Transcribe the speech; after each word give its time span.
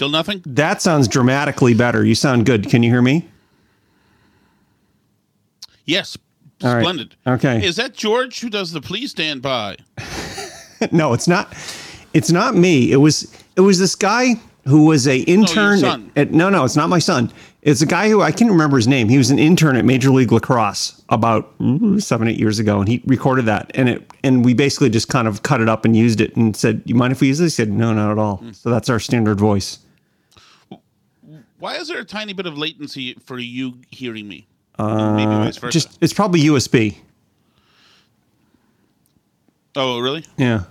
Still 0.00 0.08
nothing? 0.08 0.40
That 0.46 0.80
sounds 0.80 1.08
dramatically 1.08 1.74
better. 1.74 2.02
You 2.06 2.14
sound 2.14 2.46
good. 2.46 2.70
Can 2.70 2.82
you 2.82 2.88
hear 2.88 3.02
me? 3.02 3.28
Yes. 5.84 6.16
All 6.64 6.74
right. 6.74 6.80
Splendid. 6.80 7.16
Okay. 7.26 7.62
Is 7.62 7.76
that 7.76 7.92
George 7.92 8.40
who 8.40 8.48
does 8.48 8.72
the 8.72 8.80
please 8.80 9.10
stand 9.10 9.42
by? 9.42 9.76
no, 10.90 11.12
it's 11.12 11.28
not. 11.28 11.54
It's 12.14 12.30
not 12.30 12.54
me. 12.54 12.92
It 12.92 12.96
was 12.96 13.30
it 13.56 13.60
was 13.60 13.78
this 13.78 13.94
guy 13.94 14.36
who 14.66 14.86
was 14.86 15.06
a 15.06 15.18
intern. 15.18 15.80
son. 15.80 16.10
At, 16.16 16.28
at- 16.28 16.32
no, 16.32 16.48
no, 16.48 16.64
it's 16.64 16.76
not 16.76 16.88
my 16.88 16.98
son. 16.98 17.30
It's 17.60 17.82
a 17.82 17.86
guy 17.86 18.08
who 18.08 18.22
I 18.22 18.32
can't 18.32 18.50
remember 18.50 18.78
his 18.78 18.88
name. 18.88 19.10
He 19.10 19.18
was 19.18 19.30
an 19.30 19.38
intern 19.38 19.76
at 19.76 19.84
Major 19.84 20.08
League 20.08 20.32
Lacrosse 20.32 21.02
about 21.10 21.58
mm, 21.58 22.02
seven, 22.02 22.26
eight 22.26 22.38
years 22.38 22.58
ago, 22.58 22.80
and 22.80 22.88
he 22.88 23.02
recorded 23.04 23.44
that. 23.44 23.70
And 23.74 23.86
it 23.90 24.10
and 24.24 24.46
we 24.46 24.54
basically 24.54 24.88
just 24.88 25.10
kind 25.10 25.28
of 25.28 25.42
cut 25.42 25.60
it 25.60 25.68
up 25.68 25.84
and 25.84 25.94
used 25.94 26.22
it 26.22 26.34
and 26.36 26.56
said, 26.56 26.80
"You 26.86 26.94
mind 26.94 27.12
if 27.12 27.20
we 27.20 27.26
use 27.26 27.38
this?" 27.38 27.58
He 27.58 27.62
said, 27.64 27.70
"No, 27.70 27.92
not 27.92 28.10
at 28.12 28.16
all." 28.16 28.42
So 28.52 28.70
that's 28.70 28.88
our 28.88 28.98
standard 28.98 29.38
voice. 29.38 29.78
Why 31.60 31.76
is 31.76 31.88
there 31.88 31.98
a 32.00 32.04
tiny 32.04 32.32
bit 32.32 32.46
of 32.46 32.58
latency 32.58 33.14
for 33.24 33.38
you 33.38 33.74
hearing 33.90 34.26
me? 34.26 34.46
Maybe 34.78 35.26
vice 35.26 35.58
versa. 35.58 35.66
Uh, 35.66 35.70
Just 35.70 35.98
it's 36.00 36.12
probably 36.14 36.40
USB. 36.40 36.96
oh, 39.76 40.00
really? 40.00 40.24
Yeah. 40.38 40.64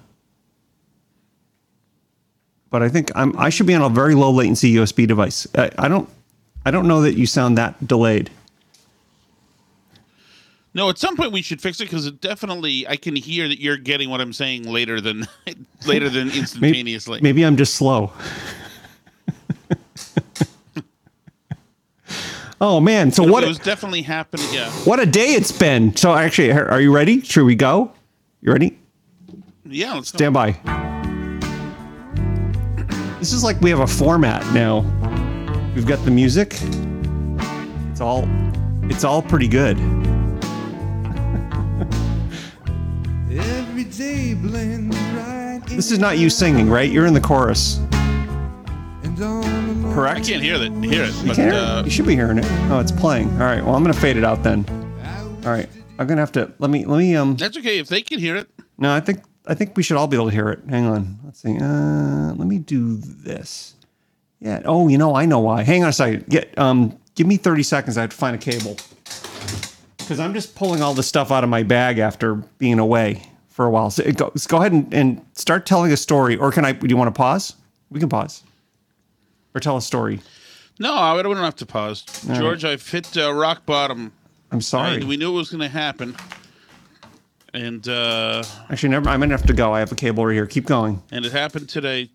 But 2.72 2.84
I 2.84 2.90
think 2.90 3.12
I'm 3.16 3.38
I 3.38 3.49
should 3.49 3.66
be 3.68 3.73
on 3.76 3.82
a 3.82 3.90
very 3.90 4.16
low 4.16 4.32
latency 4.32 4.73
USB 4.73 5.08
device. 5.08 5.48
I, 5.55 5.70
I 5.77 5.88
don't 5.88 6.10
I 6.66 6.72
don't 6.72 6.88
know 6.88 7.02
that 7.02 7.16
you 7.16 7.26
sound 7.26 7.58
that 7.58 7.88
delayed. 7.88 8.30
No, 10.76 10.90
at 10.90 10.99
some 10.99 11.16
point 11.18 11.32
we 11.32 11.41
should 11.41 11.62
fix 11.62 11.82
it 11.82 11.85
because 11.85 12.05
it 12.05 12.21
definitely 12.21 12.88
I 12.88 12.96
can 12.96 13.16
hear 13.16 13.48
that 13.48 13.60
you're 13.60 13.77
getting 13.77 14.10
what 14.12 14.21
I'm 14.21 14.34
saying 14.34 14.63
later 14.63 15.02
than 15.02 15.27
later 15.88 16.10
than 16.10 16.27
Maybe, 16.27 16.40
instantaneously. 16.40 17.20
maybe 17.21 17.44
I'm 17.44 17.58
just 17.58 17.74
slow. 17.76 18.12
Oh 22.62 22.80
man! 22.80 23.12
So 23.12 23.24
what? 23.24 23.43
it 23.43 23.48
was 23.48 23.60
definitely 23.60 24.02
happening. 24.02 24.46
Yeah, 24.52 24.70
What 24.85 24.99
a 24.99 25.05
day 25.05 25.34
it's 25.34 25.52
been. 25.52 25.96
So 25.96 26.13
actually, 26.13 26.52
are 26.52 26.70
are 26.70 26.82
you 26.82 26.93
ready? 26.93 27.21
Should 27.21 27.46
we 27.46 27.55
go? 27.55 27.91
You 28.41 28.52
ready? 28.52 28.77
yeah. 29.65 29.93
Let's 29.93 30.12
go. 30.12 30.18
Stand 30.18 30.34
by. 30.34 30.52
This 33.20 33.34
is 33.34 33.43
like 33.43 33.60
we 33.60 33.70
have 33.70 33.82
a 33.82 33.87
format 33.87 34.46
now. 34.54 34.80
We've 35.76 35.85
got 35.85 36.04
the 36.05 36.12
music. 36.12 36.54
It's 37.91 38.02
all 38.02 38.27
it's 38.90 39.04
all 39.04 39.21
pretty 39.21 39.48
good. 39.48 39.77
Every 43.32 43.84
day 43.84 44.34
blends 44.34 44.98
right 44.98 45.62
This 45.68 45.91
is 45.91 45.99
not 45.99 46.18
you 46.18 46.30
singing, 46.30 46.70
right? 46.70 46.90
You're 46.90 47.05
in 47.05 47.13
the 47.13 47.21
chorus. 47.21 47.80
And 49.91 49.99
on 49.99 50.04
the 50.05 50.09
I 50.12 50.23
can't 50.23 50.43
hear 50.43 50.57
that. 50.57 50.71
Hear 50.84 51.04
it, 51.04 51.13
You 51.21 51.27
but 51.27 51.35
hear 51.37 51.48
it? 51.49 51.54
uh, 51.54 51.82
you 51.85 51.91
should 51.91 52.05
be 52.07 52.15
hearing 52.15 52.37
it. 52.37 52.45
Oh, 52.70 52.79
it's 52.79 52.91
playing. 52.91 53.29
All 53.34 53.37
right. 53.48 53.63
Well, 53.63 53.76
I'm 53.76 53.84
gonna 53.84 53.93
fade 53.93 54.18
it 54.18 54.23
out 54.23 54.43
then. 54.43 54.65
All 55.46 55.51
right. 55.51 55.70
I'm 55.98 56.07
gonna 56.07 56.21
have 56.21 56.31
to 56.34 56.51
let 56.59 56.70
me 56.71 56.85
let 56.85 56.98
me 56.99 57.15
um 57.15 57.35
that's 57.35 57.57
okay 57.57 57.79
if 57.79 57.87
they 57.87 58.01
can 58.01 58.20
hear 58.20 58.35
it. 58.35 58.49
no, 58.77 58.93
I 58.93 58.99
think 58.99 59.21
I 59.48 59.54
think 59.54 59.76
we 59.76 59.84
should 59.84 59.98
all 59.98 60.07
be 60.07 60.15
able 60.15 60.27
to 60.29 60.34
hear 60.34 60.49
it. 60.49 60.59
Hang 60.70 60.85
on. 60.85 61.20
Let's 61.26 61.41
see. 61.41 61.57
Uh 61.59 62.34
let 62.35 62.48
me 62.48 62.59
do 62.59 62.98
this. 62.98 63.76
Yeah. 64.40 64.62
Oh, 64.66 64.88
you 64.88 64.97
know, 64.97 65.16
I 65.16 65.25
know 65.25 65.40
why. 65.40 65.63
Hang 65.63 65.84
on 65.84 65.90
a 65.90 65.94
second. 65.94 66.28
Get 66.28 66.57
um 66.57 66.97
give 67.16 67.28
me 67.28 67.38
30 67.38 67.63
seconds. 67.63 67.97
I 67.97 68.01
have 68.01 68.12
to 68.12 68.16
find 68.16 68.35
a 68.35 68.40
cable. 68.40 68.78
Because 69.97 70.19
I'm 70.19 70.34
just 70.34 70.56
pulling 70.56 70.81
all 70.81 70.94
the 70.94 71.03
stuff 71.03 71.31
out 71.31 71.44
of 71.44 71.50
my 71.50 71.62
bag 71.63 72.00
after 72.00 72.35
being 72.35 72.79
away 72.79 73.22
for 73.50 73.66
a 73.66 73.69
while. 73.69 73.91
So 73.91 74.01
it 74.03 74.18
go, 74.18 74.31
go 74.47 74.57
ahead 74.57 74.72
and, 74.72 74.91
and 74.94 75.25
start 75.34 75.66
telling 75.66 75.91
a 75.91 75.97
story. 75.97 76.35
Or 76.38 76.51
can 76.51 76.66
I 76.66 76.72
do 76.72 76.88
you 76.88 76.97
want 76.97 77.13
to 77.13 77.18
pause? 77.18 77.56
We 77.91 78.00
can 78.00 78.09
pause. 78.09 78.44
Or 79.59 79.62
tell 79.62 79.75
a 79.75 79.81
story. 79.81 80.22
No, 80.79 80.94
I 80.94 81.22
don't 81.22 81.35
have 81.35 81.57
to 81.57 81.66
pause. 81.66 82.03
George, 82.25 82.63
I've 82.63 82.88
hit 82.88 83.18
uh, 83.18 83.34
rock 83.34 83.66
bottom. 83.66 84.13
I'm 84.53 84.62
sorry. 84.62 84.96
And 84.96 85.03
we 85.09 85.18
knew 85.18 85.34
it 85.34 85.35
was 85.35 85.50
going 85.52 85.59
to 85.59 85.68
happen. 85.68 86.16
And 87.53 87.86
uh, 87.90 88.42
Actually, 88.70 88.90
never. 88.90 89.09
I'm 89.09 89.20
gonna 89.20 89.34
have 89.36 89.46
to 89.47 89.53
go. 89.53 89.74
I 89.74 89.80
have 89.80 89.92
a 89.92 89.96
cable 89.96 90.25
right 90.25 90.34
here. 90.34 90.46
Keep 90.46 90.66
going. 90.68 91.02
and 91.12 91.25
it 91.25 91.31
happened 91.34 91.68
today. 91.68 92.09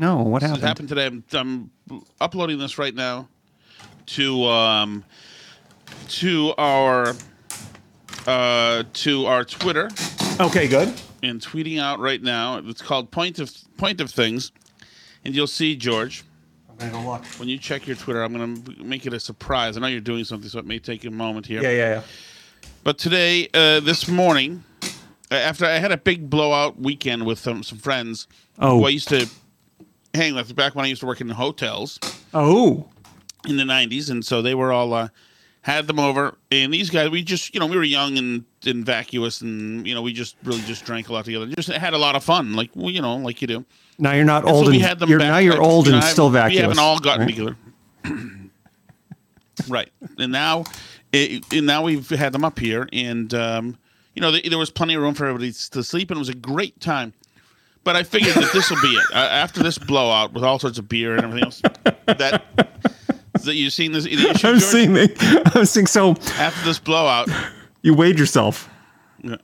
No, 0.00 0.16
what 0.16 0.42
It 0.42 0.46
happened? 0.46 0.64
happened 0.64 0.88
today. 0.88 1.06
I'm, 1.06 1.22
I'm 1.34 1.70
uploading 2.20 2.58
this 2.58 2.76
right 2.78 2.94
now 2.94 3.28
to 4.06 4.44
um, 4.46 5.04
to 6.08 6.54
our 6.56 7.14
uh, 8.26 8.82
to 8.94 9.26
our 9.26 9.44
Twitter 9.44 9.90
Okay, 10.40 10.66
good. 10.66 10.92
and 11.22 11.38
tweeting 11.40 11.78
out 11.78 12.00
right 12.00 12.22
now. 12.22 12.56
It's 12.64 12.80
called 12.82 13.10
Point 13.12 13.38
of 13.38 13.52
Point 13.76 14.00
of 14.00 14.10
Things, 14.10 14.50
and 15.24 15.34
you'll 15.34 15.46
see 15.46 15.76
George 15.76 16.24
I'm 16.68 16.76
gonna 16.78 16.92
go 17.04 17.10
look. 17.10 17.24
when 17.38 17.48
you 17.48 17.58
check 17.58 17.86
your 17.86 17.96
Twitter. 17.96 18.22
I'm 18.22 18.32
going 18.32 18.62
to 18.64 18.84
make 18.84 19.04
it 19.06 19.12
a 19.12 19.20
surprise. 19.20 19.76
I 19.76 19.80
know 19.80 19.86
you're 19.86 20.00
doing 20.00 20.24
something, 20.24 20.48
so 20.48 20.58
it 20.58 20.66
may 20.66 20.78
take 20.78 21.04
a 21.04 21.10
moment 21.10 21.46
here. 21.46 21.62
Yeah, 21.62 21.70
yeah, 21.70 21.88
yeah. 21.96 22.02
But 22.84 22.96
today, 22.98 23.48
uh, 23.52 23.80
this 23.80 24.08
morning, 24.08 24.64
uh, 25.30 25.34
after 25.34 25.66
I 25.66 25.72
had 25.78 25.92
a 25.92 25.98
big 25.98 26.30
blowout 26.30 26.78
weekend 26.80 27.26
with 27.26 27.46
um, 27.46 27.62
some 27.62 27.78
friends 27.78 28.26
Oh. 28.58 28.78
who 28.78 28.86
I 28.86 28.90
used 28.90 29.08
to 29.08 29.26
hang 30.14 30.34
with 30.34 30.54
back 30.56 30.74
when 30.74 30.84
I 30.84 30.88
used 30.88 31.00
to 31.02 31.06
work 31.06 31.20
in 31.20 31.28
hotels 31.28 31.98
Oh, 32.34 32.88
in 33.46 33.56
the 33.58 33.64
90s. 33.64 34.10
And 34.10 34.24
so 34.24 34.40
they 34.42 34.54
were 34.54 34.72
all, 34.72 34.92
uh, 34.94 35.08
had 35.62 35.86
them 35.86 35.98
over. 35.98 36.36
And 36.50 36.72
these 36.72 36.88
guys, 36.88 37.10
we 37.10 37.22
just, 37.22 37.52
you 37.54 37.60
know, 37.60 37.66
we 37.66 37.76
were 37.76 37.84
young 37.84 38.16
and, 38.16 38.44
and 38.64 38.84
vacuous 38.86 39.42
and, 39.42 39.86
you 39.86 39.94
know, 39.94 40.00
we 40.02 40.12
just 40.14 40.36
really 40.44 40.62
just 40.62 40.84
drank 40.86 41.10
a 41.10 41.12
lot 41.12 41.26
together. 41.26 41.46
Just 41.46 41.68
had 41.70 41.92
a 41.92 41.98
lot 41.98 42.16
of 42.16 42.24
fun, 42.24 42.54
like, 42.54 42.70
well, 42.74 42.90
you 42.90 43.02
know, 43.02 43.16
like 43.16 43.40
you 43.42 43.46
do. 43.46 43.64
Now 44.00 44.12
you're 44.12 44.24
not 44.24 44.42
And 44.44 44.50
old 44.52 44.66
so 44.66 44.72
and 44.72 45.08
you're, 45.08 45.18
now 45.18 45.38
you're 45.38 45.60
old 45.60 45.88
and 45.88 46.02
still 46.02 46.30
vacuous. 46.30 46.56
We 46.56 46.62
haven't 46.62 46.78
all 46.78 46.98
gotten 46.98 47.26
right? 47.26 47.34
together. 47.34 47.56
right. 49.68 49.90
And 50.18 50.32
now, 50.32 50.64
it, 51.12 51.44
and 51.52 51.66
now 51.66 51.82
we've 51.82 52.08
had 52.08 52.32
them 52.32 52.44
up 52.44 52.58
here, 52.58 52.88
and 52.92 53.32
um, 53.34 53.78
you 54.14 54.22
know, 54.22 54.30
th- 54.32 54.48
there 54.48 54.58
was 54.58 54.70
plenty 54.70 54.94
of 54.94 55.02
room 55.02 55.14
for 55.14 55.26
everybody 55.26 55.52
to 55.52 55.82
sleep, 55.82 56.10
and 56.10 56.18
it 56.18 56.20
was 56.20 56.28
a 56.28 56.34
great 56.34 56.80
time. 56.80 57.12
But 57.82 57.96
I 57.96 58.02
figured 58.02 58.34
that 58.34 58.52
this 58.52 58.70
will 58.70 58.80
be 58.82 58.88
it. 58.88 59.04
Uh, 59.12 59.16
after 59.18 59.62
this 59.62 59.78
blowout 59.78 60.32
with 60.32 60.44
all 60.44 60.58
sorts 60.58 60.78
of 60.78 60.88
beer 60.88 61.14
and 61.14 61.24
everything 61.24 61.44
else, 61.44 61.62
that 62.06 62.44
that 63.44 63.54
you've 63.54 63.72
seen 63.72 63.92
this. 63.92 64.06
Issue, 64.10 64.28
I'm 64.28 64.34
George? 64.36 64.62
seeing. 64.62 64.92
The, 64.92 65.52
I'm 65.54 65.64
seeing. 65.64 65.86
So 65.86 66.10
After 66.10 66.64
this 66.64 66.78
blowout, 66.78 67.28
you 67.82 67.94
weighed 67.94 68.18
yourself. 68.18 68.68
Yeah. 69.22 69.36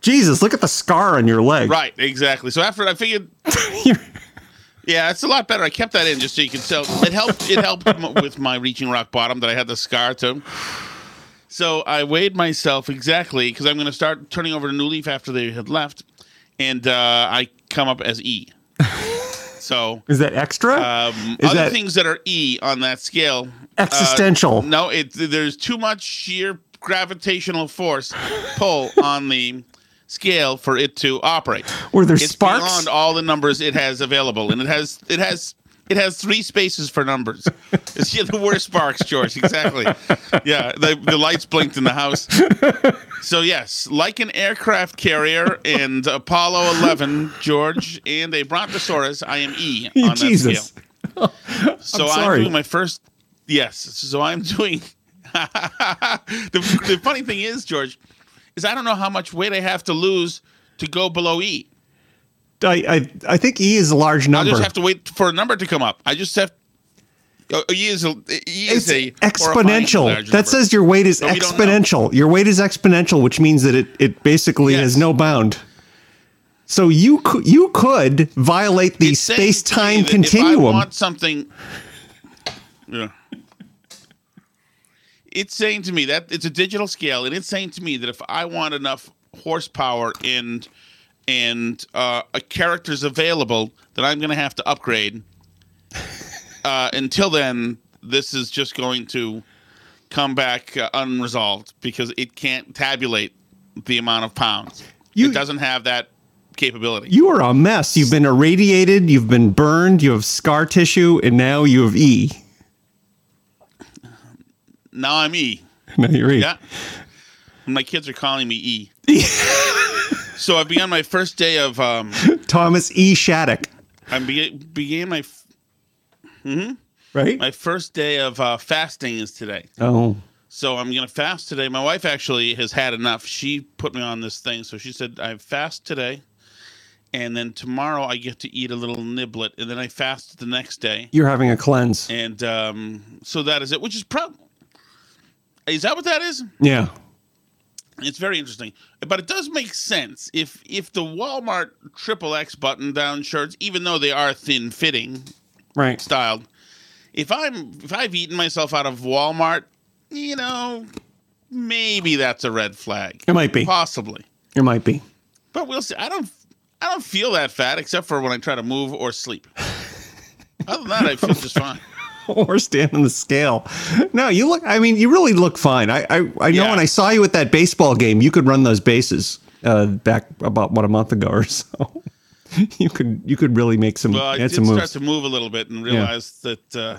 Jesus, 0.00 0.40
look 0.42 0.54
at 0.54 0.60
the 0.60 0.68
scar 0.68 1.16
on 1.18 1.26
your 1.28 1.42
leg. 1.42 1.70
right? 1.70 1.92
Exactly. 1.98 2.50
So 2.50 2.62
after 2.62 2.86
I 2.86 2.94
figured 2.94 3.28
Yeah, 4.86 5.10
it's 5.10 5.22
a 5.22 5.28
lot 5.28 5.46
better. 5.46 5.62
I 5.62 5.68
kept 5.70 5.92
that 5.92 6.06
in 6.06 6.18
just 6.18 6.34
so 6.34 6.42
you 6.42 6.48
can 6.48 6.60
tell. 6.60 6.82
It 7.04 7.12
helped. 7.12 7.48
It 7.50 7.58
helped 7.58 7.84
with 8.22 8.38
my 8.38 8.56
reaching 8.56 8.88
rock 8.90 9.12
bottom 9.12 9.38
that 9.40 9.50
I 9.50 9.54
had 9.54 9.66
the 9.66 9.76
scar 9.76 10.14
too. 10.14 10.42
So 11.48 11.82
I 11.82 12.02
weighed 12.04 12.34
myself 12.34 12.88
exactly 12.88 13.50
because 13.50 13.66
I'm 13.66 13.74
going 13.74 13.86
to 13.86 13.92
start 13.92 14.30
turning 14.30 14.52
over 14.54 14.68
to 14.68 14.72
New 14.74 14.86
Leaf 14.86 15.06
after 15.06 15.32
they 15.32 15.50
had 15.50 15.68
left, 15.68 16.02
and 16.58 16.86
uh, 16.86 17.28
I 17.30 17.48
come 17.68 17.88
up 17.88 18.00
as 18.00 18.20
E. 18.22 18.48
So 19.60 20.02
Is 20.08 20.18
that 20.18 20.32
extra? 20.34 20.72
um, 20.74 21.36
Is 21.38 21.50
other 21.50 21.54
that 21.54 21.70
things 21.72 21.94
that 21.94 22.04
are 22.04 22.18
E 22.24 22.58
on 22.60 22.80
that 22.80 22.98
scale. 22.98 23.46
uh, 23.78 23.82
existential? 23.82 24.62
no, 24.62 24.88
it 24.88 25.12
there's 25.12 25.56
too 25.56 25.78
much 25.78 26.02
sheer 26.02 26.58
gravitational 26.80 27.68
force 27.68 28.12
pull 28.56 28.90
on 29.00 29.28
the 29.28 29.62
scale 30.10 30.56
for 30.56 30.76
it 30.76 30.96
to 30.96 31.20
operate. 31.22 31.64
Were 31.92 32.04
there 32.04 32.16
it's 32.16 32.30
sparks? 32.30 32.64
beyond 32.64 32.88
all 32.88 33.14
the 33.14 33.22
numbers 33.22 33.60
it 33.60 33.74
has 33.74 34.00
available, 34.00 34.50
and 34.50 34.60
it 34.60 34.66
has 34.66 34.98
it 35.08 35.18
has 35.18 35.54
it 35.88 35.96
has 35.96 36.16
three 36.18 36.42
spaces 36.42 36.90
for 36.90 37.04
numbers. 37.04 37.46
It's 37.96 38.14
yeah, 38.14 38.22
the 38.22 38.38
worst 38.38 38.66
sparks, 38.66 39.04
George. 39.04 39.36
Exactly. 39.36 39.84
Yeah, 40.44 40.72
the 40.72 40.98
the 41.02 41.18
lights 41.18 41.44
blinked 41.44 41.76
in 41.76 41.84
the 41.84 41.92
house. 41.92 42.28
So 43.20 43.42
yes, 43.42 43.88
like 43.90 44.20
an 44.20 44.34
aircraft 44.34 44.96
carrier 44.96 45.58
and 45.64 46.06
Apollo 46.06 46.78
11, 46.78 47.32
George, 47.40 48.00
and 48.06 48.34
a 48.34 48.42
Brontosaurus, 48.42 49.22
I 49.22 49.38
am 49.38 49.54
E 49.58 49.88
on 49.96 50.08
that 50.08 50.16
Jesus. 50.16 50.68
scale. 50.68 51.32
So 51.80 52.08
I'm 52.08 52.30
I'm, 52.30 52.40
doing 52.40 52.52
my 52.52 52.62
first. 52.62 53.02
Yes. 53.46 53.76
So 53.76 54.20
I'm 54.20 54.42
doing. 54.42 54.80
the, 55.32 56.80
the 56.86 57.00
funny 57.02 57.22
thing 57.22 57.40
is, 57.40 57.64
George, 57.64 57.98
is 58.56 58.64
I 58.64 58.74
don't 58.74 58.84
know 58.84 58.94
how 58.94 59.10
much 59.10 59.32
weight 59.32 59.52
I 59.52 59.60
have 59.60 59.84
to 59.84 59.92
lose 59.92 60.42
to 60.78 60.86
go 60.86 61.08
below 61.08 61.40
E. 61.40 61.66
I, 62.62 62.74
I 62.88 63.10
I 63.34 63.36
think 63.38 63.60
E 63.60 63.76
is 63.76 63.90
a 63.90 63.96
large 63.96 64.28
number. 64.28 64.48
I 64.48 64.52
just 64.52 64.62
have 64.62 64.72
to 64.74 64.80
wait 64.80 65.08
for 65.08 65.28
a 65.28 65.32
number 65.32 65.56
to 65.56 65.66
come 65.66 65.82
up. 65.82 66.02
I 66.06 66.14
just 66.14 66.34
have. 66.36 66.52
Uh, 67.52 67.62
e 67.72 67.86
is 67.88 68.04
a, 68.04 68.10
E 68.10 68.14
it's 68.46 68.88
is 68.88 68.90
a 68.92 69.10
exponential. 69.22 70.06
That 70.08 70.32
number. 70.32 70.42
says 70.44 70.72
your 70.72 70.84
weight 70.84 71.06
is 71.06 71.20
But 71.20 71.32
we 71.32 71.38
don't 71.40 71.58
know. 71.58 71.64
exponential. 71.64 72.12
Your 72.14 72.28
weight 72.28 72.46
is 72.46 72.60
exponential, 72.60 73.22
which 73.22 73.40
means 73.40 73.62
that 73.64 73.74
it, 73.74 73.88
it 73.98 74.22
basically 74.22 74.74
Yes. 74.74 74.82
has 74.82 74.96
no 74.96 75.12
bound. 75.12 75.58
So 76.66 76.88
you 76.90 77.18
could 77.22 77.46
you 77.48 77.70
could 77.70 78.30
violate 78.34 78.98
the 78.98 79.08
It's 79.08 79.20
saying 79.20 79.38
to 79.38 79.42
me 79.46 79.52
space 79.52 79.62
time 79.62 80.02
that 80.04 80.14
If. 80.14 80.34
I 80.34 80.54
want 80.56 80.94
something, 80.94 81.50
yeah. 82.86 83.08
It's 85.30 85.54
saying 85.54 85.82
to 85.82 85.92
me 85.92 86.04
that 86.06 86.30
it's 86.32 86.44
a 86.44 86.50
digital 86.50 86.86
scale, 86.88 87.24
and 87.24 87.34
it's 87.34 87.46
saying 87.46 87.70
to 87.70 87.82
me 87.82 87.96
that 87.98 88.08
if 88.08 88.20
I 88.28 88.44
want 88.44 88.74
enough 88.74 89.10
horsepower 89.42 90.12
and 90.24 90.66
and 91.28 91.84
uh, 91.94 92.22
a 92.34 92.40
characters 92.40 93.04
available, 93.04 93.70
that 93.94 94.04
I'm 94.04 94.18
going 94.18 94.30
to 94.30 94.36
have 94.36 94.54
to 94.56 94.68
upgrade 94.68 95.22
uh, 96.64 96.90
until 96.92 97.30
then, 97.30 97.78
this 98.02 98.34
is 98.34 98.50
just 98.50 98.74
going 98.74 99.06
to 99.08 99.42
come 100.08 100.34
back 100.34 100.76
uh, 100.76 100.90
unresolved 100.94 101.74
because 101.80 102.12
it 102.16 102.34
can't 102.34 102.74
tabulate 102.74 103.32
the 103.84 103.98
amount 103.98 104.24
of 104.24 104.34
pounds. 104.34 104.82
You- 105.14 105.30
it 105.30 105.34
doesn't 105.34 105.58
have 105.58 105.84
that 105.84 106.08
capability. 106.56 107.10
You 107.10 107.28
are 107.28 107.40
a 107.40 107.54
mess. 107.54 107.96
You've 107.96 108.10
been 108.10 108.26
irradiated, 108.26 109.08
you've 109.08 109.28
been 109.28 109.50
burned, 109.50 110.02
you 110.02 110.10
have 110.12 110.24
scar 110.24 110.66
tissue, 110.66 111.20
and 111.22 111.36
now 111.36 111.62
you 111.64 111.84
have 111.84 111.94
E. 111.94 112.30
now 114.92 115.16
I'm 115.16 115.34
E. 115.34 115.62
Now 115.98 116.08
you're 116.08 116.30
E. 116.32 116.40
Yeah. 116.40 116.56
My 117.66 117.82
kids 117.82 118.08
are 118.08 118.12
calling 118.12 118.48
me 118.48 118.54
E. 118.56 118.90
so 120.36 120.56
I 120.56 120.64
began 120.64 120.88
my 120.90 121.02
first 121.02 121.36
day 121.36 121.58
of 121.58 121.78
um, 121.80 122.12
Thomas 122.46 122.90
E. 122.96 123.14
Shattuck, 123.14 123.64
I 124.10 124.18
be- 124.18 124.50
began 124.50 125.08
my 125.08 125.18
f- 125.18 125.44
right? 127.14 127.38
my 127.38 127.50
first 127.50 127.92
day 127.94 128.18
of 128.20 128.40
uh, 128.40 128.56
fasting 128.56 129.16
is 129.18 129.32
today. 129.32 129.66
Oh, 129.80 130.16
So 130.48 130.76
I'm 130.76 130.92
gonna 130.92 131.06
fast 131.08 131.48
today. 131.48 131.68
My 131.68 131.82
wife 131.82 132.04
actually 132.04 132.54
has 132.54 132.72
had 132.72 132.94
enough. 132.94 133.24
She 133.26 133.60
put 133.60 133.94
me 133.94 134.00
on 134.02 134.20
this 134.20 134.40
thing. 134.40 134.64
So 134.64 134.78
she 134.78 134.92
said 134.92 135.20
I 135.20 135.36
fast 135.36 135.84
today, 135.86 136.22
and 137.12 137.36
then 137.36 137.52
tomorrow 137.52 138.02
I 138.04 138.16
get 138.16 138.38
to 138.40 138.54
eat 138.54 138.70
a 138.70 138.76
little 138.76 138.96
niblet, 138.96 139.50
and 139.58 139.70
then 139.70 139.78
I 139.78 139.88
fast 139.88 140.38
the 140.38 140.46
next 140.46 140.78
day. 140.78 141.08
you're 141.12 141.28
having 141.28 141.50
a 141.50 141.56
cleanse. 141.56 142.08
And 142.10 142.42
um, 142.42 143.20
so 143.22 143.42
that 143.44 143.62
is 143.62 143.72
it. 143.72 143.80
Which 143.80 143.94
is 143.94 144.02
probably 144.02 144.38
is 145.70 145.82
that 145.82 145.96
what 145.96 146.04
that 146.04 146.22
is? 146.22 146.42
Yeah. 146.60 146.88
It's 148.02 148.18
very 148.18 148.38
interesting, 148.38 148.72
but 149.06 149.18
it 149.20 149.26
does 149.26 149.50
make 149.50 149.74
sense 149.74 150.30
if 150.32 150.62
if 150.64 150.92
the 150.92 151.02
Walmart 151.02 151.70
triple 151.96 152.34
X 152.34 152.54
button 152.54 152.92
down 152.92 153.22
shirts, 153.22 153.56
even 153.60 153.84
though 153.84 153.98
they 153.98 154.10
are 154.12 154.32
thin 154.32 154.70
fitting 154.70 155.22
Right. 155.76 156.00
styled, 156.00 156.48
if 157.12 157.30
I'm 157.30 157.72
if 157.82 157.92
I've 157.92 158.14
eaten 158.14 158.36
myself 158.36 158.72
out 158.72 158.86
of 158.86 159.00
Walmart, 159.00 159.64
you 160.08 160.34
know, 160.36 160.86
maybe 161.50 162.16
that's 162.16 162.42
a 162.44 162.50
red 162.50 162.74
flag. 162.74 163.22
It 163.28 163.34
might 163.34 163.52
be. 163.52 163.66
Possibly. 163.66 164.24
It 164.56 164.62
might 164.62 164.82
be. 164.82 165.02
But 165.52 165.68
we'll 165.68 165.82
see. 165.82 165.94
I 165.96 166.08
don't 166.08 166.30
I 166.80 166.86
don't 166.90 167.04
feel 167.04 167.32
that 167.32 167.50
fat 167.50 167.78
except 167.78 168.06
for 168.06 168.22
when 168.22 168.32
I 168.32 168.38
try 168.38 168.54
to 168.54 168.62
move 168.62 168.94
or 168.94 169.12
sleep. 169.12 169.46
Other 170.66 170.78
than 170.80 170.88
that, 170.88 171.04
I 171.04 171.16
feel 171.16 171.34
just 171.34 171.58
fine. 171.58 171.80
Or 172.36 172.58
stand 172.58 172.94
on 172.94 173.02
the 173.02 173.10
scale. 173.10 173.66
No, 174.12 174.28
you 174.28 174.48
look. 174.48 174.62
I 174.66 174.78
mean, 174.78 174.96
you 174.96 175.10
really 175.10 175.32
look 175.32 175.58
fine. 175.58 175.90
I 175.90 176.06
I, 176.10 176.16
I 176.40 176.50
know 176.50 176.64
Yeah. 176.64 176.70
when 176.70 176.78
I 176.78 176.86
saw 176.86 177.10
you 177.10 177.22
at 177.24 177.32
that 177.32 177.50
baseball 177.52 177.94
game, 177.94 178.20
you 178.22 178.30
could 178.30 178.46
run 178.46 178.62
those 178.64 178.80
bases 178.80 179.38
uh, 179.64 179.86
back 179.86 180.26
about 180.42 180.72
what 180.72 180.84
a 180.84 180.88
month 180.88 181.12
ago 181.12 181.28
or 181.28 181.44
so. 181.60 182.02
you 182.78 182.90
could 182.90 183.22
you 183.24 183.36
could 183.36 183.56
really 183.56 183.76
make 183.76 183.96
some 183.98 184.12
Well, 184.12 184.24
I 184.24 184.38
did 184.38 184.50
some 184.52 184.64
start 184.66 184.90
to 184.90 185.00
move 185.00 185.24
a 185.24 185.28
little 185.28 185.50
bit 185.50 185.70
and 185.70 185.84
realize 185.84 186.40
that. 186.42 186.76
Uh, 186.76 186.98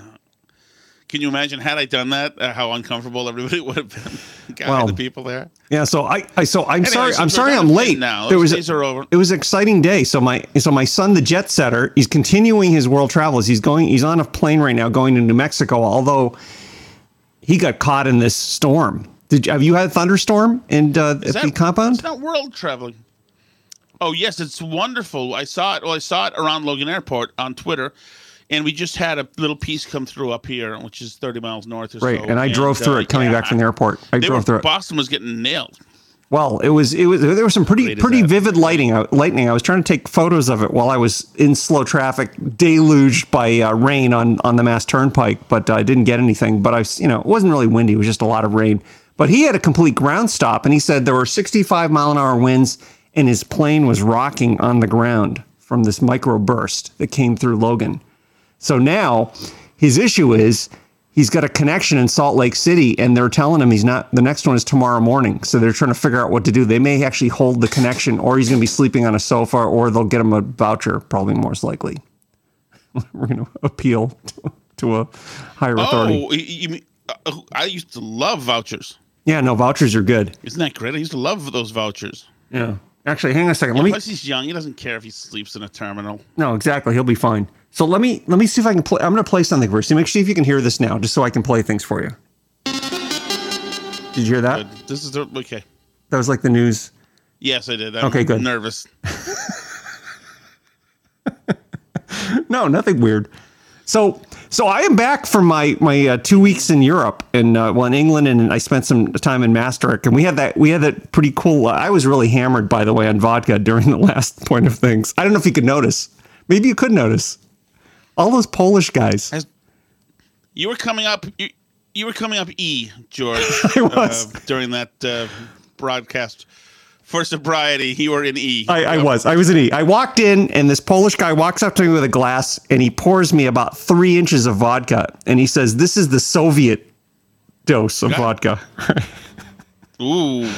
can 1.11 1.21
you 1.21 1.27
imagine 1.27 1.59
had 1.59 1.77
I 1.77 1.85
done 1.85 2.09
that, 2.09 2.41
uh, 2.41 2.53
how 2.53 2.71
uncomfortable 2.71 3.29
everybody 3.29 3.59
would 3.61 3.75
have 3.77 3.89
been? 3.89 4.17
God, 4.55 4.69
Well, 4.69 4.87
the 4.87 4.93
people 4.93 5.23
there. 5.23 5.49
Yeah, 5.69 5.83
so 5.83 6.05
I, 6.05 6.25
I 6.35 6.43
so 6.45 6.63
I'm 6.65 6.77
Anyway, 6.77 6.89
sorry 6.89 7.13
so 7.13 7.21
I'm 7.21 7.29
sorry 7.29 7.53
I'm 7.53 7.69
late. 7.69 7.99
now. 7.99 8.27
There 8.29 8.39
was 8.39 8.51
days 8.51 8.69
are 8.69 8.83
over. 8.83 9.05
It 9.11 9.15
was 9.17 9.31
an 9.31 9.37
exciting 9.37 9.81
day. 9.81 10.03
So 10.03 10.19
my 10.19 10.43
so 10.57 10.71
my 10.71 10.83
son, 10.85 11.13
the 11.13 11.21
jet 11.21 11.51
setter, 11.51 11.91
he's 11.95 12.07
continuing 12.07 12.71
his 12.71 12.87
world 12.89 13.09
travels. 13.11 13.45
He's 13.45 13.59
going. 13.59 13.87
He's 13.87 14.03
on 14.03 14.19
a 14.19 14.25
plane 14.25 14.59
right 14.59 14.75
now 14.75 14.89
going 14.89 15.15
to 15.15 15.21
New 15.21 15.33
Mexico. 15.33 15.83
Although 15.83 16.35
he 17.41 17.57
got 17.57 17.79
caught 17.79 18.07
in 18.07 18.19
this 18.19 18.35
storm. 18.35 19.07
Did 19.29 19.45
you, 19.45 19.51
have 19.53 19.63
you 19.63 19.73
had 19.75 19.87
a 19.87 19.89
thunderstorm 19.89 20.63
in 20.69 20.97
uh, 20.97 21.11
at 21.11 21.23
Is 21.23 21.33
the 21.33 21.39
that- 21.41 21.55
compound? 21.55 21.95
It's 21.95 22.03
not 22.03 22.19
world 22.19 22.53
traveling. 22.53 22.95
Oh 24.01 24.11
yes, 24.13 24.39
it's 24.39 24.61
wonderful. 24.61 25.33
I 25.35 25.43
saw 25.45 25.75
it. 25.77 25.83
Well, 25.83 25.93
I 25.93 25.99
saw 25.99 26.27
it 26.27 26.33
around 26.37 26.65
Logan 26.65 26.89
Airport 26.89 27.31
on 27.37 27.53
Twitter, 27.55 27.93
and 28.51 28.63
we 28.63 28.71
just 28.71 28.97
had 28.97 29.17
a 29.17 29.27
little 29.37 29.55
piece 29.55 29.85
come 29.85 30.05
through 30.05 30.31
up 30.31 30.45
here, 30.45 30.77
which 30.77 31.01
is 31.01 31.15
thirty 31.15 31.39
miles 31.39 31.65
north 31.65 31.95
or 31.95 31.99
Right, 31.99 32.19
so. 32.19 32.25
and 32.25 32.39
I 32.39 32.49
drove 32.49 32.77
through 32.77 32.97
uh, 32.97 32.99
it 32.99 33.09
coming 33.09 33.31
yeah, 33.31 33.39
back 33.39 33.47
from 33.47 33.57
the 33.57 33.63
airport. 33.63 33.99
I 34.13 34.19
drove 34.19 34.39
were, 34.39 34.43
through 34.43 34.57
it. 34.57 34.63
Boston 34.63 34.97
was 34.97 35.09
getting 35.09 35.41
nailed. 35.41 35.79
Well, 36.29 36.59
it 36.59 36.69
was 36.69 36.93
it 36.93 37.07
was 37.07 37.21
there 37.21 37.43
was 37.43 37.53
some 37.53 37.65
pretty 37.65 37.95
pretty 37.95 38.21
vivid 38.21 38.55
lighting 38.55 38.91
out 38.91 39.11
lightning. 39.11 39.49
I 39.49 39.53
was 39.53 39.61
trying 39.61 39.83
to 39.83 39.93
take 39.93 40.07
photos 40.07 40.47
of 40.47 40.63
it 40.63 40.71
while 40.71 40.89
I 40.89 40.95
was 40.95 41.27
in 41.35 41.55
slow 41.55 41.83
traffic, 41.83 42.33
deluged 42.55 43.29
by 43.31 43.59
uh, 43.59 43.73
rain 43.73 44.13
on 44.13 44.39
on 44.45 44.55
the 44.55 44.63
Mass 44.63 44.85
Turnpike, 44.85 45.49
but 45.49 45.69
I 45.69 45.83
didn't 45.83 46.05
get 46.05 46.19
anything. 46.19 46.61
But 46.61 46.73
I, 46.73 46.79
was- 46.79 47.01
you 47.01 47.07
know, 47.07 47.19
it 47.19 47.25
wasn't 47.25 47.51
really 47.51 47.67
windy; 47.67 47.93
it 47.93 47.97
was 47.97 48.07
just 48.07 48.21
a 48.21 48.25
lot 48.25 48.45
of 48.45 48.53
rain. 48.53 48.81
But 49.17 49.29
he 49.29 49.41
had 49.43 49.55
a 49.55 49.59
complete 49.59 49.93
ground 49.93 50.29
stop, 50.31 50.65
and 50.65 50.73
he 50.73 50.79
said 50.79 51.05
there 51.05 51.13
were 51.13 51.25
65 51.25 51.91
mile 51.91 52.11
an 52.11 52.17
hour 52.17 52.37
winds, 52.37 52.77
and 53.13 53.27
his 53.27 53.43
plane 53.43 53.85
was 53.85 54.01
rocking 54.01 54.59
on 54.61 54.79
the 54.79 54.87
ground 54.87 55.43
from 55.59 55.83
this 55.83 55.99
microburst 55.99 56.95
that 56.97 57.07
came 57.11 57.35
through 57.35 57.57
Logan. 57.57 58.01
So 58.61 58.77
now 58.77 59.33
his 59.75 59.97
issue 59.97 60.33
is 60.33 60.69
he's 61.11 61.31
got 61.31 61.43
a 61.43 61.49
connection 61.49 61.97
in 61.97 62.07
Salt 62.07 62.37
Lake 62.37 62.55
City 62.55 62.97
and 62.99 63.17
they're 63.17 63.27
telling 63.27 63.59
him 63.59 63.71
he's 63.71 63.83
not 63.83 64.13
the 64.13 64.21
next 64.21 64.45
one 64.45 64.55
is 64.55 64.63
tomorrow 64.63 64.99
morning. 64.99 65.43
So 65.43 65.57
they're 65.57 65.73
trying 65.73 65.93
to 65.93 65.99
figure 65.99 66.21
out 66.21 66.29
what 66.29 66.45
to 66.45 66.51
do. 66.51 66.63
They 66.63 66.79
may 66.79 67.03
actually 67.03 67.29
hold 67.29 67.59
the 67.59 67.67
connection 67.67 68.19
or 68.19 68.37
he's 68.37 68.49
going 68.49 68.59
to 68.59 68.61
be 68.61 68.67
sleeping 68.67 69.05
on 69.05 69.15
a 69.15 69.19
sofa 69.19 69.57
or 69.57 69.89
they'll 69.89 70.03
get 70.03 70.21
him 70.21 70.31
a 70.31 70.41
voucher 70.41 70.99
probably 70.99 71.33
most 71.33 71.63
likely. 71.63 71.97
We're 73.13 73.27
going 73.27 73.45
to 73.45 73.51
appeal 73.63 74.09
to, 74.27 74.51
to 74.77 74.95
a 74.97 75.07
higher 75.55 75.75
authority. 75.75 76.25
Oh, 76.29 76.31
you, 76.31 76.43
you 76.43 76.69
mean, 76.69 76.85
uh, 77.25 77.41
I 77.53 77.65
used 77.65 77.91
to 77.93 77.99
love 77.99 78.41
vouchers. 78.41 78.99
Yeah, 79.25 79.41
no, 79.41 79.55
vouchers 79.55 79.95
are 79.95 80.03
good. 80.03 80.37
Isn't 80.43 80.59
that 80.59 80.75
great? 80.75 80.93
I 80.93 80.99
used 80.99 81.11
to 81.11 81.17
love 81.17 81.51
those 81.51 81.71
vouchers. 81.71 82.27
Yeah. 82.51 82.75
Actually, 83.07 83.33
hang 83.33 83.45
on 83.45 83.51
a 83.51 83.55
second. 83.55 83.75
Let 83.75 83.85
me 83.85 83.91
Plus, 83.91 84.05
he's 84.05 84.27
young. 84.27 84.43
He 84.43 84.53
doesn't 84.53 84.77
care 84.77 84.97
if 84.97 85.03
he 85.03 85.09
sleeps 85.09 85.55
in 85.55 85.63
a 85.63 85.69
terminal. 85.69 86.21
No, 86.37 86.53
exactly. 86.53 86.93
He'll 86.93 87.03
be 87.03 87.15
fine. 87.15 87.47
So 87.71 87.85
let 87.85 88.01
me 88.01 88.23
let 88.27 88.37
me 88.37 88.47
see 88.47 88.61
if 88.61 88.67
I 88.67 88.73
can 88.73 88.83
play. 88.83 88.99
I'm 89.01 89.13
going 89.13 89.23
to 89.23 89.29
play 89.29 89.43
something 89.43 89.69
for 89.69 89.81
you. 89.81 89.95
Make 89.95 90.07
sure 90.07 90.21
if 90.21 90.27
you 90.27 90.35
can 90.35 90.43
hear 90.43 90.61
this 90.61 90.79
now, 90.79 90.99
just 90.99 91.13
so 91.13 91.23
I 91.23 91.29
can 91.29 91.41
play 91.41 91.61
things 91.61 91.83
for 91.83 92.01
you. 92.01 92.09
Did 92.65 94.17
you 94.17 94.25
hear 94.25 94.41
that? 94.41 94.67
But 94.67 94.87
this 94.87 95.03
is 95.03 95.11
the, 95.11 95.27
okay. 95.37 95.63
That 96.09 96.17
was 96.17 96.27
like 96.27 96.41
the 96.41 96.49
news. 96.49 96.91
Yes, 97.39 97.69
I 97.69 97.77
did. 97.77 97.95
I'm 97.95 98.05
Okay, 98.05 98.23
good. 98.23 98.41
Nervous. 98.41 98.85
No, 102.49 102.67
nothing 102.67 102.99
weird. 102.99 103.29
So 103.85 104.21
so 104.49 104.67
I 104.67 104.81
am 104.81 104.97
back 104.97 105.25
from 105.25 105.45
my 105.45 105.77
my 105.79 106.07
uh, 106.07 106.17
two 106.17 106.39
weeks 106.39 106.69
in 106.69 106.81
Europe 106.81 107.23
and 107.33 107.55
uh, 107.55 107.71
well 107.73 107.85
in 107.85 107.93
England 107.93 108.27
and 108.27 108.51
I 108.51 108.57
spent 108.57 108.85
some 108.85 109.13
time 109.13 109.41
in 109.43 109.53
Maastricht 109.53 110.05
and 110.05 110.13
we 110.13 110.23
had 110.23 110.35
that 110.35 110.57
we 110.57 110.69
had 110.69 110.81
that 110.81 111.11
pretty 111.13 111.31
cool. 111.35 111.67
Uh, 111.67 111.71
I 111.71 111.89
was 111.89 112.05
really 112.05 112.27
hammered 112.27 112.67
by 112.67 112.83
the 112.83 112.93
way 112.93 113.07
on 113.07 113.19
vodka 113.21 113.57
during 113.57 113.89
the 113.89 113.97
last 114.11 114.45
point 114.45 114.67
of 114.67 114.77
things. 114.77 115.13
I 115.17 115.23
don't 115.23 115.31
know 115.31 115.39
if 115.39 115.45
you 115.45 115.53
could 115.53 115.63
notice. 115.63 116.09
Maybe 116.49 116.67
you 116.67 116.75
could 116.75 116.91
notice. 116.91 117.37
All 118.17 118.31
those 118.31 118.47
Polish 118.47 118.89
guys. 118.89 119.31
As- 119.33 119.47
You 120.53 120.69
were 120.69 120.75
coming 120.75 121.05
up. 121.05 121.25
You, 121.37 121.49
you 121.93 122.05
were 122.05 122.13
coming 122.13 122.39
up 122.39 122.49
E, 122.57 122.89
George. 123.09 123.39
I 123.75 123.81
was. 123.81 124.33
uh, 124.35 124.39
during 124.45 124.71
that 124.71 124.91
uh, 125.03 125.27
broadcast. 125.77 126.45
For 127.03 127.25
sobriety, 127.25 127.87
you 127.97 128.11
were 128.11 128.23
in 128.23 128.37
E. 128.37 128.65
I, 128.69 128.85
I 128.85 128.97
was. 129.03 129.25
I 129.25 129.35
was 129.35 129.49
in 129.49 129.57
E. 129.57 129.71
I 129.73 129.83
walked 129.83 130.17
in, 130.19 130.49
and 130.51 130.69
this 130.69 130.79
Polish 130.79 131.15
guy 131.15 131.33
walks 131.33 131.61
up 131.61 131.75
to 131.75 131.83
me 131.83 131.89
with 131.89 132.05
a 132.05 132.07
glass, 132.07 132.57
and 132.69 132.81
he 132.81 132.89
pours 132.89 133.33
me 133.33 133.47
about 133.47 133.77
three 133.77 134.17
inches 134.17 134.45
of 134.45 134.55
vodka, 134.55 135.13
and 135.25 135.37
he 135.37 135.45
says, 135.45 135.75
"This 135.75 135.97
is 135.97 136.07
the 136.07 136.21
Soviet 136.21 136.89
dose 137.65 138.01
of 138.01 138.11
Yeah. 138.11 138.17
vodka." 138.17 138.59
Ooh, 140.01 140.49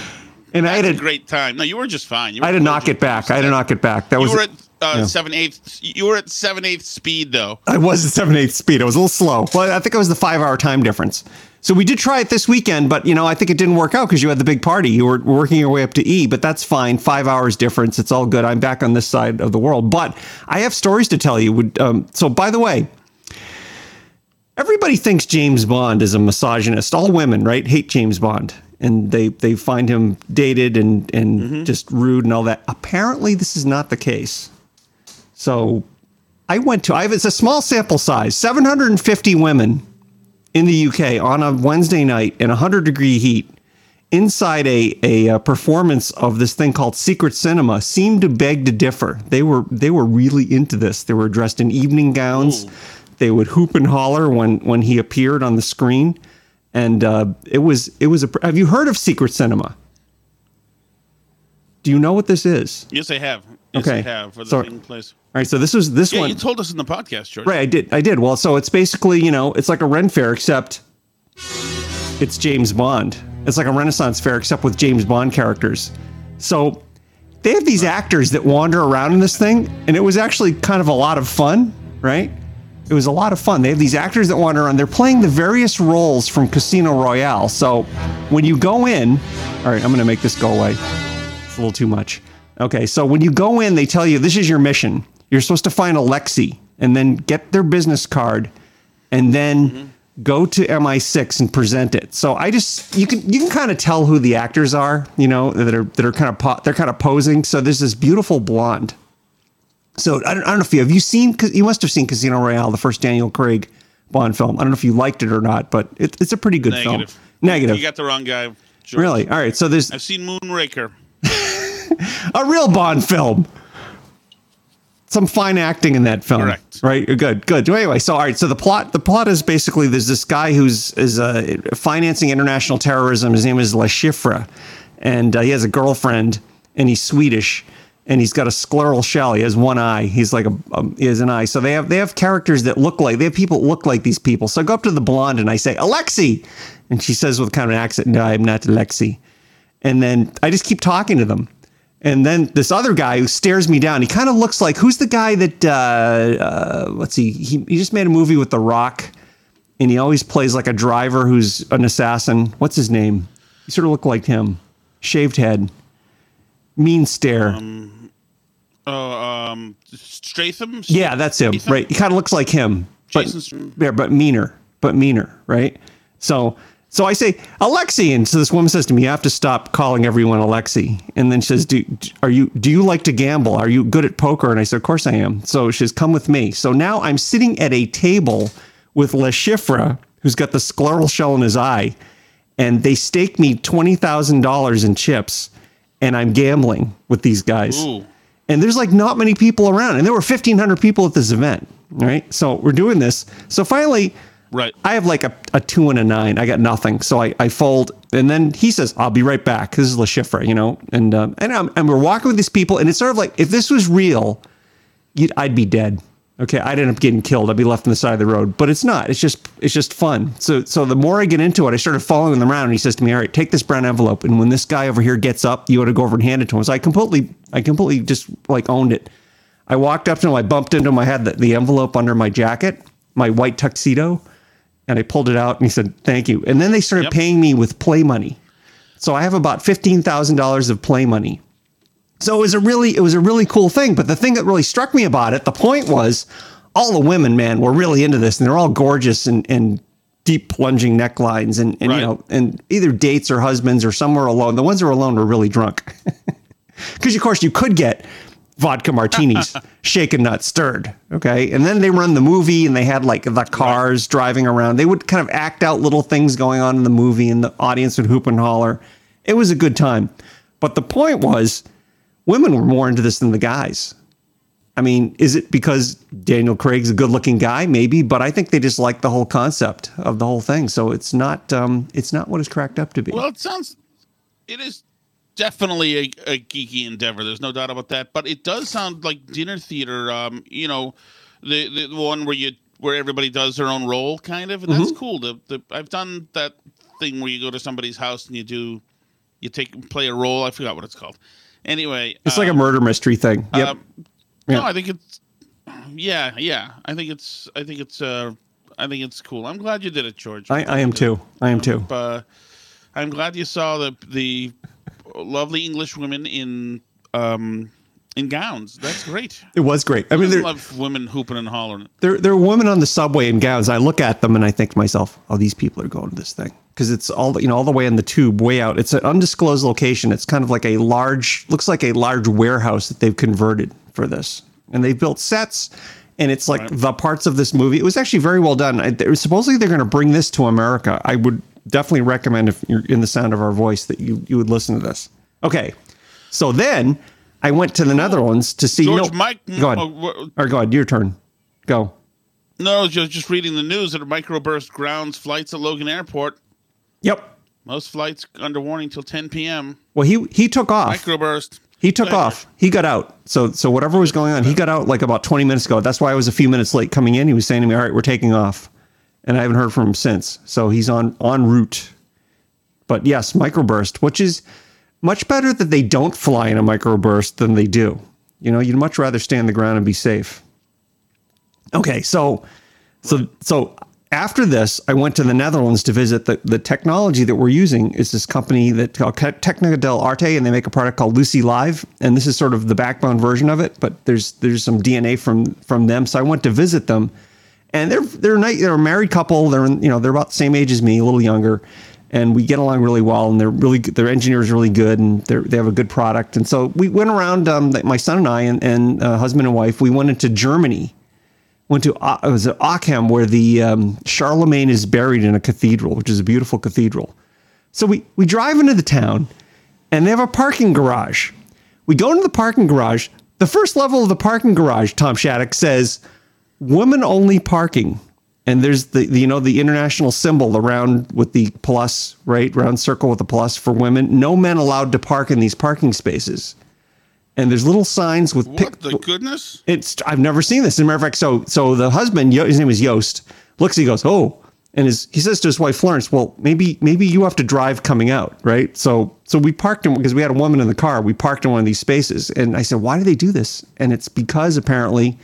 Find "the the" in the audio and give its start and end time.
231.25-231.55, 291.41-291.95, 295.19-295.61, 313.77-314.51, 386.25-386.59, 428.87-429.21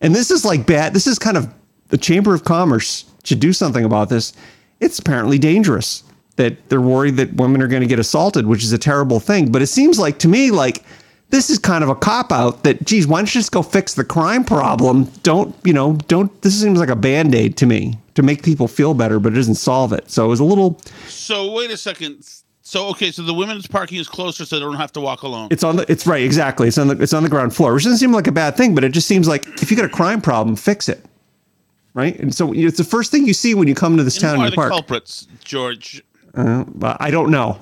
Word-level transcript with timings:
and 0.00 0.14
this 0.14 0.30
is 0.30 0.44
like 0.44 0.66
bad. 0.66 0.94
This 0.94 1.06
is 1.06 1.18
kind 1.18 1.36
of 1.36 1.52
the 1.88 1.98
Chamber 1.98 2.34
of 2.34 2.44
Commerce 2.44 3.04
should 3.24 3.40
do 3.40 3.52
something 3.52 3.84
about 3.84 4.08
this. 4.08 4.32
It's 4.80 4.98
apparently 4.98 5.38
dangerous 5.38 6.04
that 6.36 6.68
they're 6.70 6.80
worried 6.80 7.16
that 7.16 7.34
women 7.34 7.60
are 7.60 7.68
going 7.68 7.82
to 7.82 7.88
get 7.88 7.98
assaulted, 7.98 8.46
which 8.46 8.64
is 8.64 8.72
a 8.72 8.78
terrible 8.78 9.20
thing. 9.20 9.52
But 9.52 9.60
it 9.60 9.66
seems 9.66 9.98
like 9.98 10.18
to 10.20 10.28
me 10.28 10.50
like 10.50 10.84
this 11.28 11.48
is 11.50 11.58
kind 11.58 11.84
of 11.84 11.90
a 11.90 11.94
cop 11.94 12.32
out 12.32 12.64
that 12.64 12.84
geez 12.84 13.06
why 13.06 13.18
don't 13.18 13.32
you 13.34 13.40
just 13.40 13.52
go 13.52 13.62
fix 13.62 13.94
the 13.94 14.04
crime 14.04 14.44
problem 14.44 15.04
don't 15.22 15.54
you 15.64 15.72
know 15.72 15.94
don't 16.08 16.42
this 16.42 16.60
seems 16.60 16.78
like 16.78 16.88
a 16.88 16.96
band-aid 16.96 17.56
to 17.56 17.66
me 17.66 17.96
to 18.14 18.22
make 18.22 18.42
people 18.42 18.66
feel 18.66 18.94
better 18.94 19.20
but 19.20 19.32
it 19.32 19.36
doesn't 19.36 19.54
solve 19.54 19.92
it 19.92 20.10
so 20.10 20.24
it 20.24 20.28
was 20.28 20.40
a 20.40 20.44
little 20.44 20.80
So 21.08 21.52
wait 21.52 21.70
a 21.70 21.76
second. 21.76 22.28
So 22.70 22.86
okay, 22.90 23.10
so 23.10 23.22
the 23.22 23.34
women's 23.34 23.66
parking 23.66 23.98
is 23.98 24.06
closer, 24.06 24.44
so 24.44 24.54
they 24.54 24.60
don't 24.64 24.76
have 24.76 24.92
to 24.92 25.00
walk 25.00 25.22
alone. 25.22 25.48
it's 25.50 25.64
on 25.64 25.74
the 25.74 25.90
it's 25.90 26.06
right 26.06 26.22
exactly 26.22 26.68
it's 26.68 26.78
on 26.78 26.86
the 26.86 27.02
it's 27.02 27.12
on 27.12 27.24
the 27.24 27.28
ground 27.28 27.52
floor 27.52 27.74
which 27.74 27.82
doesn't 27.82 27.98
seem 27.98 28.12
like 28.12 28.28
a 28.28 28.32
bad 28.32 28.56
thing 28.56 28.76
but 28.76 28.84
it 28.84 28.90
just 28.92 29.08
seems 29.08 29.26
like 29.26 29.44
if 29.60 29.72
you 29.72 29.76
got 29.76 29.86
a 29.86 29.88
crime 29.88 30.20
problem 30.20 30.54
fix 30.54 30.88
it 30.88 31.04
right 31.94 32.16
and 32.20 32.32
so 32.32 32.52
it's 32.54 32.78
the 32.78 32.84
first 32.84 33.10
thing 33.10 33.26
you 33.26 33.34
see 33.34 33.54
when 33.56 33.66
you 33.66 33.74
come 33.74 33.96
to 33.96 34.04
this 34.04 34.14
And 34.18 34.22
town 34.22 34.36
who 34.38 34.42
are 34.44 34.50
the 34.50 34.56
park 34.56 34.70
culprits, 34.70 35.26
George? 35.42 36.00
But 36.32 36.96
i 37.00 37.10
don't 37.10 37.32
know 37.32 37.58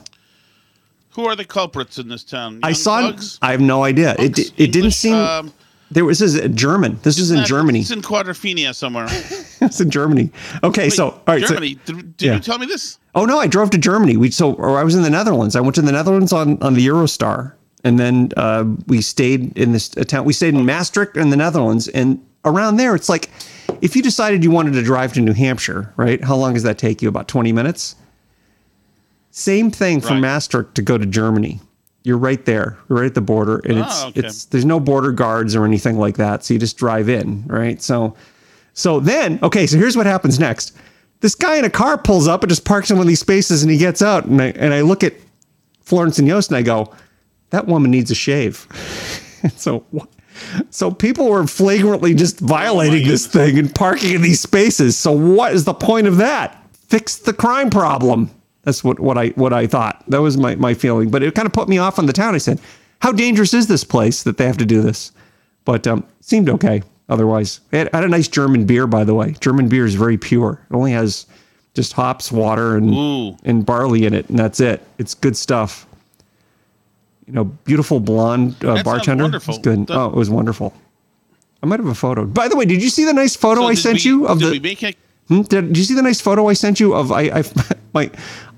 Who 1.12 1.24
are 1.24 1.34
the 1.36 1.46
culprits 1.46 1.96
in 1.98 2.08
this 2.08 2.22
town? 2.22 2.60
i 2.62 2.72
saw 2.74 3.00
thugs? 3.00 3.38
i 3.40 3.50
have 3.50 3.62
no 3.62 3.84
idea 3.84 4.14
it, 4.18 4.38
it 4.60 4.72
didn't 4.72 4.90
seem 4.90 5.14
um, 5.14 5.50
there 5.90 6.04
was 6.04 6.18
this 6.18 6.34
is 6.34 6.54
german 6.54 6.98
this 7.02 7.18
is 7.18 7.30
in 7.30 7.46
germany 7.46 7.80
It's 7.80 7.90
in 7.90 8.02
Quadrophenia 8.02 8.74
somewhere. 8.74 9.08
it's 9.66 9.80
in 9.80 9.90
germany 9.90 10.30
okay 10.62 10.88
so 10.90 11.08
all 11.10 11.22
right 11.26 11.42
so- 11.42 11.54
Germany. 11.54 11.74
did 11.84 12.16
did 12.16 12.26
yeah. 12.26 12.34
you 12.34 12.40
tell 12.40 12.58
me 12.58 12.66
this? 12.66 12.98
Oh 13.14 13.24
no, 13.24 13.38
I 13.38 13.48
drove 13.48 13.70
to 13.70 13.78
Germany. 13.78 14.16
We 14.16 14.30
so 14.30 14.52
or 14.54 14.78
I 14.78 14.84
was 14.84 14.94
in 14.94 15.02
the 15.02 15.10
Netherlands. 15.10 15.56
I 15.56 15.60
went 15.60 15.74
to 15.74 15.82
the 15.82 15.90
Netherlands 15.90 16.32
on 16.32 16.62
on 16.62 16.74
the 16.74 16.86
Eurostar, 16.86 17.54
and 17.82 17.98
then 17.98 18.30
uh, 18.36 18.64
we 18.86 19.02
stayed 19.02 19.56
in 19.58 19.72
this 19.72 19.88
town. 19.88 20.24
We 20.24 20.32
stayed 20.32 20.54
in 20.54 20.64
Maastricht 20.64 21.16
in 21.16 21.30
the 21.30 21.36
Netherlands, 21.36 21.88
and 21.88 22.24
around 22.44 22.76
there, 22.76 22.94
it's 22.94 23.08
like 23.08 23.28
if 23.82 23.96
you 23.96 24.02
decided 24.02 24.44
you 24.44 24.52
wanted 24.52 24.74
to 24.74 24.82
drive 24.82 25.14
to 25.14 25.20
New 25.20 25.32
Hampshire, 25.32 25.92
right? 25.96 26.22
How 26.22 26.36
long 26.36 26.54
does 26.54 26.62
that 26.62 26.78
take 26.78 27.02
you? 27.02 27.08
About 27.08 27.26
twenty 27.26 27.50
minutes. 27.50 27.96
Same 29.30 29.70
thing 29.70 30.00
from 30.00 30.14
Right. 30.14 30.20
Maastricht 30.22 30.74
to 30.76 30.82
go 30.82 30.98
to 30.98 31.06
Germany. 31.06 31.60
You're 32.04 32.18
right 32.18 32.44
there. 32.44 32.78
You're 32.88 32.98
right 33.00 33.06
at 33.06 33.14
the 33.14 33.20
border, 33.20 33.58
and 33.64 33.78
it's 33.78 34.02
Ah, 34.02 34.08
okay. 34.08 34.20
it's 34.20 34.44
there's 34.46 34.64
no 34.64 34.78
border 34.80 35.10
guards 35.12 35.56
or 35.56 35.64
anything 35.64 35.98
like 35.98 36.16
that. 36.18 36.44
So 36.44 36.54
you 36.54 36.60
just 36.60 36.76
drive 36.76 37.08
in, 37.08 37.44
right? 37.46 37.82
So 37.82 38.14
so 38.78 39.00
then, 39.00 39.40
okay, 39.42 39.66
so 39.66 39.76
here's 39.76 39.96
what 39.96 40.06
happens 40.06 40.38
next. 40.38 40.76
This 41.18 41.34
guy 41.34 41.56
in 41.56 41.64
a 41.64 41.70
car 41.70 41.98
pulls 41.98 42.28
up 42.28 42.44
and 42.44 42.48
just 42.48 42.64
parks 42.64 42.92
in 42.92 42.96
one 42.96 43.06
of 43.06 43.08
these 43.08 43.18
spaces 43.18 43.64
and 43.64 43.72
he 43.72 43.76
gets 43.76 44.02
out. 44.02 44.26
And 44.26 44.40
I, 44.40 44.46
and 44.50 44.72
I 44.72 44.82
look 44.82 45.02
at 45.02 45.14
Florence 45.80 46.20
and 46.20 46.28
Yost 46.28 46.50
and 46.50 46.56
I 46.56 46.62
go, 46.62 46.94
that 47.50 47.66
woman 47.66 47.90
needs 47.90 48.10
a 48.10 48.14
shave. 48.14 48.66
So, 49.56 49.84
so 50.70 50.90
people 50.90 51.28
were 51.28 51.46
flagrantly 51.46 52.12
just 52.12 52.40
violating 52.40 53.06
this 53.06 53.24
thing 53.24 53.56
and 53.56 53.72
parking 53.72 54.16
in 54.16 54.20
these 54.20 54.40
spaces. 54.40 54.96
So 54.96 55.12
what 55.12 55.52
is 55.52 55.64
the 55.64 55.74
point 55.74 56.08
of 56.08 56.16
that? 56.16 56.60
Fix 56.72 57.18
the 57.18 57.32
crime 57.32 57.70
problem. 57.70 58.28
That's 58.64 58.82
what, 58.82 58.98
what 58.98 59.16
I 59.16 59.28
what 59.28 59.52
I 59.52 59.68
thought. 59.68 60.02
That 60.08 60.20
was 60.20 60.36
my, 60.36 60.56
my 60.56 60.74
feeling. 60.74 61.08
But 61.08 61.22
it 61.22 61.36
kind 61.36 61.46
of 61.46 61.52
put 61.52 61.68
me 61.68 61.78
off 61.78 62.00
on 62.00 62.06
the 62.06 62.12
town. 62.12 62.34
I 62.34 62.38
said, 62.38 62.60
how 63.00 63.12
dangerous 63.12 63.54
is 63.54 63.68
this 63.68 63.84
place 63.84 64.24
that 64.24 64.38
they 64.38 64.46
have 64.46 64.58
to 64.58 64.66
do 64.66 64.82
this? 64.82 65.12
But 65.64 65.86
um, 65.86 66.04
seemed 66.20 66.48
okay 66.48 66.82
otherwise. 67.08 67.60
I 67.72 67.76
had, 67.78 67.90
I 67.92 67.96
had 67.98 68.04
a 68.04 68.08
nice 68.08 68.28
German 68.28 68.64
beer, 68.66 68.86
by 68.86 69.04
the 69.04 69.14
way. 69.14 69.34
German 69.40 69.68
beer 69.68 69.84
is 69.86 69.94
very 69.94 70.18
pure. 70.18 70.60
It 70.70 70.74
only 70.74 70.92
has 70.92 71.26
just 71.74 71.92
hops, 71.92 72.30
water, 72.32 72.76
and 72.76 72.92
Ooh. 72.94 73.36
and 73.44 73.64
barley 73.64 74.04
in 74.06 74.14
it, 74.14 74.28
and 74.28 74.38
that's 74.38 74.60
it. 74.60 74.82
It's 74.98 75.14
good 75.14 75.36
stuff. 75.36 75.86
You 77.26 77.34
know, 77.34 77.44
beautiful 77.44 78.00
blonde 78.00 78.56
uh, 78.64 78.82
bartender. 78.82 79.24
wonderful. 79.24 79.54
It's 79.54 79.62
good. 79.62 79.86
That- 79.86 79.96
oh, 79.98 80.06
it 80.06 80.14
was 80.14 80.30
wonderful. 80.30 80.72
I 81.62 81.66
might 81.66 81.80
have 81.80 81.88
a 81.88 81.94
photo. 81.94 82.24
By 82.24 82.48
the 82.48 82.56
way, 82.56 82.64
did 82.64 82.82
you 82.82 82.88
see 82.88 83.04
the 83.04 83.12
nice 83.12 83.34
photo 83.36 83.62
So 83.62 83.66
I 83.68 83.74
sent 83.74 83.96
we- 84.04 84.10
you 84.10 84.26
of 84.26 84.38
did 84.38 84.46
the? 84.48 84.50
we 84.52 84.60
make 84.60 84.82
it? 84.82 84.96
Hmm? 85.28 85.42
Did, 85.42 85.68
did 85.68 85.78
you 85.78 85.84
see 85.84 85.94
the 85.94 86.02
nice 86.02 86.20
photo 86.20 86.48
I 86.48 86.54
sent 86.54 86.80
you 86.80 86.94
of 86.94 87.12
I, 87.12 87.22
I 87.40 87.44
my 87.94 88.10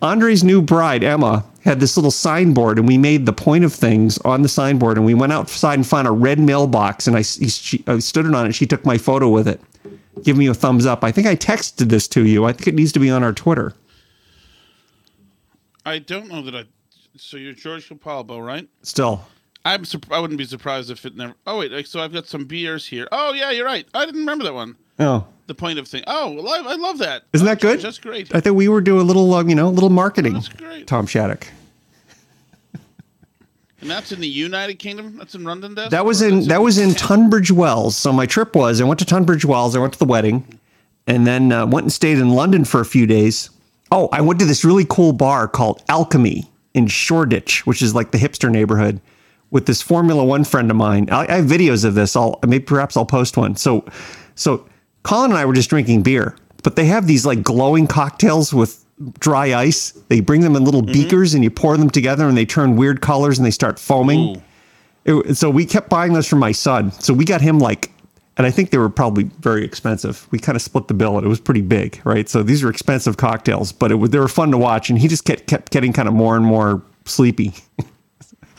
Andre's 0.03 0.43
new 0.43 0.63
bride 0.63 1.05
Emma 1.05 1.45
had 1.63 1.81
this 1.81 1.97
little 1.97 2.11
signboard 2.11 2.79
and 2.79 2.89
we 2.89 2.97
made 2.97 3.27
the 3.27 3.33
point 3.33 3.65
of 3.65 3.75
things 3.75 4.19
on 4.19 4.43
the 4.43 4.49
signboard 4.49 4.97
and 4.97 5.05
we 5.05 5.15
went 5.15 5.33
outside 5.33 5.75
and 5.75 5.87
found 5.87 6.09
a 6.09 6.11
red 6.11 6.39
mailbox 6.39 7.07
and 7.07 7.17
I, 7.17 7.23
she, 7.23 7.85
I 7.87 7.99
stood 7.99 8.27
it 8.27 8.35
on 8.35 8.47
it. 8.47 8.53
She 8.55 8.67
took 8.67 8.87
my 8.87 8.97
photo 8.97 9.29
with 9.29 9.47
it. 9.47 9.61
Give 10.23 10.37
me 10.37 10.47
a 10.47 10.55
thumbs 10.55 10.87
up. 10.87 11.05
I 11.05 11.13
think 11.13 11.27
I 11.27 11.37
texted 11.37 11.89
this 11.89 12.09
to 12.09 12.27
you. 12.27 12.45
I 12.45 12.53
think 12.53 12.69
it 12.69 12.75
needs 12.75 12.93
to 12.93 12.99
be 12.99 13.11
on 13.11 13.23
our 13.23 13.33
Twitter. 13.33 13.75
I 15.85 15.99
don't 15.99 16.29
know 16.29 16.43
that 16.43 16.55
I. 16.55 16.65
So 17.17 17.37
you're 17.37 17.53
George 17.53 17.89
Capalbo, 17.89 18.45
right? 18.45 18.69
Still, 18.83 19.27
I'm. 19.65 19.85
Surp- 19.85 20.11
I 20.13 20.19
wouldn't 20.21 20.39
be 20.39 20.45
surprised 20.45 20.91
if 20.91 21.05
it 21.05 21.17
never. 21.17 21.35
Oh 21.47 21.59
wait. 21.59 21.87
So 21.87 22.01
I've 22.01 22.13
got 22.13 22.27
some 22.27 22.45
beers 22.47 22.87
here. 22.87 23.07
Oh 23.13 23.33
yeah, 23.33 23.51
you're 23.51 23.67
right. 23.67 23.87
I 23.95 24.05
didn't 24.07 24.21
remember 24.21 24.45
that 24.45 24.55
one. 24.55 24.77
oh, 24.99 25.27
The 25.47 25.55
point 25.55 25.79
of 25.79 25.87
thing. 25.89 26.03
Oh, 26.07 26.31
well, 26.33 26.49
I, 26.49 26.73
I 26.73 26.77
love 26.77 26.99
that. 26.99 27.25
isn't 27.33 27.47
that 27.47 27.61
good? 27.61 27.81
That's 27.81 27.99
great. 27.99 28.35
I 28.35 28.41
think 28.41 28.57
we 28.57 28.69
were 28.69 28.81
doing 28.81 29.01
a 29.01 29.05
little, 29.05 29.33
uh, 29.35 29.43
you 29.45 29.55
know, 29.55 29.69
a 29.69 29.71
little 29.71 29.91
marketing. 29.91 30.33
That's 30.35 30.49
great. 30.49 30.87
Tom 30.87 31.07
Shattuck. 31.07 31.47
And 33.83 33.89
that's 33.89 34.13
in 34.13 34.21
the 34.21 34.29
United 34.29 34.75
Kingdom. 34.79 35.17
That's 35.17 35.35
in 35.35 35.43
London. 35.45 35.75
That 35.75 36.05
was 36.05 36.21
in 36.21 36.49
that 36.49 36.61
was 36.61 36.77
in 36.77 36.95
Tunbridge 36.95 37.51
Wells. 37.51 37.97
So 37.97 38.13
my 38.13 38.27
trip 38.27 38.55
was 38.55 38.79
I 38.81 38.85
went 38.85 38.99
to 39.01 39.07
Tunbridge 39.07 39.47
Wells. 39.47 39.75
I 39.75 39.79
went 39.79 39.95
to 39.95 39.99
the 39.99 40.05
wedding, 40.05 40.45
and 41.07 41.27
then 41.27 41.51
uh, 41.51 41.67
went 41.67 41.85
and 41.85 41.93
stayed 41.93 42.19
in 42.19 42.31
London 42.31 42.65
for 42.67 42.81
a 42.81 42.85
few 42.85 43.07
days. 43.07 43.49
Oh, 43.91 44.09
I 44.13 44.21
went 44.21 44.39
to 44.41 44.45
this 44.47 44.65
really 44.67 44.85
cool 44.89 45.13
bar 45.15 45.49
called 45.49 45.83
Alchemy 45.89 46.49
in 46.75 46.89
Shoreditch, 46.89 47.67
which 47.67 47.81
is 47.81 47.95
like 47.95 48.11
the 48.11 48.19
hipster 48.19 48.51
neighborhood, 48.51 49.01
with 49.51 49.67
this 49.67 49.83
Formula 49.83 50.25
One 50.25 50.45
friend 50.45 50.71
of 50.71 50.77
mine. 50.77 51.09
I, 51.11 51.27
I 51.27 51.37
have 51.37 51.47
videos 51.47 51.85
of 51.85 51.95
this. 51.95 52.17
I'll 52.17 52.39
maybe 52.47 52.65
perhaps 52.65 52.97
I'll 52.97 53.07
post 53.07 53.37
one. 53.37 53.57
So, 53.57 53.85
so 54.35 54.67
Colin 55.03 55.31
and 55.33 55.39
I 55.39 55.45
were 55.45 55.55
just 55.55 55.71
drinking 55.71 56.03
beer, 56.03 56.37
but 56.63 56.77
they 56.77 56.87
have 56.87 57.07
these 57.07 57.27
like 57.27 57.43
glowing 57.43 57.87
cocktails 57.87 58.53
with 58.53 58.85
dry 59.19 59.55
ice. 59.55 59.93
They 60.09 60.21
bring 60.21 60.43
them 60.43 60.57
in 60.57 60.65
little 60.65 60.83
mm-hmm. 60.83 60.93
beakers 60.93 61.35
and 61.35 61.43
you 61.43 61.51
pour 61.51 61.77
them 61.77 61.91
together 61.91 62.29
and 62.29 62.37
they 62.37 62.47
turn 62.47 62.77
weird 62.77 63.01
colors 63.01 63.39
and 63.39 63.47
they 63.47 63.51
start 63.51 63.79
foaming. 63.79 64.43
It, 65.05 65.37
so 65.37 65.51
we 65.51 65.65
kept 65.65 65.89
buying 65.89 66.13
those 66.13 66.27
for 66.27 66.37
my 66.37 66.53
son. 66.53 66.93
So 66.93 67.15
we 67.15 67.25
got 67.25 67.41
him 67.41 67.59
like, 67.59 67.91
and 68.37 68.47
I 68.47 68.51
think 68.51 68.71
they 68.71 68.79
were 68.79 68.91
probably 68.91 69.25
very 69.25 69.65
expensive. 69.65 70.27
We 70.31 70.39
kind 70.39 70.57
of 70.57 70.63
split 70.63 70.89
the 70.89 70.95
bill, 70.95 71.17
and 71.17 71.27
it 71.27 71.29
was 71.29 71.41
pretty 71.41 71.61
big, 71.61 72.01
right? 72.05 72.29
So 72.29 72.43
these 72.43 72.63
are 72.63 72.71
expensive 72.71 73.17
cocktails, 73.17 73.73
but 73.73 73.91
it 73.91 73.97
was, 73.97 74.11
they 74.11 74.19
were 74.19 74.29
fun 74.29 74.51
to 74.53 74.59
watch. 74.59 74.89
And 74.89 74.99
he 74.99 75.09
just 75.09 75.25
kept 75.25 75.47
kept 75.47 75.73
getting 75.73 75.93
kind 75.93 76.09
of 76.09 76.15
more 76.15 76.37
and 76.37 76.45
more 76.45 76.83
sleepy. 77.05 77.55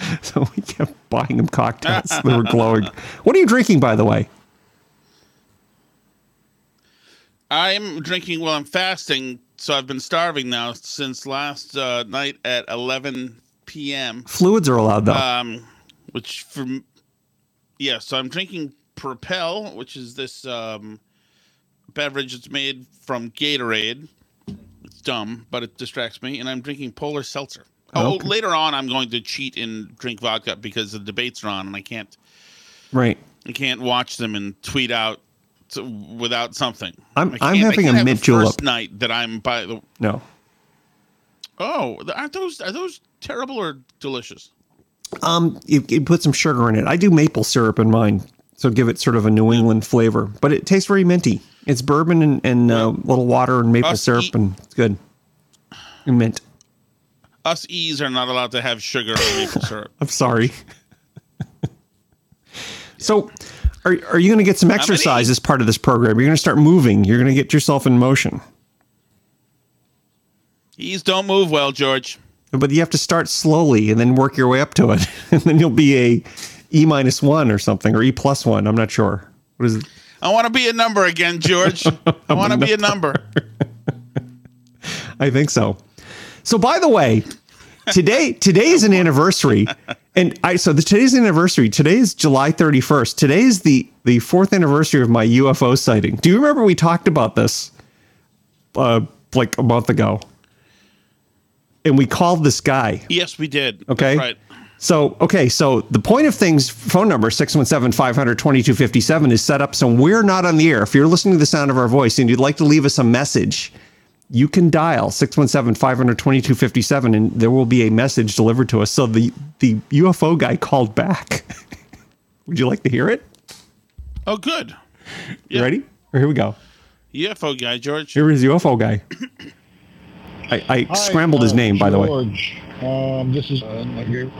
so 0.21 0.47
we 0.55 0.61
kept 0.63 0.93
buying 1.09 1.37
him 1.37 1.47
cocktails 1.47 2.11
they 2.23 2.35
were 2.35 2.43
glowing. 2.43 2.85
What 3.23 3.35
are 3.35 3.39
you 3.39 3.45
drinking, 3.45 3.79
by 3.79 3.95
the 3.95 4.05
way? 4.05 4.29
I'm 7.49 8.01
drinking 8.01 8.39
while 8.39 8.53
I'm 8.53 8.63
fasting, 8.63 9.39
so 9.57 9.73
I've 9.73 9.87
been 9.87 9.99
starving 9.99 10.49
now 10.49 10.71
since 10.71 11.25
last 11.25 11.75
uh, 11.75 12.03
night 12.03 12.37
at 12.45 12.63
11 12.69 13.41
p.m. 13.65 14.23
Fluids 14.23 14.69
are 14.69 14.77
allowed 14.77 15.05
though. 15.05 15.13
Um, 15.13 15.67
which 16.13 16.43
for 16.43 16.65
yeah, 17.77 17.99
so 17.99 18.17
I'm 18.17 18.29
drinking 18.29 18.73
Propel, 18.95 19.75
which 19.75 19.97
is 19.97 20.15
this 20.15 20.45
um, 20.45 20.99
beverage 21.93 22.33
that's 22.33 22.51
made 22.51 22.85
from 23.01 23.31
Gatorade. 23.31 24.07
It's 24.85 25.01
dumb, 25.01 25.47
but 25.51 25.63
it 25.63 25.77
distracts 25.77 26.21
me, 26.21 26.39
and 26.39 26.47
I'm 26.47 26.61
drinking 26.61 26.91
Polar 26.93 27.23
Seltzer. 27.23 27.65
Oh, 27.93 28.15
Okay. 28.15 28.27
later 28.27 28.55
on, 28.55 28.73
I'm 28.73 28.87
going 28.87 29.09
to 29.11 29.19
cheat 29.21 29.57
and 29.57 29.95
drink 29.97 30.21
vodka 30.21 30.55
because 30.55 30.91
the 30.93 30.99
debates 30.99 31.43
are 31.43 31.49
on, 31.49 31.67
and 31.67 31.75
I 31.75 31.81
can't 31.81 32.15
right. 32.93 33.17
I 33.45 33.51
can't 33.51 33.81
watch 33.81 34.17
them 34.17 34.35
and 34.35 34.61
tweet 34.63 34.91
out 34.91 35.19
to, 35.69 35.83
without 35.83 36.53
something. 36.55 36.93
I'm- 37.15 37.35
I'm 37.41 37.55
having 37.55 37.87
a 37.87 38.03
mint 38.03 38.21
julep. 38.21 38.45
First 38.47 38.61
night 38.63 38.99
that 38.99 39.11
I'm 39.11 39.39
by 39.39 39.65
the 39.65 39.81
No. 39.99 40.21
oh, 41.59 41.97
aren't 42.15 42.33
those 42.33 42.61
are 42.61 42.71
those 42.71 43.01
terrible 43.19 43.57
or 43.57 43.77
delicious? 43.99 44.51
Um, 45.23 45.59
you, 45.65 45.83
you 45.89 46.01
put 46.01 46.23
some 46.23 46.31
sugar 46.33 46.69
in 46.69 46.75
it. 46.77 46.85
I 46.87 46.95
do 46.95 47.09
maple 47.11 47.43
syrup 47.43 47.79
in 47.79 47.89
mine, 47.91 48.23
so 48.55 48.69
give 48.69 48.87
it 48.87 48.97
sort 48.99 49.15
of 49.17 49.25
a 49.25 49.31
New 49.31 49.51
England 49.51 49.85
flavor. 49.85 50.29
But 50.39 50.53
it 50.53 50.65
tastes 50.65 50.87
very 50.87 51.03
minty. 51.03 51.41
It's 51.67 51.81
bourbon 51.81 52.21
and, 52.21 52.41
and 52.45 52.71
uh, 52.71 52.89
little 52.89 53.25
water 53.27 53.59
and 53.59 53.71
maple 53.73 53.89
Us 53.91 54.01
syrup, 54.01 54.23
eat- 54.23 54.35
and 54.35 54.57
it's 54.59 54.73
good. 54.73 54.97
And 56.05 56.17
mint. 56.17 56.39
Us 57.45 57.65
E's 57.69 58.01
are 58.01 58.09
not 58.09 58.27
allowed 58.27 58.51
to 58.51 58.61
have 58.61 58.81
sugar 58.83 59.13
or 59.13 59.35
maple 59.37 59.61
syrup. 59.67 59.91
I'm 59.99 60.07
sorry. 60.07 60.51
so, 62.97 63.31
are 63.85 63.97
are 64.09 64.19
you 64.19 64.29
going 64.29 64.37
to 64.37 64.43
get 64.43 64.57
some 64.57 64.71
exercise 64.71 65.29
as 65.29 65.39
part 65.39 65.61
of 65.61 65.67
this 65.67 65.77
program? 65.77 66.19
You're 66.19 66.27
going 66.27 66.35
to 66.35 66.41
start 66.41 66.57
moving. 66.57 67.03
You're 67.03 67.17
going 67.17 67.29
to 67.29 67.33
get 67.33 67.53
yourself 67.53 67.87
in 67.87 67.97
motion. 67.97 68.41
E's 70.77 71.03
don't 71.03 71.27
move 71.27 71.51
well, 71.51 71.71
George. 71.71 72.19
But 72.51 72.71
you 72.71 72.79
have 72.79 72.89
to 72.89 72.97
start 72.97 73.29
slowly 73.29 73.91
and 73.91 73.99
then 73.99 74.15
work 74.15 74.35
your 74.35 74.47
way 74.47 74.59
up 74.59 74.73
to 74.75 74.91
it, 74.91 75.07
and 75.31 75.41
then 75.41 75.59
you'll 75.59 75.69
be 75.69 75.97
a 75.97 76.23
E 76.73 76.85
minus 76.85 77.21
one 77.21 77.51
or 77.51 77.57
something, 77.57 77.95
or 77.95 78.03
E 78.03 78.11
plus 78.11 78.45
one. 78.45 78.67
I'm 78.67 78.75
not 78.75 78.91
sure. 78.91 79.29
What 79.57 79.65
is 79.67 79.75
it? 79.75 79.85
I 80.21 80.31
want 80.31 80.45
to 80.45 80.53
be 80.53 80.69
a 80.69 80.73
number 80.73 81.05
again, 81.05 81.39
George. 81.39 81.85
I 82.29 82.33
want 82.33 82.53
to 82.53 82.57
be 82.57 82.71
a 82.73 82.77
number. 82.77 83.15
I 85.19 85.29
think 85.29 85.49
so. 85.49 85.77
So, 86.43 86.57
by 86.57 86.79
the 86.79 86.89
way, 86.89 87.23
today 87.91 88.33
today 88.33 88.69
is 88.69 88.83
an 88.83 88.93
anniversary, 88.93 89.67
and 90.15 90.37
I 90.43 90.55
so 90.55 90.73
the, 90.73 90.81
today's 90.81 91.15
anniversary. 91.15 91.69
Today 91.69 91.97
is 91.97 92.13
July 92.13 92.51
31st. 92.51 93.15
Today 93.15 93.41
is 93.41 93.61
the 93.61 93.89
the 94.03 94.19
fourth 94.19 94.53
anniversary 94.53 95.01
of 95.01 95.09
my 95.09 95.25
UFO 95.25 95.77
sighting. 95.77 96.15
Do 96.17 96.29
you 96.29 96.35
remember 96.35 96.63
we 96.63 96.75
talked 96.75 97.07
about 97.07 97.35
this 97.35 97.71
uh, 98.75 99.01
like 99.35 99.57
a 99.57 99.63
month 99.63 99.89
ago? 99.89 100.19
And 101.83 101.97
we 101.97 102.05
called 102.05 102.43
this 102.43 102.61
guy. 102.61 103.03
Yes, 103.09 103.39
we 103.39 103.47
did. 103.47 103.83
Okay. 103.89 104.15
That's 104.15 104.19
right. 104.19 104.37
So, 104.77 105.15
okay, 105.21 105.47
so 105.47 105.81
the 105.81 105.99
point 105.99 106.25
of 106.25 106.33
things 106.33 106.67
phone 106.67 107.07
number 107.07 107.29
617 107.29 107.91
500 107.91 108.39
2257 108.39 109.31
is 109.31 109.39
set 109.43 109.61
up 109.61 109.75
so 109.75 109.87
we're 109.87 110.23
not 110.23 110.43
on 110.43 110.57
the 110.57 110.71
air. 110.71 110.81
If 110.81 110.95
you're 110.95 111.05
listening 111.05 111.35
to 111.35 111.37
the 111.37 111.45
sound 111.45 111.69
of 111.69 111.77
our 111.77 111.87
voice 111.87 112.17
and 112.17 112.27
you'd 112.27 112.39
like 112.39 112.57
to 112.57 112.63
leave 112.63 112.83
us 112.83 112.97
a 112.97 113.03
message, 113.03 113.71
you 114.31 114.47
can 114.47 114.69
dial 114.69 115.11
617 115.11 115.75
500 115.75 116.17
2257 116.17 117.13
and 117.13 117.31
there 117.31 117.51
will 117.51 117.65
be 117.65 117.85
a 117.85 117.91
message 117.91 118.35
delivered 118.35 118.69
to 118.69 118.81
us. 118.81 118.89
So 118.89 119.05
the, 119.05 119.31
the 119.59 119.75
UFO 119.91 120.37
guy 120.37 120.55
called 120.55 120.95
back. 120.95 121.43
Would 122.47 122.57
you 122.57 122.67
like 122.67 122.83
to 122.83 122.89
hear 122.89 123.09
it? 123.09 123.23
Oh, 124.25 124.37
good. 124.37 124.75
You 125.49 125.59
Yeah. 125.59 125.61
ready? 125.61 125.83
Or 126.13 126.19
here 126.19 126.27
we 126.27 126.33
go. 126.33 126.55
UFO 127.13 127.59
guy, 127.59 127.77
George. 127.77 128.13
Here 128.13 128.29
is 128.31 128.43
UFO 128.43 128.79
guy. 128.79 129.03
I, 130.49 130.63
I 130.69 130.83
Hi, 130.83 130.93
scrambled 130.95 131.41
his 131.43 131.51
uh, 131.53 131.57
name, 131.57 131.77
by 131.77 131.89
the 131.89 131.99
way. 131.99 132.07
George. 132.07 132.57
Um, 132.81 133.31
this 133.31 133.51
is 133.51 133.61
uh, 133.61 133.83
Nagir 133.85 134.31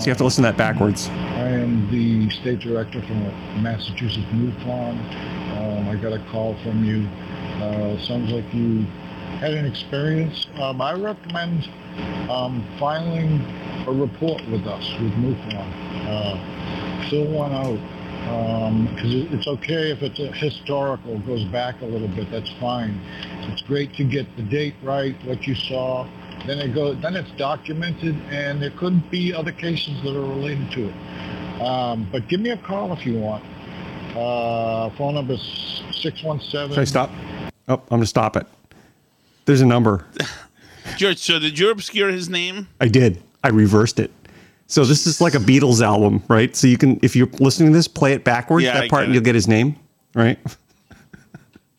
So 0.00 0.06
you 0.06 0.10
have 0.10 0.16
to 0.18 0.24
listen 0.24 0.42
to 0.42 0.50
that 0.50 0.56
backwards. 0.56 1.08
I 1.08 1.48
am 1.48 1.88
the 1.90 2.28
state 2.30 2.58
director 2.58 3.00
from 3.02 3.62
Massachusetts 3.62 4.26
MUFON. 4.32 5.35
Um, 5.96 6.00
I 6.00 6.10
got 6.10 6.12
a 6.12 6.30
call 6.30 6.56
from 6.62 6.84
you. 6.84 7.06
Uh, 7.62 7.98
sounds 8.06 8.30
like 8.30 8.52
you 8.52 8.84
had 9.40 9.54
an 9.54 9.66
experience. 9.66 10.46
Um, 10.56 10.80
I 10.80 10.92
recommend 10.92 11.68
um, 12.30 12.66
filing 12.78 13.40
a 13.86 13.92
report 13.92 14.42
with 14.50 14.66
us 14.66 14.84
with 15.00 15.12
MUFON. 15.12 15.68
Uh, 16.06 17.10
fill 17.10 17.30
one 17.30 17.52
out 17.52 17.78
because 18.96 19.14
it 19.14 19.32
it's 19.32 19.46
okay 19.46 19.92
if 19.92 20.02
it's 20.02 20.18
historical, 20.38 21.18
goes 21.20 21.44
back 21.44 21.80
a 21.82 21.86
little 21.86 22.08
bit. 22.08 22.30
That's 22.30 22.50
fine. 22.60 23.00
It's 23.52 23.62
great 23.62 23.94
to 23.94 24.04
get 24.04 24.26
the 24.36 24.42
date 24.42 24.74
right, 24.82 25.14
what 25.24 25.46
you 25.46 25.54
saw. 25.54 26.08
Then 26.46 26.58
it 26.58 26.74
goes. 26.74 27.00
Then 27.00 27.14
it's 27.14 27.30
documented, 27.32 28.16
and 28.30 28.60
there 28.60 28.72
could 28.72 29.10
be 29.10 29.32
other 29.32 29.52
cases 29.52 29.94
that 30.02 30.16
are 30.16 30.28
related 30.28 30.70
to 30.72 30.88
it. 30.88 31.62
Um, 31.62 32.08
but 32.12 32.28
give 32.28 32.40
me 32.40 32.50
a 32.50 32.58
call 32.58 32.92
if 32.92 33.06
you 33.06 33.18
want. 33.18 33.44
Uh, 34.16 34.88
phone 34.96 35.14
number 35.14 35.34
is 35.34 35.82
six 36.00 36.22
one 36.22 36.40
seven. 36.40 36.70
Should 36.70 36.80
I 36.80 36.84
stop? 36.84 37.10
Oh, 37.68 37.74
I'm 37.74 37.86
going 37.88 38.00
to 38.00 38.06
stop 38.06 38.36
it. 38.36 38.46
There's 39.44 39.60
a 39.60 39.66
number. 39.66 40.06
George, 40.96 41.18
so 41.18 41.38
did 41.38 41.58
you 41.58 41.70
obscure 41.70 42.10
his 42.10 42.28
name? 42.28 42.68
I 42.80 42.88
did. 42.88 43.22
I 43.44 43.48
reversed 43.48 44.00
it. 44.00 44.10
So 44.68 44.84
this 44.84 45.06
is 45.06 45.20
like 45.20 45.34
a 45.34 45.38
Beatles 45.38 45.82
album, 45.82 46.22
right? 46.28 46.56
So 46.56 46.66
you 46.66 46.78
can, 46.78 46.98
if 47.02 47.14
you're 47.14 47.28
listening 47.38 47.70
to 47.72 47.76
this, 47.76 47.86
play 47.86 48.12
it 48.14 48.24
backwards, 48.24 48.64
Yeah, 48.64 48.74
that 48.74 48.84
I 48.84 48.88
part, 48.88 49.04
and 49.04 49.14
you'll 49.14 49.22
get 49.22 49.34
his 49.34 49.46
name, 49.46 49.76
right? 50.14 50.38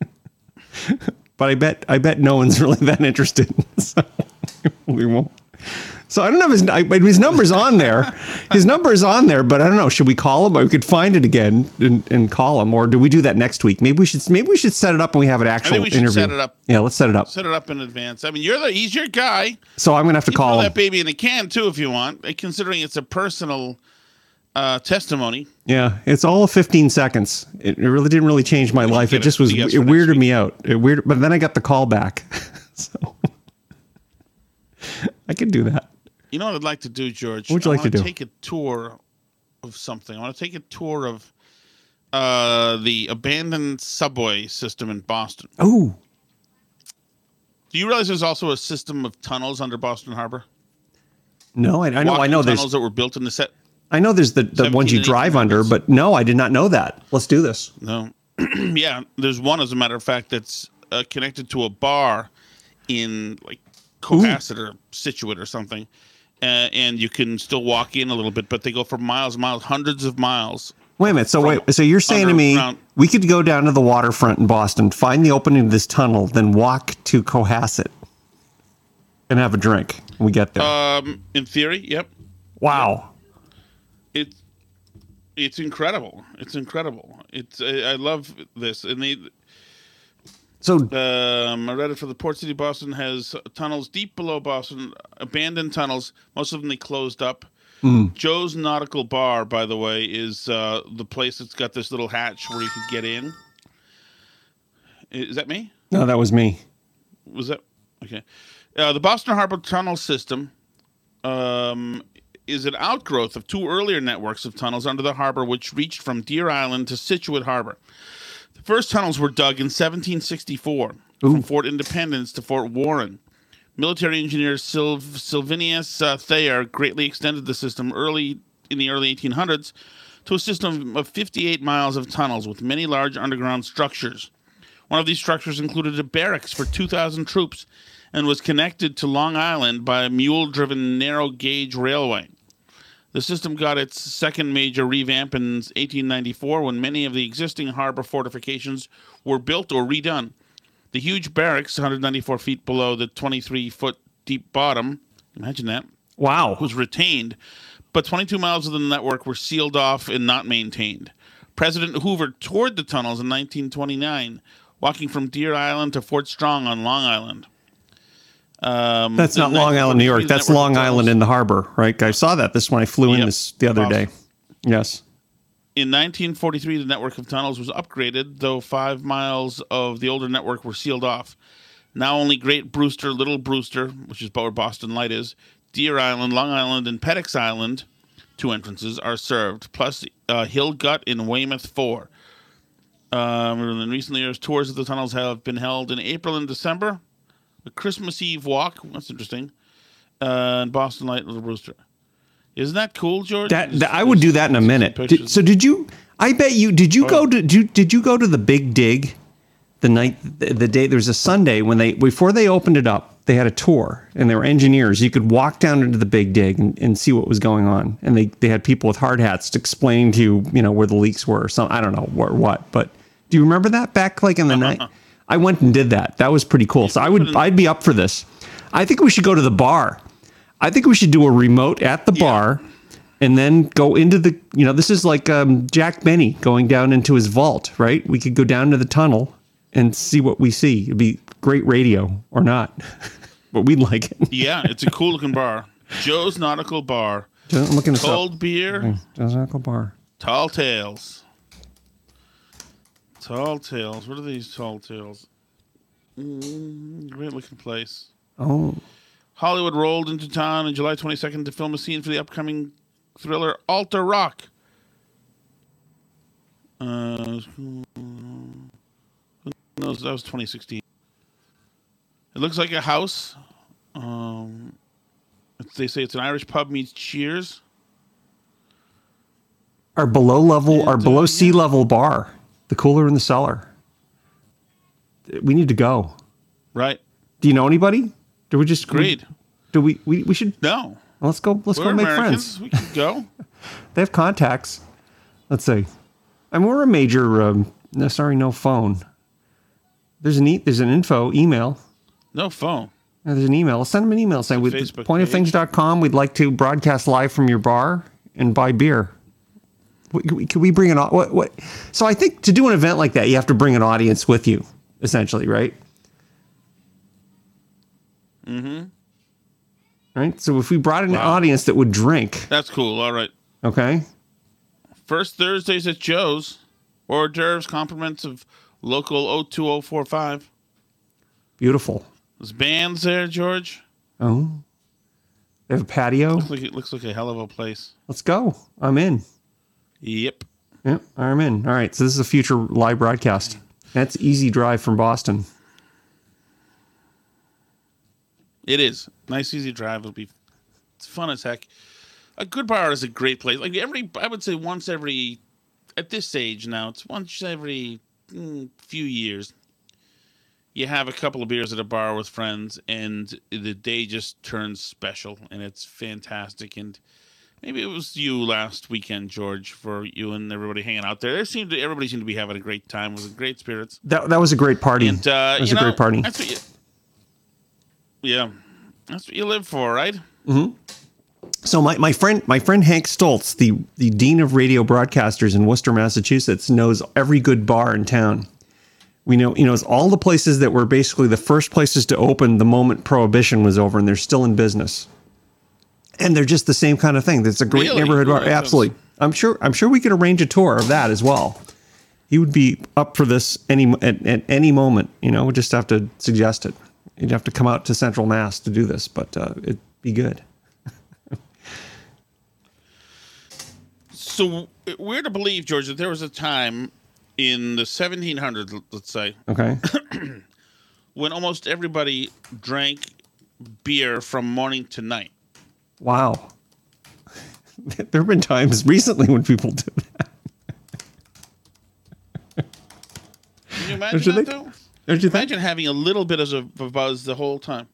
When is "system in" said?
44.46-45.00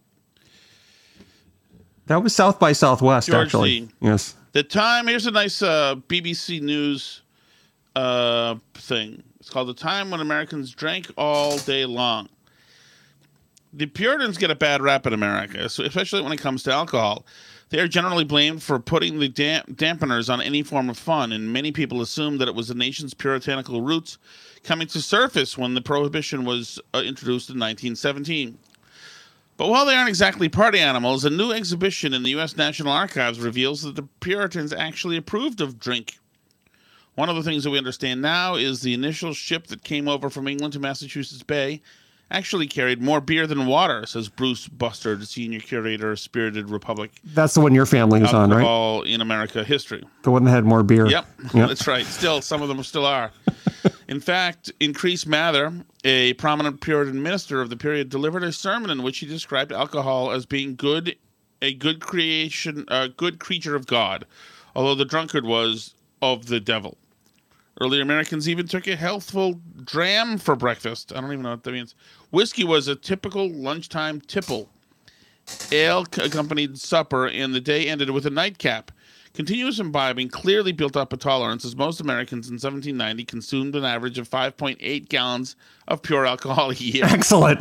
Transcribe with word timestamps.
That 2.06 2.22
was 2.22 2.34
South 2.34 2.58
by 2.58 2.72
Southwest, 2.72 3.28
George 3.28 3.46
actually. 3.46 3.80
Lee. 3.80 3.88
Yes. 4.00 4.34
The 4.52 4.62
time. 4.62 5.06
Here's 5.06 5.26
a 5.26 5.30
nice 5.30 5.62
uh, 5.62 5.96
BBC 6.08 6.60
News 6.60 7.22
uh, 7.96 8.56
thing. 8.74 9.22
It's 9.40 9.48
called 9.50 9.68
"The 9.68 9.74
Time 9.74 10.10
When 10.10 10.20
Americans 10.20 10.72
Drank 10.72 11.10
All 11.16 11.58
Day 11.58 11.84
Long." 11.84 12.28
The 13.72 13.86
Puritans 13.86 14.38
get 14.38 14.50
a 14.50 14.54
bad 14.54 14.82
rap 14.82 15.06
in 15.06 15.12
America, 15.12 15.58
especially 15.64 16.22
when 16.22 16.32
it 16.32 16.38
comes 16.38 16.62
to 16.64 16.72
alcohol. 16.72 17.26
They 17.74 17.80
are 17.80 17.88
generally 17.88 18.22
blamed 18.22 18.62
for 18.62 18.78
putting 18.78 19.18
the 19.18 19.26
damp- 19.26 19.76
dampeners 19.76 20.32
on 20.32 20.40
any 20.40 20.62
form 20.62 20.88
of 20.88 20.96
fun, 20.96 21.32
and 21.32 21.52
many 21.52 21.72
people 21.72 22.00
assume 22.02 22.38
that 22.38 22.46
it 22.46 22.54
was 22.54 22.68
the 22.68 22.74
nation's 22.76 23.14
puritanical 23.14 23.82
roots 23.82 24.16
coming 24.62 24.86
to 24.86 25.02
surface 25.02 25.58
when 25.58 25.74
the 25.74 25.80
prohibition 25.80 26.44
was 26.44 26.78
uh, 26.94 26.98
introduced 26.98 27.50
in 27.50 27.58
1917. 27.58 28.56
But 29.56 29.70
while 29.70 29.86
they 29.86 29.96
aren't 29.96 30.08
exactly 30.08 30.48
party 30.48 30.78
animals, 30.78 31.24
a 31.24 31.30
new 31.30 31.50
exhibition 31.50 32.14
in 32.14 32.22
the 32.22 32.30
U.S. 32.30 32.56
National 32.56 32.92
Archives 32.92 33.40
reveals 33.40 33.82
that 33.82 33.96
the 33.96 34.06
Puritans 34.20 34.72
actually 34.72 35.16
approved 35.16 35.60
of 35.60 35.80
drink. 35.80 36.20
One 37.16 37.28
of 37.28 37.34
the 37.34 37.42
things 37.42 37.64
that 37.64 37.70
we 37.70 37.78
understand 37.78 38.22
now 38.22 38.54
is 38.54 38.82
the 38.82 38.94
initial 38.94 39.34
ship 39.34 39.66
that 39.66 39.82
came 39.82 40.06
over 40.06 40.30
from 40.30 40.46
England 40.46 40.74
to 40.74 40.78
Massachusetts 40.78 41.42
Bay 41.42 41.82
actually 42.30 42.66
carried 42.66 43.00
more 43.00 43.20
beer 43.20 43.46
than 43.46 43.66
water, 43.66 44.06
says 44.06 44.28
Bruce 44.28 44.66
Bustard, 44.68 45.26
senior 45.26 45.60
curator 45.60 46.12
of 46.12 46.20
Spirited 46.20 46.70
Republic 46.70 47.12
That's 47.24 47.54
the 47.54 47.60
one 47.60 47.74
your 47.74 47.86
family 47.86 48.20
was 48.20 48.32
on, 48.32 48.50
right? 48.50 48.56
Alcohol 48.58 49.02
in 49.02 49.20
America 49.20 49.62
History. 49.64 50.02
The 50.22 50.30
one 50.30 50.44
that 50.44 50.50
had 50.50 50.64
more 50.64 50.82
beer. 50.82 51.06
Yep, 51.06 51.26
Yep. 51.54 51.68
that's 51.68 51.86
right. 51.86 52.04
Still, 52.06 52.40
some 52.40 52.62
of 52.62 52.68
them 52.68 52.82
still 52.82 53.06
are. 53.06 53.30
In 54.08 54.20
fact, 54.20 54.70
Increase 54.80 55.26
Mather, 55.26 55.72
a 56.04 56.34
prominent 56.34 56.80
Puritan 56.80 57.22
minister 57.22 57.60
of 57.60 57.70
the 57.70 57.76
period, 57.76 58.08
delivered 58.10 58.42
a 58.42 58.52
sermon 58.52 58.90
in 58.90 59.02
which 59.02 59.18
he 59.18 59.26
described 59.26 59.72
alcohol 59.72 60.30
as 60.30 60.44
being 60.46 60.76
good, 60.76 61.16
a 61.62 61.72
good 61.74 62.00
creation, 62.00 62.84
a 62.88 63.08
good 63.08 63.38
creature 63.38 63.74
of 63.74 63.86
God, 63.86 64.26
although 64.76 64.94
the 64.94 65.04
drunkard 65.06 65.46
was 65.46 65.94
of 66.20 66.46
the 66.46 66.60
devil. 66.60 66.98
Early 67.80 68.00
Americans 68.00 68.48
even 68.48 68.68
took 68.68 68.86
a 68.86 68.94
healthful 68.96 69.60
dram 69.82 70.38
for 70.38 70.54
breakfast. 70.54 71.12
I 71.12 71.20
don't 71.20 71.32
even 71.32 71.42
know 71.42 71.50
what 71.50 71.64
that 71.64 71.72
means. 71.72 71.94
Whiskey 72.30 72.64
was 72.64 72.86
a 72.86 72.94
typical 72.94 73.50
lunchtime 73.50 74.20
tipple. 74.20 74.68
Ale 75.72 76.06
accompanied 76.18 76.78
supper, 76.78 77.26
and 77.26 77.54
the 77.54 77.60
day 77.60 77.88
ended 77.88 78.10
with 78.10 78.26
a 78.26 78.30
nightcap. 78.30 78.90
Continuous 79.34 79.80
imbibing 79.80 80.28
clearly 80.28 80.70
built 80.70 80.96
up 80.96 81.12
a 81.12 81.16
tolerance, 81.16 81.64
as 81.64 81.74
most 81.74 82.00
Americans 82.00 82.46
in 82.46 82.54
1790 82.54 83.24
consumed 83.24 83.74
an 83.74 83.84
average 83.84 84.16
of 84.16 84.30
5.8 84.30 85.08
gallons 85.08 85.56
of 85.88 86.02
pure 86.02 86.24
alcohol 86.24 86.70
a 86.70 86.74
year. 86.74 87.04
Excellent. 87.04 87.60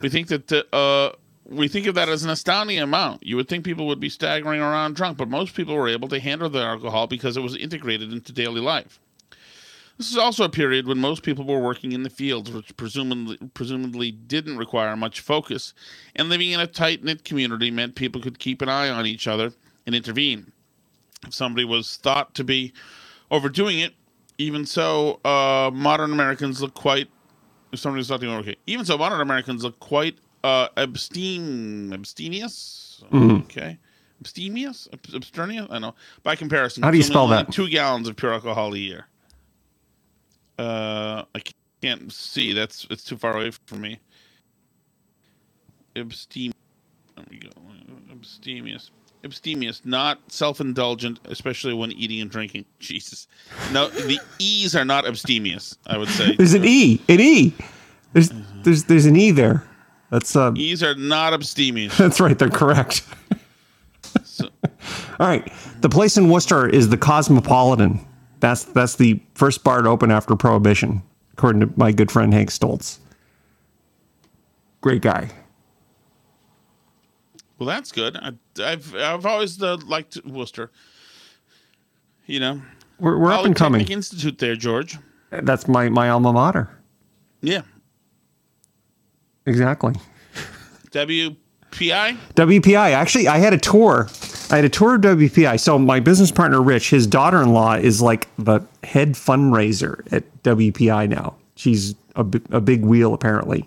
we 0.00 0.08
think 0.08 0.28
that 0.28 0.48
the, 0.48 0.66
uh, 0.74 1.12
we 1.44 1.68
think 1.68 1.86
of 1.86 1.94
that 1.96 2.08
as 2.08 2.24
an 2.24 2.30
astounding 2.30 2.78
amount. 2.78 3.24
You 3.26 3.36
would 3.36 3.46
think 3.46 3.62
people 3.62 3.86
would 3.88 4.00
be 4.00 4.08
staggering 4.08 4.62
around 4.62 4.96
drunk, 4.96 5.18
but 5.18 5.28
most 5.28 5.54
people 5.54 5.74
were 5.74 5.88
able 5.88 6.08
to 6.08 6.18
handle 6.18 6.48
their 6.48 6.66
alcohol 6.66 7.06
because 7.06 7.36
it 7.36 7.42
was 7.42 7.56
integrated 7.56 8.10
into 8.10 8.32
daily 8.32 8.62
life. 8.62 8.98
This 9.98 10.10
is 10.10 10.16
also 10.16 10.44
a 10.44 10.48
period 10.48 10.86
when 10.86 10.98
most 10.98 11.22
people 11.22 11.44
were 11.44 11.60
working 11.60 11.92
in 11.92 12.02
the 12.02 12.10
fields, 12.10 12.50
which 12.50 12.76
presumably, 12.76 13.38
presumably 13.54 14.10
didn't 14.10 14.56
require 14.56 14.96
much 14.96 15.20
focus, 15.20 15.74
and 16.16 16.28
living 16.28 16.50
in 16.50 16.60
a 16.60 16.66
tight 16.66 17.04
knit 17.04 17.24
community 17.24 17.70
meant 17.70 17.94
people 17.94 18.20
could 18.20 18.38
keep 18.38 18.62
an 18.62 18.68
eye 18.68 18.88
on 18.88 19.06
each 19.06 19.26
other 19.28 19.52
and 19.86 19.94
intervene. 19.94 20.50
If 21.26 21.34
somebody 21.34 21.64
was 21.64 21.98
thought 21.98 22.34
to 22.34 22.44
be 22.44 22.72
overdoing 23.30 23.78
it, 23.78 23.92
even 24.38 24.66
so, 24.66 25.20
uh, 25.24 25.70
modern 25.72 26.12
Americans 26.12 26.60
look 26.60 26.74
quite. 26.74 27.08
If 27.70 27.78
somebody's 27.78 28.10
not 28.10 28.20
doing 28.20 28.36
okay, 28.38 28.56
even 28.66 28.84
so, 28.84 28.98
modern 28.98 29.20
Americans 29.20 29.62
look 29.62 29.78
quite 29.78 30.18
uh, 30.42 30.68
abstain, 30.76 31.92
abstemious. 31.92 33.04
Okay, 33.12 33.78
abstemious, 34.20 34.88
Ab- 34.92 35.14
abstemious. 35.14 35.66
I 35.70 35.78
know. 35.78 35.94
By 36.22 36.34
comparison, 36.36 36.82
How 36.82 36.90
do 36.90 36.96
you 36.96 37.02
spell 37.02 37.28
that? 37.28 37.52
Two 37.52 37.68
gallons 37.68 38.08
of 38.08 38.16
pure 38.16 38.32
alcohol 38.32 38.74
a 38.74 38.78
year. 38.78 39.06
Uh, 40.58 41.24
I 41.34 41.42
can't 41.80 42.12
see. 42.12 42.52
That's 42.52 42.86
it's 42.90 43.04
too 43.04 43.16
far 43.16 43.36
away 43.36 43.50
from 43.66 43.80
me. 43.80 43.98
Abstem. 45.96 46.52
There 47.16 47.24
we 47.30 47.38
go. 47.38 47.50
Abstemious. 48.10 48.90
Abstemious, 49.24 49.82
not 49.84 50.18
self-indulgent, 50.26 51.20
especially 51.26 51.74
when 51.74 51.92
eating 51.92 52.20
and 52.20 52.30
drinking. 52.30 52.64
Jesus, 52.80 53.28
no, 53.72 53.88
the 53.88 54.18
E's 54.40 54.74
are 54.74 54.84
not 54.84 55.06
abstemious. 55.06 55.78
I 55.86 55.96
would 55.96 56.08
say 56.08 56.34
There's 56.34 56.54
an 56.54 56.64
E. 56.64 57.00
An 57.08 57.20
E. 57.20 57.54
There's 58.14 58.30
there's 58.64 58.84
there's 58.84 59.06
an 59.06 59.16
E 59.16 59.30
there. 59.30 59.64
That's 60.10 60.34
uh 60.34 60.52
E's 60.56 60.82
are 60.82 60.96
not 60.96 61.32
abstemious. 61.34 61.96
that's 61.98 62.20
right, 62.20 62.36
they're 62.36 62.48
correct. 62.50 63.04
So, 64.24 64.48
All 65.20 65.26
right. 65.26 65.52
The 65.80 65.88
place 65.88 66.16
in 66.16 66.28
Worcester 66.28 66.68
is 66.68 66.88
the 66.88 66.96
Cosmopolitan. 66.96 68.04
That's 68.42 68.64
that's 68.64 68.96
the 68.96 69.20
first 69.34 69.62
bar 69.62 69.82
to 69.82 69.88
open 69.88 70.10
after 70.10 70.34
Prohibition, 70.34 71.00
according 71.34 71.60
to 71.60 71.70
my 71.76 71.92
good 71.92 72.10
friend 72.10 72.34
Hank 72.34 72.50
Stoltz. 72.50 72.98
Great 74.80 75.00
guy. 75.00 75.30
well, 77.58 77.68
that's 77.68 77.92
good. 77.92 78.16
I, 78.16 78.32
I've 78.60 78.92
I've 78.96 79.24
always 79.24 79.62
uh, 79.62 79.76
liked 79.86 80.18
Worcester. 80.26 80.72
You 82.26 82.40
know, 82.40 82.62
We're, 82.98 83.16
we're 83.16 83.32
up 83.32 83.44
and 83.44 83.54
coming. 83.54 83.86
Institute 83.88 84.38
there, 84.38 84.56
George. 84.56 84.98
That's 85.30 85.68
my 85.68 85.88
my 85.88 86.10
alma 86.10 86.32
mater. 86.32 86.68
Yeah, 87.42 87.62
Exactly. 89.46 89.94
WPI. 90.90 91.36
WPI. 92.34 92.90
Actually, 92.92 93.28
I 93.28 93.38
had 93.38 93.52
a 93.54 93.58
tour. 93.58 94.08
I 94.52 94.56
had 94.56 94.66
a 94.66 94.68
tour 94.68 94.96
of 94.96 95.00
WPI. 95.00 95.58
So 95.58 95.78
my 95.78 95.98
business 95.98 96.30
partner 96.30 96.60
Rich, 96.60 96.90
his 96.90 97.06
daughter-in-law 97.06 97.76
is 97.76 98.02
like 98.02 98.28
the 98.36 98.60
head 98.84 99.14
fundraiser 99.14 100.12
at 100.12 100.24
WPI 100.42 101.08
now. 101.08 101.34
She's 101.56 101.94
a, 102.16 102.20
a 102.50 102.60
big 102.60 102.84
wheel 102.84 103.14
apparently. 103.14 103.66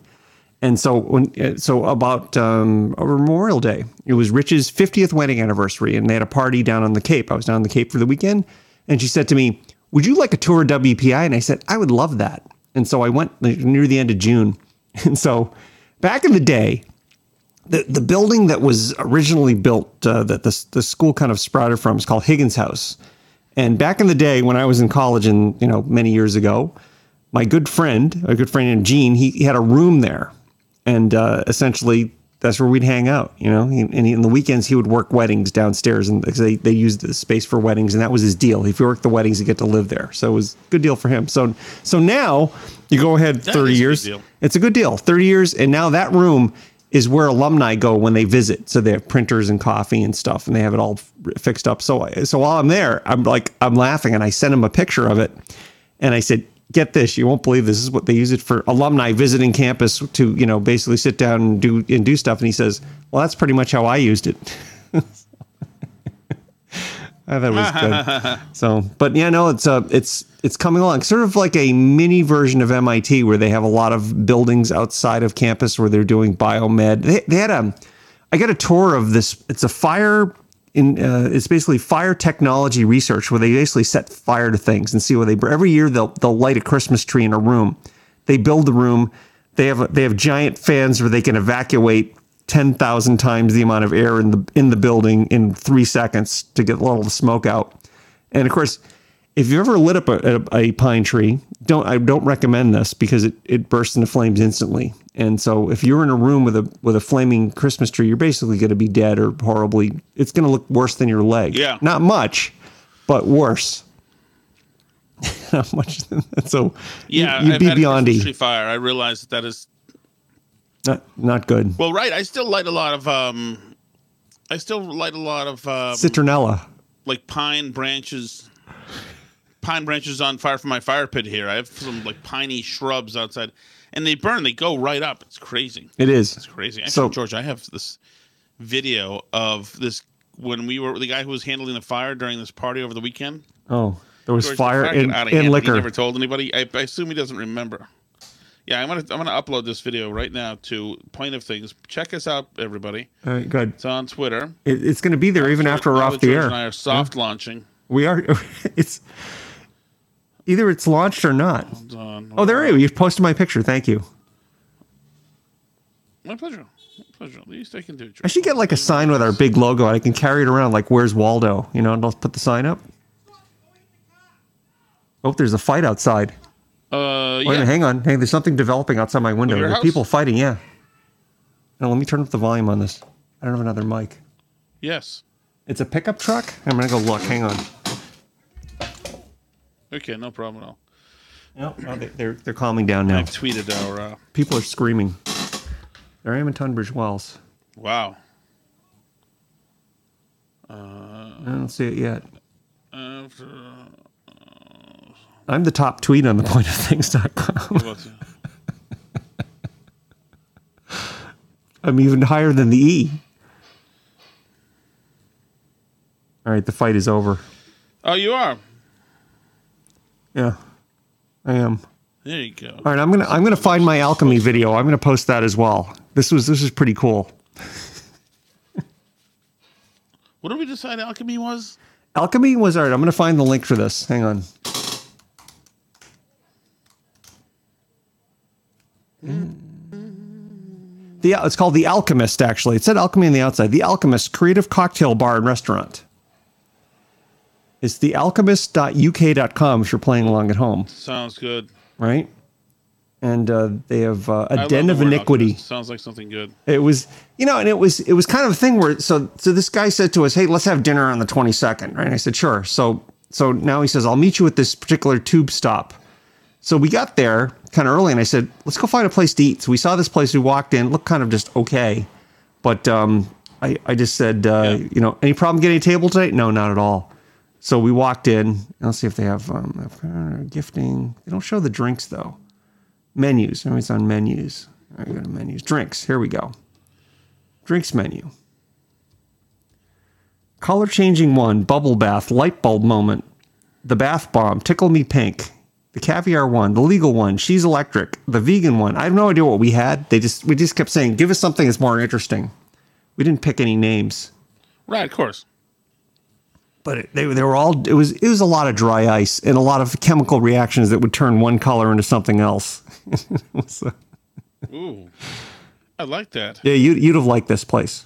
And 0.61 0.79
so 0.79 0.97
when 0.97 1.57
so 1.57 1.85
about 1.85 2.37
um, 2.37 2.95
Memorial 2.97 3.59
Day, 3.59 3.83
it 4.05 4.13
was 4.13 4.29
Rich's 4.29 4.71
50th 4.71 5.11
wedding 5.11 5.41
anniversary, 5.41 5.95
and 5.95 6.09
they 6.09 6.13
had 6.13 6.23
a 6.23 6.27
party 6.27 6.63
down 6.63 6.83
on 6.83 6.93
the 6.93 7.01
Cape. 7.01 7.31
I 7.31 7.35
was 7.35 7.45
down 7.45 7.57
on 7.57 7.63
the 7.63 7.69
Cape 7.69 7.91
for 7.91 7.97
the 7.97 8.05
weekend, 8.05 8.45
and 8.87 9.01
she 9.01 9.07
said 9.07 9.27
to 9.27 9.35
me, 9.35 9.61
"Would 9.91 10.05
you 10.05 10.15
like 10.15 10.33
a 10.33 10.37
tour 10.37 10.61
of 10.61 10.67
WPI?" 10.67 11.25
And 11.25 11.35
I 11.35 11.39
said, 11.39 11.63
"I 11.67 11.77
would 11.77 11.91
love 11.91 12.17
that." 12.19 12.47
And 12.73 12.87
so 12.87 13.01
I 13.01 13.09
went 13.09 13.39
near 13.41 13.85
the 13.85 13.99
end 13.99 14.09
of 14.09 14.17
June, 14.17 14.57
and 15.05 15.19
so 15.19 15.51
back 16.01 16.23
in 16.23 16.31
the 16.31 16.39
day, 16.39 16.83
the 17.67 17.83
the 17.87 18.01
building 18.01 18.47
that 18.47 18.61
was 18.61 18.93
originally 18.99 19.53
built 19.53 20.05
uh, 20.05 20.23
that 20.23 20.43
the 20.43 20.65
the 20.71 20.83
school 20.83 21.13
kind 21.13 21.31
of 21.31 21.39
sprouted 21.39 21.79
from 21.79 21.97
is 21.97 22.05
called 22.05 22.23
Higgins 22.25 22.55
House. 22.55 22.97
And 23.57 23.77
back 23.77 24.01
in 24.01 24.07
the 24.07 24.15
day 24.15 24.41
when 24.41 24.57
I 24.57 24.65
was 24.65 24.81
in 24.81 24.89
college, 24.89 25.25
and 25.25 25.59
you 25.61 25.67
know 25.67 25.81
many 25.83 26.11
years 26.11 26.35
ago, 26.35 26.73
my 27.31 27.45
good 27.45 27.67
friend, 27.69 28.23
a 28.27 28.35
good 28.35 28.49
friend 28.49 28.67
named 28.69 28.85
Gene, 28.85 29.15
he, 29.15 29.31
he 29.31 29.43
had 29.45 29.55
a 29.55 29.61
room 29.61 30.01
there, 30.01 30.31
and 30.85 31.13
uh, 31.13 31.43
essentially 31.47 32.11
that's 32.41 32.59
where 32.59 32.67
we'd 32.69 32.83
hang 32.83 33.07
out. 33.07 33.31
You 33.37 33.49
know, 33.49 33.67
He- 33.67 33.79
and 33.79 34.05
he, 34.05 34.11
in 34.11 34.21
the 34.21 34.27
weekends 34.27 34.67
he 34.67 34.75
would 34.75 34.87
work 34.87 35.11
weddings 35.13 35.51
downstairs, 35.51 36.09
and 36.09 36.21
they 36.23 36.55
they 36.57 36.71
used 36.71 36.99
the 37.01 37.13
space 37.13 37.45
for 37.45 37.57
weddings, 37.57 37.93
and 37.95 38.01
that 38.01 38.11
was 38.11 38.21
his 38.21 38.35
deal. 38.35 38.65
If 38.65 38.79
you 38.79 38.85
worked 38.85 39.03
the 39.03 39.09
weddings, 39.09 39.39
you 39.39 39.45
get 39.45 39.57
to 39.59 39.65
live 39.65 39.87
there, 39.87 40.11
so 40.11 40.31
it 40.31 40.35
was 40.35 40.55
a 40.67 40.69
good 40.69 40.81
deal 40.81 40.97
for 40.97 41.07
him. 41.07 41.27
So 41.29 41.55
so 41.83 41.97
now 41.99 42.51
you 42.89 42.99
go 42.99 43.15
ahead 43.15 43.37
That 43.43 43.53
thirty 43.53 43.71
is 43.73 43.79
a 43.79 43.81
years. 43.81 44.09
It's 44.41 44.55
a 44.55 44.59
good 44.59 44.73
deal. 44.73 44.95
30 44.97 45.25
years. 45.25 45.53
And 45.55 45.71
now 45.71 45.89
that 45.89 46.11
room 46.11 46.53
is 46.95 47.09
where 47.09 47.27
alumni 47.27 47.75
go 47.75 47.93
when 47.93 48.13
they 48.13 48.23
visit. 48.23 48.69
So 48.69 48.79
they 48.79 48.91
have 48.91 49.05
printers 49.05 49.49
and 49.49 49.59
coffee 49.59 50.01
and 50.01 50.15
stuff 50.15 50.47
and 50.47 50.55
they 50.55 50.61
have 50.61 50.73
it 50.73 50.79
all 50.79 50.97
fixed 51.37 51.67
up. 51.67 51.81
So, 51.81 52.07
so 52.23 52.39
while 52.39 52.57
I'm 52.57 52.69
there, 52.69 53.01
I'm 53.05 53.23
like, 53.23 53.51
I'm 53.59 53.75
laughing 53.75 54.15
and 54.15 54.23
I 54.23 54.29
sent 54.29 54.53
him 54.53 54.63
a 54.63 54.69
picture 54.69 55.05
of 55.05 55.19
it. 55.19 55.29
And 55.99 56.15
I 56.15 56.21
said, 56.21 56.47
get 56.71 56.93
this, 56.93 57.17
you 57.17 57.27
won't 57.27 57.43
believe 57.43 57.65
this 57.65 57.83
is 57.83 57.91
what 57.91 58.05
they 58.05 58.13
use 58.13 58.31
it 58.31 58.41
for 58.41 58.63
alumni 58.67 59.11
visiting 59.11 59.51
campus 59.51 59.99
to, 59.99 60.35
you 60.35 60.45
know, 60.45 60.57
basically 60.57 60.95
sit 60.95 61.17
down 61.17 61.41
and 61.41 61.61
do, 61.61 61.83
and 61.89 62.05
do 62.05 62.15
stuff. 62.15 62.39
And 62.39 62.45
he 62.45 62.53
says, 62.53 62.79
well, 63.11 63.21
that's 63.21 63.35
pretty 63.35 63.53
much 63.53 63.73
how 63.73 63.83
I 63.83 63.97
used 63.97 64.25
it. 64.25 64.37
I 67.27 67.39
thought 67.39 67.43
it 67.43 67.53
was 67.53 67.71
good. 67.71 68.55
So, 68.55 68.81
but 68.97 69.15
yeah, 69.15 69.29
no, 69.29 69.49
it's 69.49 69.65
uh, 69.65 69.87
it's 69.89 70.25
it's 70.43 70.57
coming 70.57 70.81
along, 70.81 71.01
sort 71.01 71.23
of 71.23 71.35
like 71.35 71.55
a 71.55 71.73
mini 71.73 72.21
version 72.21 72.61
of 72.61 72.71
MIT, 72.71 73.23
where 73.23 73.37
they 73.37 73.49
have 73.49 73.63
a 73.63 73.67
lot 73.67 73.93
of 73.93 74.25
buildings 74.25 74.71
outside 74.71 75.23
of 75.23 75.35
campus 75.35 75.79
where 75.79 75.89
they're 75.89 76.03
doing 76.03 76.37
biomed. 76.37 77.01
They, 77.01 77.21
they 77.27 77.37
had 77.37 77.49
a, 77.49 77.75
I 78.31 78.37
got 78.37 78.49
a 78.49 78.55
tour 78.55 78.95
of 78.95 79.11
this. 79.11 79.43
It's 79.49 79.63
a 79.63 79.69
fire 79.69 80.35
in 80.75 81.01
uh, 81.01 81.29
it's 81.31 81.47
basically 81.47 81.79
fire 81.79 82.13
technology 82.13 82.85
research 82.85 83.31
where 83.31 83.39
they 83.39 83.51
basically 83.53 83.85
set 83.85 84.09
fire 84.09 84.51
to 84.51 84.57
things 84.57 84.93
and 84.93 85.01
see 85.01 85.15
where 85.15 85.25
they 85.25 85.37
every 85.49 85.71
year 85.71 85.89
they'll 85.89 86.09
they'll 86.19 86.37
light 86.37 86.57
a 86.57 86.61
Christmas 86.61 87.03
tree 87.03 87.25
in 87.25 87.33
a 87.33 87.39
room. 87.39 87.75
They 88.25 88.37
build 88.37 88.67
the 88.67 88.73
room. 88.73 89.11
They 89.55 89.67
have 89.67 89.93
they 89.93 90.03
have 90.03 90.15
giant 90.15 90.59
fans 90.59 91.01
where 91.01 91.09
they 91.09 91.21
can 91.21 91.35
evacuate 91.35 92.15
ten 92.47 92.73
thousand 92.73 93.17
times 93.17 93.53
the 93.53 93.61
amount 93.61 93.85
of 93.85 93.93
air 93.93 94.19
in 94.19 94.31
the 94.31 94.45
in 94.55 94.69
the 94.69 94.75
building 94.75 95.25
in 95.27 95.53
three 95.53 95.85
seconds 95.85 96.43
to 96.43 96.63
get 96.63 96.81
all 96.81 97.01
the 97.01 97.09
smoke 97.09 97.45
out. 97.45 97.73
And 98.31 98.47
of 98.47 98.53
course, 98.53 98.79
if 99.35 99.49
you've 99.49 99.67
ever 99.67 99.77
lit 99.77 99.95
up 99.95 100.09
a, 100.09 100.35
a, 100.35 100.57
a 100.57 100.71
pine 100.73 101.03
tree, 101.03 101.39
don't 101.65 101.85
I 101.87 101.97
don't 101.97 102.23
recommend 102.23 102.73
this 102.73 102.93
because 102.93 103.23
it, 103.23 103.33
it 103.45 103.69
bursts 103.69 103.95
into 103.95 104.07
flames 104.07 104.39
instantly. 104.39 104.93
And 105.15 105.39
so 105.39 105.71
if 105.71 105.83
you're 105.83 106.03
in 106.03 106.09
a 106.09 106.15
room 106.15 106.43
with 106.43 106.55
a 106.55 106.69
with 106.81 106.95
a 106.95 106.99
flaming 106.99 107.51
Christmas 107.51 107.89
tree, 107.89 108.07
you're 108.07 108.17
basically 108.17 108.57
going 108.57 108.69
to 108.69 108.75
be 108.75 108.87
dead 108.87 109.19
or 109.19 109.31
horribly. 109.41 109.99
It's 110.15 110.31
going 110.31 110.45
to 110.45 110.49
look 110.51 110.69
worse 110.69 110.95
than 110.95 111.09
your 111.09 111.23
leg. 111.23 111.55
Yeah. 111.55 111.77
not 111.81 112.01
much, 112.01 112.53
but 113.07 113.25
worse. 113.25 113.83
Not 115.53 115.73
much. 115.73 116.01
So 116.45 116.73
Yeah, 117.07 117.41
you'd 117.41 117.53
I've 117.53 117.59
be 117.59 117.69
a 117.69 117.75
beyond 117.75 118.05
tree 118.07 118.33
fire. 118.33 118.67
I 118.67 118.73
realize 118.73 119.21
that 119.21 119.29
that 119.29 119.45
is 119.45 119.67
Not 120.85 121.03
not 121.17 121.47
good. 121.47 121.77
well, 121.77 121.93
right. 121.93 122.11
I 122.13 122.23
still 122.23 122.47
light 122.47 122.67
a 122.67 122.71
lot 122.71 122.93
of 122.93 123.07
um, 123.07 123.75
I 124.49 124.57
still 124.57 124.81
light 124.81 125.13
a 125.13 125.19
lot 125.19 125.47
of 125.47 125.67
um, 125.67 125.95
Citronella. 125.95 126.67
like 127.05 127.25
pine 127.27 127.71
branches. 127.71 128.49
Pine 129.61 129.83
branches 129.83 130.21
on 130.21 130.37
fire 130.37 130.59
from 130.59 130.69
my 130.69 130.79
fire 130.79 131.07
pit 131.07 131.25
here. 131.25 131.49
I 131.49 131.55
have 131.55 131.67
some 131.67 132.03
like 132.03 132.21
piney 132.21 132.61
shrubs 132.61 133.17
outside, 133.17 133.51
and 133.93 134.05
they 134.05 134.13
burn. 134.13 134.43
They 134.43 134.53
go 134.53 134.77
right 134.77 135.01
up. 135.01 135.23
It's 135.23 135.39
crazy. 135.39 135.89
It 135.97 136.07
is. 136.07 136.37
It's 136.37 136.45
crazy. 136.45 136.81
Actually, 136.83 136.91
So- 136.91 137.09
George, 137.09 137.33
I 137.33 137.41
have 137.41 137.67
this 137.71 137.97
video 138.59 139.21
of 139.33 139.75
this 139.79 140.03
when 140.37 140.67
we 140.67 140.77
were 140.77 140.99
the 140.99 141.07
guy 141.07 141.23
who 141.23 141.29
was 141.29 141.43
handling 141.43 141.73
the 141.73 141.81
fire 141.81 142.13
during 142.13 142.37
this 142.37 142.51
party 142.51 142.83
over 142.83 142.93
the 142.93 142.99
weekend. 143.01 143.43
Oh, 143.67 143.99
there 144.27 144.35
was 144.35 144.45
George, 144.45 144.57
fire 144.57 144.85
in, 144.85 145.05
in 145.05 145.09
hand. 145.09 145.29
He 145.29 145.49
liquor. 145.49 145.73
never 145.73 145.89
told 145.89 146.15
anybody. 146.15 146.53
I, 146.53 146.69
I 146.71 146.81
assume 146.81 147.07
he 147.07 147.15
doesn't 147.15 147.37
remember. 147.37 147.87
Yeah, 148.67 148.81
I'm 148.81 148.87
gonna 148.87 149.01
I'm 149.11 149.23
gonna 149.23 149.29
upload 149.31 149.65
this 149.65 149.81
video 149.81 150.09
right 150.09 150.31
now 150.31 150.57
to 150.63 150.97
Point 151.11 151.35
of 151.35 151.43
Things. 151.43 151.75
Check 151.87 152.13
us 152.15 152.25
out, 152.25 152.49
everybody. 152.57 153.09
All 153.25 153.33
right, 153.33 153.47
good. 153.47 153.69
It's 153.69 153.85
on 153.85 154.07
Twitter. 154.07 154.51
It, 154.65 154.83
it's 154.83 155.01
going 155.01 155.11
to 155.11 155.17
be 155.17 155.29
there 155.29 155.49
even 155.51 155.67
after 155.67 155.93
we're 155.93 156.01
off 156.01 156.13
the 156.19 156.27
George 156.27 156.35
air. 156.37 156.45
And 156.45 156.55
I 156.55 156.63
are 156.63 156.71
soft 156.71 157.15
launching. 157.15 157.65
We 157.89 158.07
are. 158.07 158.23
It's 158.75 159.01
either 160.47 160.69
it's 160.69 160.87
launched 160.87 161.23
or 161.25 161.33
not. 161.33 161.65
Hold 161.67 161.95
on. 161.95 162.33
Oh, 162.37 162.45
there 162.45 162.65
you 162.65 162.71
go. 162.71 162.77
You've 162.77 162.95
posted 162.95 163.21
my 163.21 163.33
picture. 163.33 163.61
Thank 163.61 163.87
you. 163.87 164.03
My 166.23 166.35
pleasure. 166.35 166.65
My 166.97 167.05
pleasure. 167.17 167.39
At 167.39 167.47
least 167.47 167.75
I 167.75 167.81
can 167.81 167.97
do. 167.97 168.05
It. 168.05 168.21
I 168.23 168.27
should 168.27 168.43
get 168.43 168.57
like 168.57 168.71
a 168.71 168.77
sign 168.77 169.11
with 169.11 169.21
our 169.21 169.31
big 169.31 169.57
logo. 169.57 169.85
and 169.85 169.95
I 169.95 169.99
can 169.99 170.11
carry 170.13 170.41
it 170.41 170.47
around 170.47 170.71
like 170.71 170.89
"Where's 170.89 171.13
Waldo?" 171.13 171.69
You 171.73 171.83
know, 171.83 171.93
and 171.93 172.03
I'll 172.03 172.11
put 172.13 172.33
the 172.33 172.39
sign 172.39 172.65
up. 172.65 172.79
Oh, 175.23 175.31
there's 175.33 175.53
a 175.53 175.57
fight 175.59 175.85
outside. 175.85 176.33
Uh, 176.91 177.37
Wait, 177.39 177.45
minute, 177.47 177.59
yeah. 177.59 177.65
hang 177.65 177.83
on. 177.83 178.03
Hey, 178.03 178.15
there's 178.15 178.29
something 178.29 178.55
developing 178.55 178.99
outside 178.99 179.19
my 179.19 179.33
window. 179.33 179.55
There's 179.59 179.79
people 179.79 180.03
fighting. 180.03 180.37
Yeah. 180.37 180.57
Now 181.79 181.89
let 181.89 181.97
me 181.97 182.05
turn 182.05 182.21
up 182.21 182.29
the 182.29 182.37
volume 182.37 182.69
on 182.69 182.79
this. 182.79 183.01
I 183.41 183.45
don't 183.45 183.53
have 183.55 183.61
another 183.61 183.83
mic. 183.83 184.19
Yes. 184.81 185.23
It's 185.67 185.81
a 185.81 185.85
pickup 185.85 186.19
truck. 186.19 186.53
I'm 186.65 186.77
gonna 186.77 186.87
go 186.87 186.99
look. 186.99 187.21
Hang 187.23 187.43
on. 187.43 187.55
Okay, 189.91 190.15
no 190.15 190.29
problem 190.31 190.63
at 190.63 190.67
all. 190.69 190.77
No, 191.57 191.73
no, 191.79 191.95
they- 191.95 192.07
they're 192.07 192.33
they're 192.33 192.53
calming 192.53 192.85
down 192.85 193.07
now. 193.07 193.19
I've 193.19 193.29
tweeted 193.29 193.71
our. 193.87 193.99
Uh, 193.99 194.15
People 194.33 194.57
are 194.57 194.61
screaming. 194.61 195.15
There 196.23 196.33
I 196.33 196.37
am 196.39 196.47
in 196.47 196.53
Tunbridge 196.53 196.91
Wells. 196.91 197.37
wow. 197.75 198.15
I 200.69 201.43
don't 201.45 201.69
see 201.69 201.87
it 201.87 201.93
yet. 201.93 202.23
After, 202.91 203.47
I'm 205.47 205.63
the 205.63 205.71
top 205.71 206.01
tweet 206.01 206.25
on 206.25 206.37
the 206.37 206.43
pointofthings.com. 206.43 207.79
what's 207.87 208.05
it? 208.07 208.13
I'm 211.83 211.99
even 211.99 212.21
higher 212.23 212.51
than 212.51 212.69
the 212.71 212.77
E. 212.77 213.11
All 216.45 216.53
right, 216.53 216.65
the 216.65 216.71
fight 216.71 216.95
is 216.95 217.07
over. 217.07 217.39
oh, 218.03 218.13
you 218.13 218.33
are. 218.33 218.57
Yeah, 220.33 220.55
I 221.45 221.53
am. 221.53 221.79
There 222.23 222.41
you 222.41 222.53
go. 222.53 222.69
All 222.69 222.91
right, 222.91 222.99
I'm 222.99 223.11
gonna 223.11 223.25
I'm 223.25 223.43
gonna 223.43 223.55
find 223.55 223.85
my 223.85 223.99
alchemy 223.99 224.37
video. 224.39 224.73
I'm 224.73 224.85
gonna 224.85 224.97
post 224.97 225.27
that 225.27 225.43
as 225.43 225.55
well. 225.55 225.95
This 226.15 226.31
was 226.31 226.45
this 226.47 226.61
is 226.61 226.71
pretty 226.71 226.93
cool. 226.93 227.31
What 230.41 230.49
did 230.49 230.59
we 230.59 230.65
decide 230.65 230.99
alchemy 230.99 231.37
was? 231.37 231.77
Alchemy 232.15 232.55
was 232.55 232.77
all 232.77 232.83
right. 232.83 232.91
I'm 232.91 232.99
gonna 232.99 233.11
find 233.11 233.39
the 233.39 233.43
link 233.43 233.65
for 233.65 233.75
this. 233.75 234.05
Hang 234.05 234.23
on. 234.23 234.43
The, 241.21 241.35
it's 241.43 241.55
called 241.55 241.73
The 241.73 241.87
Alchemist, 241.87 242.41
actually. 242.41 242.75
It 242.75 242.83
said 242.83 242.97
alchemy 242.97 243.27
on 243.27 243.33
the 243.33 243.41
outside. 243.41 243.71
The 243.71 243.81
Alchemist 243.83 244.31
Creative 244.31 244.69
Cocktail 244.69 245.15
Bar 245.15 245.37
and 245.37 245.45
Restaurant. 245.45 246.03
It's 247.81 247.97
thealchemist.uk.com 247.99 249.81
if 249.81 249.91
you're 249.91 249.99
playing 249.99 250.27
along 250.27 250.49
at 250.49 250.55
home, 250.55 250.87
Sounds 250.87 251.37
good. 251.37 251.69
right? 251.97 252.27
And 253.21 253.49
uh, 253.49 253.69
they 253.87 254.01
have 254.01 254.29
uh, 254.29 254.47
I 254.49 254.53
a 254.53 254.57
love 254.57 254.69
den 254.69 254.87
the 254.87 254.93
of 254.93 254.99
word 254.99 255.07
iniquity. 255.07 255.45
alchemist. 255.45 255.67
Sounds 255.67 255.89
like 255.89 255.99
something 255.99 256.29
good. 256.29 256.53
It 256.67 256.79
was, 256.79 257.07
you 257.37 257.45
know, 257.45 257.57
and 257.59 257.67
it 257.67 257.77
was, 257.77 257.99
it 258.01 258.13
was 258.13 258.25
kind 258.27 258.45
of 258.45 258.51
a 258.51 258.55
thing 258.55 258.77
where, 258.77 258.99
so, 258.99 259.31
so 259.37 259.51
this 259.51 259.69
guy 259.69 259.89
said 259.89 260.13
to 260.13 260.25
us, 260.25 260.35
"Hey, 260.35 260.45
let's 260.45 260.65
have 260.65 260.83
dinner 260.83 261.09
on 261.09 261.17
the 261.19 261.25
22nd," 261.25 261.95
right? 261.95 262.05
And 262.05 262.13
I 262.13 262.17
said, 262.17 262.35
"Sure." 262.35 262.63
So, 262.63 263.03
so 263.31 263.51
now 263.51 263.81
he 263.81 263.87
says, 263.87 264.05
"I'll 264.05 264.15
meet 264.15 264.37
you 264.37 264.45
at 264.47 264.55
this 264.57 264.75
particular 264.75 265.17
tube 265.17 265.49
stop." 265.49 265.93
So 266.65 266.77
we 266.77 266.89
got 266.89 267.15
there 267.15 267.51
kind 267.73 267.87
of 267.87 267.93
early, 267.93 268.11
and 268.11 268.19
I 268.19 268.23
said, 268.23 268.49
"Let's 268.65 268.75
go 268.79 268.87
find 268.87 269.05
a 269.05 269.09
place 269.09 269.35
to 269.35 269.43
eat." 269.43 269.61
So 269.61 269.69
we 269.71 269.77
saw 269.77 269.95
this 269.95 270.09
place. 270.09 270.33
We 270.33 270.39
walked 270.39 270.73
in, 270.73 270.89
looked 270.89 271.05
kind 271.05 271.21
of 271.21 271.29
just 271.29 271.55
okay, 271.55 272.07
but 272.63 272.87
um, 272.87 273.29
I, 273.61 273.77
I 273.85 273.93
just 273.93 274.15
said, 274.15 274.47
uh, 274.47 274.77
Yeah. 274.79 274.87
you 274.91 274.99
know, 274.99 275.15
any 275.21 275.33
problem 275.33 275.61
getting 275.61 275.77
a 275.77 275.79
table 275.79 276.09
tonight? 276.09 276.33
No, 276.33 276.49
not 276.49 276.71
at 276.71 276.79
all. 276.79 277.11
So 277.59 277.77
we 277.77 277.91
walked 277.91 278.27
in. 278.27 278.61
Let's 278.79 278.97
see 278.97 279.05
if 279.05 279.15
they 279.15 279.25
have 279.25 279.47
um, 279.51 280.47
gifting. 280.49 281.13
They 281.23 281.29
don't 281.29 281.39
show 281.41 281.59
the 281.59 281.69
drinks 281.69 282.07
though. 282.07 282.35
Menus. 283.13 283.63
It's 283.63 283.91
on 283.91 284.07
menus. 284.07 284.67
All 284.97 285.05
right, 285.05 285.13
go 285.15 285.21
to 285.21 285.29
menus. 285.29 285.61
Drinks. 285.61 286.03
Here 286.03 286.17
we 286.17 286.27
go. 286.27 286.51
Drinks 287.63 287.93
menu. 287.93 288.31
Color 290.61 290.87
changing 290.87 291.35
one, 291.35 291.61
bubble 291.61 291.95
bath, 291.95 292.31
light 292.31 292.63
bulb 292.63 292.83
moment, 292.83 293.23
the 293.83 293.95
bath 293.95 294.31
bomb, 294.31 294.59
tickle 294.59 294.89
me 294.89 295.03
pink, 295.03 295.51
the 295.95 295.99
caviar 296.01 296.47
one, 296.47 296.73
the 296.75 296.81
legal 296.81 297.13
one, 297.13 297.37
she's 297.37 297.65
electric, 297.65 298.19
the 298.27 298.39
vegan 298.39 298.77
one. 298.79 298.95
I 298.95 299.05
have 299.05 299.13
no 299.13 299.29
idea 299.29 299.43
what 299.45 299.59
we 299.59 299.71
had. 299.71 300.07
They 300.09 300.19
just 300.19 300.45
we 300.45 300.53
just 300.55 300.75
kept 300.75 300.89
saying, 300.91 301.15
give 301.15 301.31
us 301.31 301.39
something 301.39 301.65
that's 301.65 301.79
more 301.79 301.99
interesting. 301.99 302.51
We 303.17 303.23
didn't 303.23 303.41
pick 303.41 303.59
any 303.59 303.75
names, 303.77 304.31
Right, 304.87 305.05
of 305.05 305.11
course. 305.11 305.45
but 306.83 306.97
it, 306.99 307.09
they 307.13 307.25
they 307.25 307.41
were 307.43 307.55
all 307.55 307.87
it 307.87 307.93
was 307.93 308.11
it 308.11 308.27
was 308.27 308.41
a 308.41 308.45
lot 308.45 308.67
of 308.67 308.75
dry 308.75 309.07
ice 309.07 309.39
and 309.39 309.57
a 309.57 309.61
lot 309.61 309.79
of 309.81 309.99
chemical 310.01 310.41
reactions 310.41 310.89
that 310.91 310.99
would 310.99 311.13
turn 311.13 311.39
one 311.39 311.57
color 311.59 311.89
into 311.91 312.03
something 312.03 312.39
else. 312.39 312.83
So, 313.67 313.91
Ooh, 314.73 315.09
I 315.97 316.03
like 316.03 316.31
that. 316.31 316.59
yeah, 316.63 316.73
you 316.73 316.91
you'd 316.93 317.15
have 317.15 317.25
liked 317.25 317.47
this 317.47 317.63
place. 317.63 318.05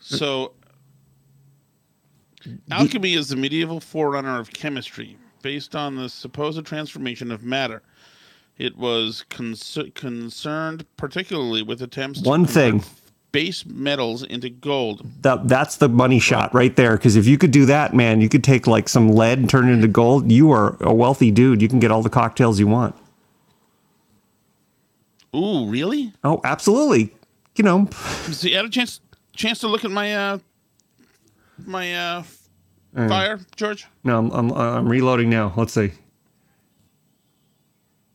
So, 0.00 0.52
uh, 2.46 2.50
alchemy 2.70 3.14
is 3.14 3.28
the 3.28 3.36
medieval 3.36 3.80
forerunner 3.80 4.38
of 4.38 4.52
chemistry, 4.52 5.16
based 5.42 5.74
on 5.76 5.96
the 5.96 6.08
supposed 6.08 6.64
transformation 6.64 7.30
of 7.30 7.42
matter. 7.42 7.82
It 8.58 8.76
was 8.76 9.24
concer- 9.28 9.90
concerned 9.94 10.86
particularly 10.96 11.62
with 11.62 11.82
attempts 11.82 12.20
to 12.22 12.28
One 12.28 12.46
thing. 12.46 12.84
base 13.32 13.64
metals 13.66 14.22
into 14.22 14.50
gold. 14.50 15.04
that 15.22 15.48
that's 15.48 15.76
the 15.76 15.88
money 15.88 16.18
shot 16.20 16.52
right 16.54 16.76
there. 16.76 16.96
Because 16.96 17.16
if 17.16 17.26
you 17.26 17.38
could 17.38 17.50
do 17.50 17.64
that, 17.66 17.94
man, 17.94 18.20
you 18.20 18.28
could 18.28 18.44
take 18.44 18.66
like 18.66 18.88
some 18.88 19.08
lead 19.08 19.38
and 19.38 19.48
turn 19.50 19.68
it 19.68 19.72
into 19.72 19.88
gold. 19.88 20.30
You 20.30 20.50
are 20.52 20.76
a 20.80 20.92
wealthy 20.94 21.30
dude. 21.30 21.60
You 21.62 21.68
can 21.68 21.80
get 21.80 21.90
all 21.90 22.02
the 22.02 22.10
cocktails 22.10 22.60
you 22.60 22.66
want. 22.66 22.94
Ooh, 25.34 25.66
really? 25.66 26.12
Oh, 26.22 26.40
absolutely. 26.44 27.14
You 27.56 27.64
know, 27.64 27.86
So 28.30 28.48
you 28.48 28.56
had 28.56 28.66
a 28.66 28.70
chance 28.70 29.00
chance 29.34 29.58
to 29.60 29.68
look 29.68 29.84
at 29.84 29.90
my 29.90 30.14
uh 30.14 30.38
my 31.64 31.94
uh 31.94 32.22
fire, 32.94 33.40
George? 33.56 33.86
no, 34.04 34.18
I'm 34.18 34.30
I'm, 34.30 34.52
I'm 34.52 34.88
reloading 34.88 35.30
now. 35.30 35.52
Let's 35.56 35.72
see. 35.72 35.92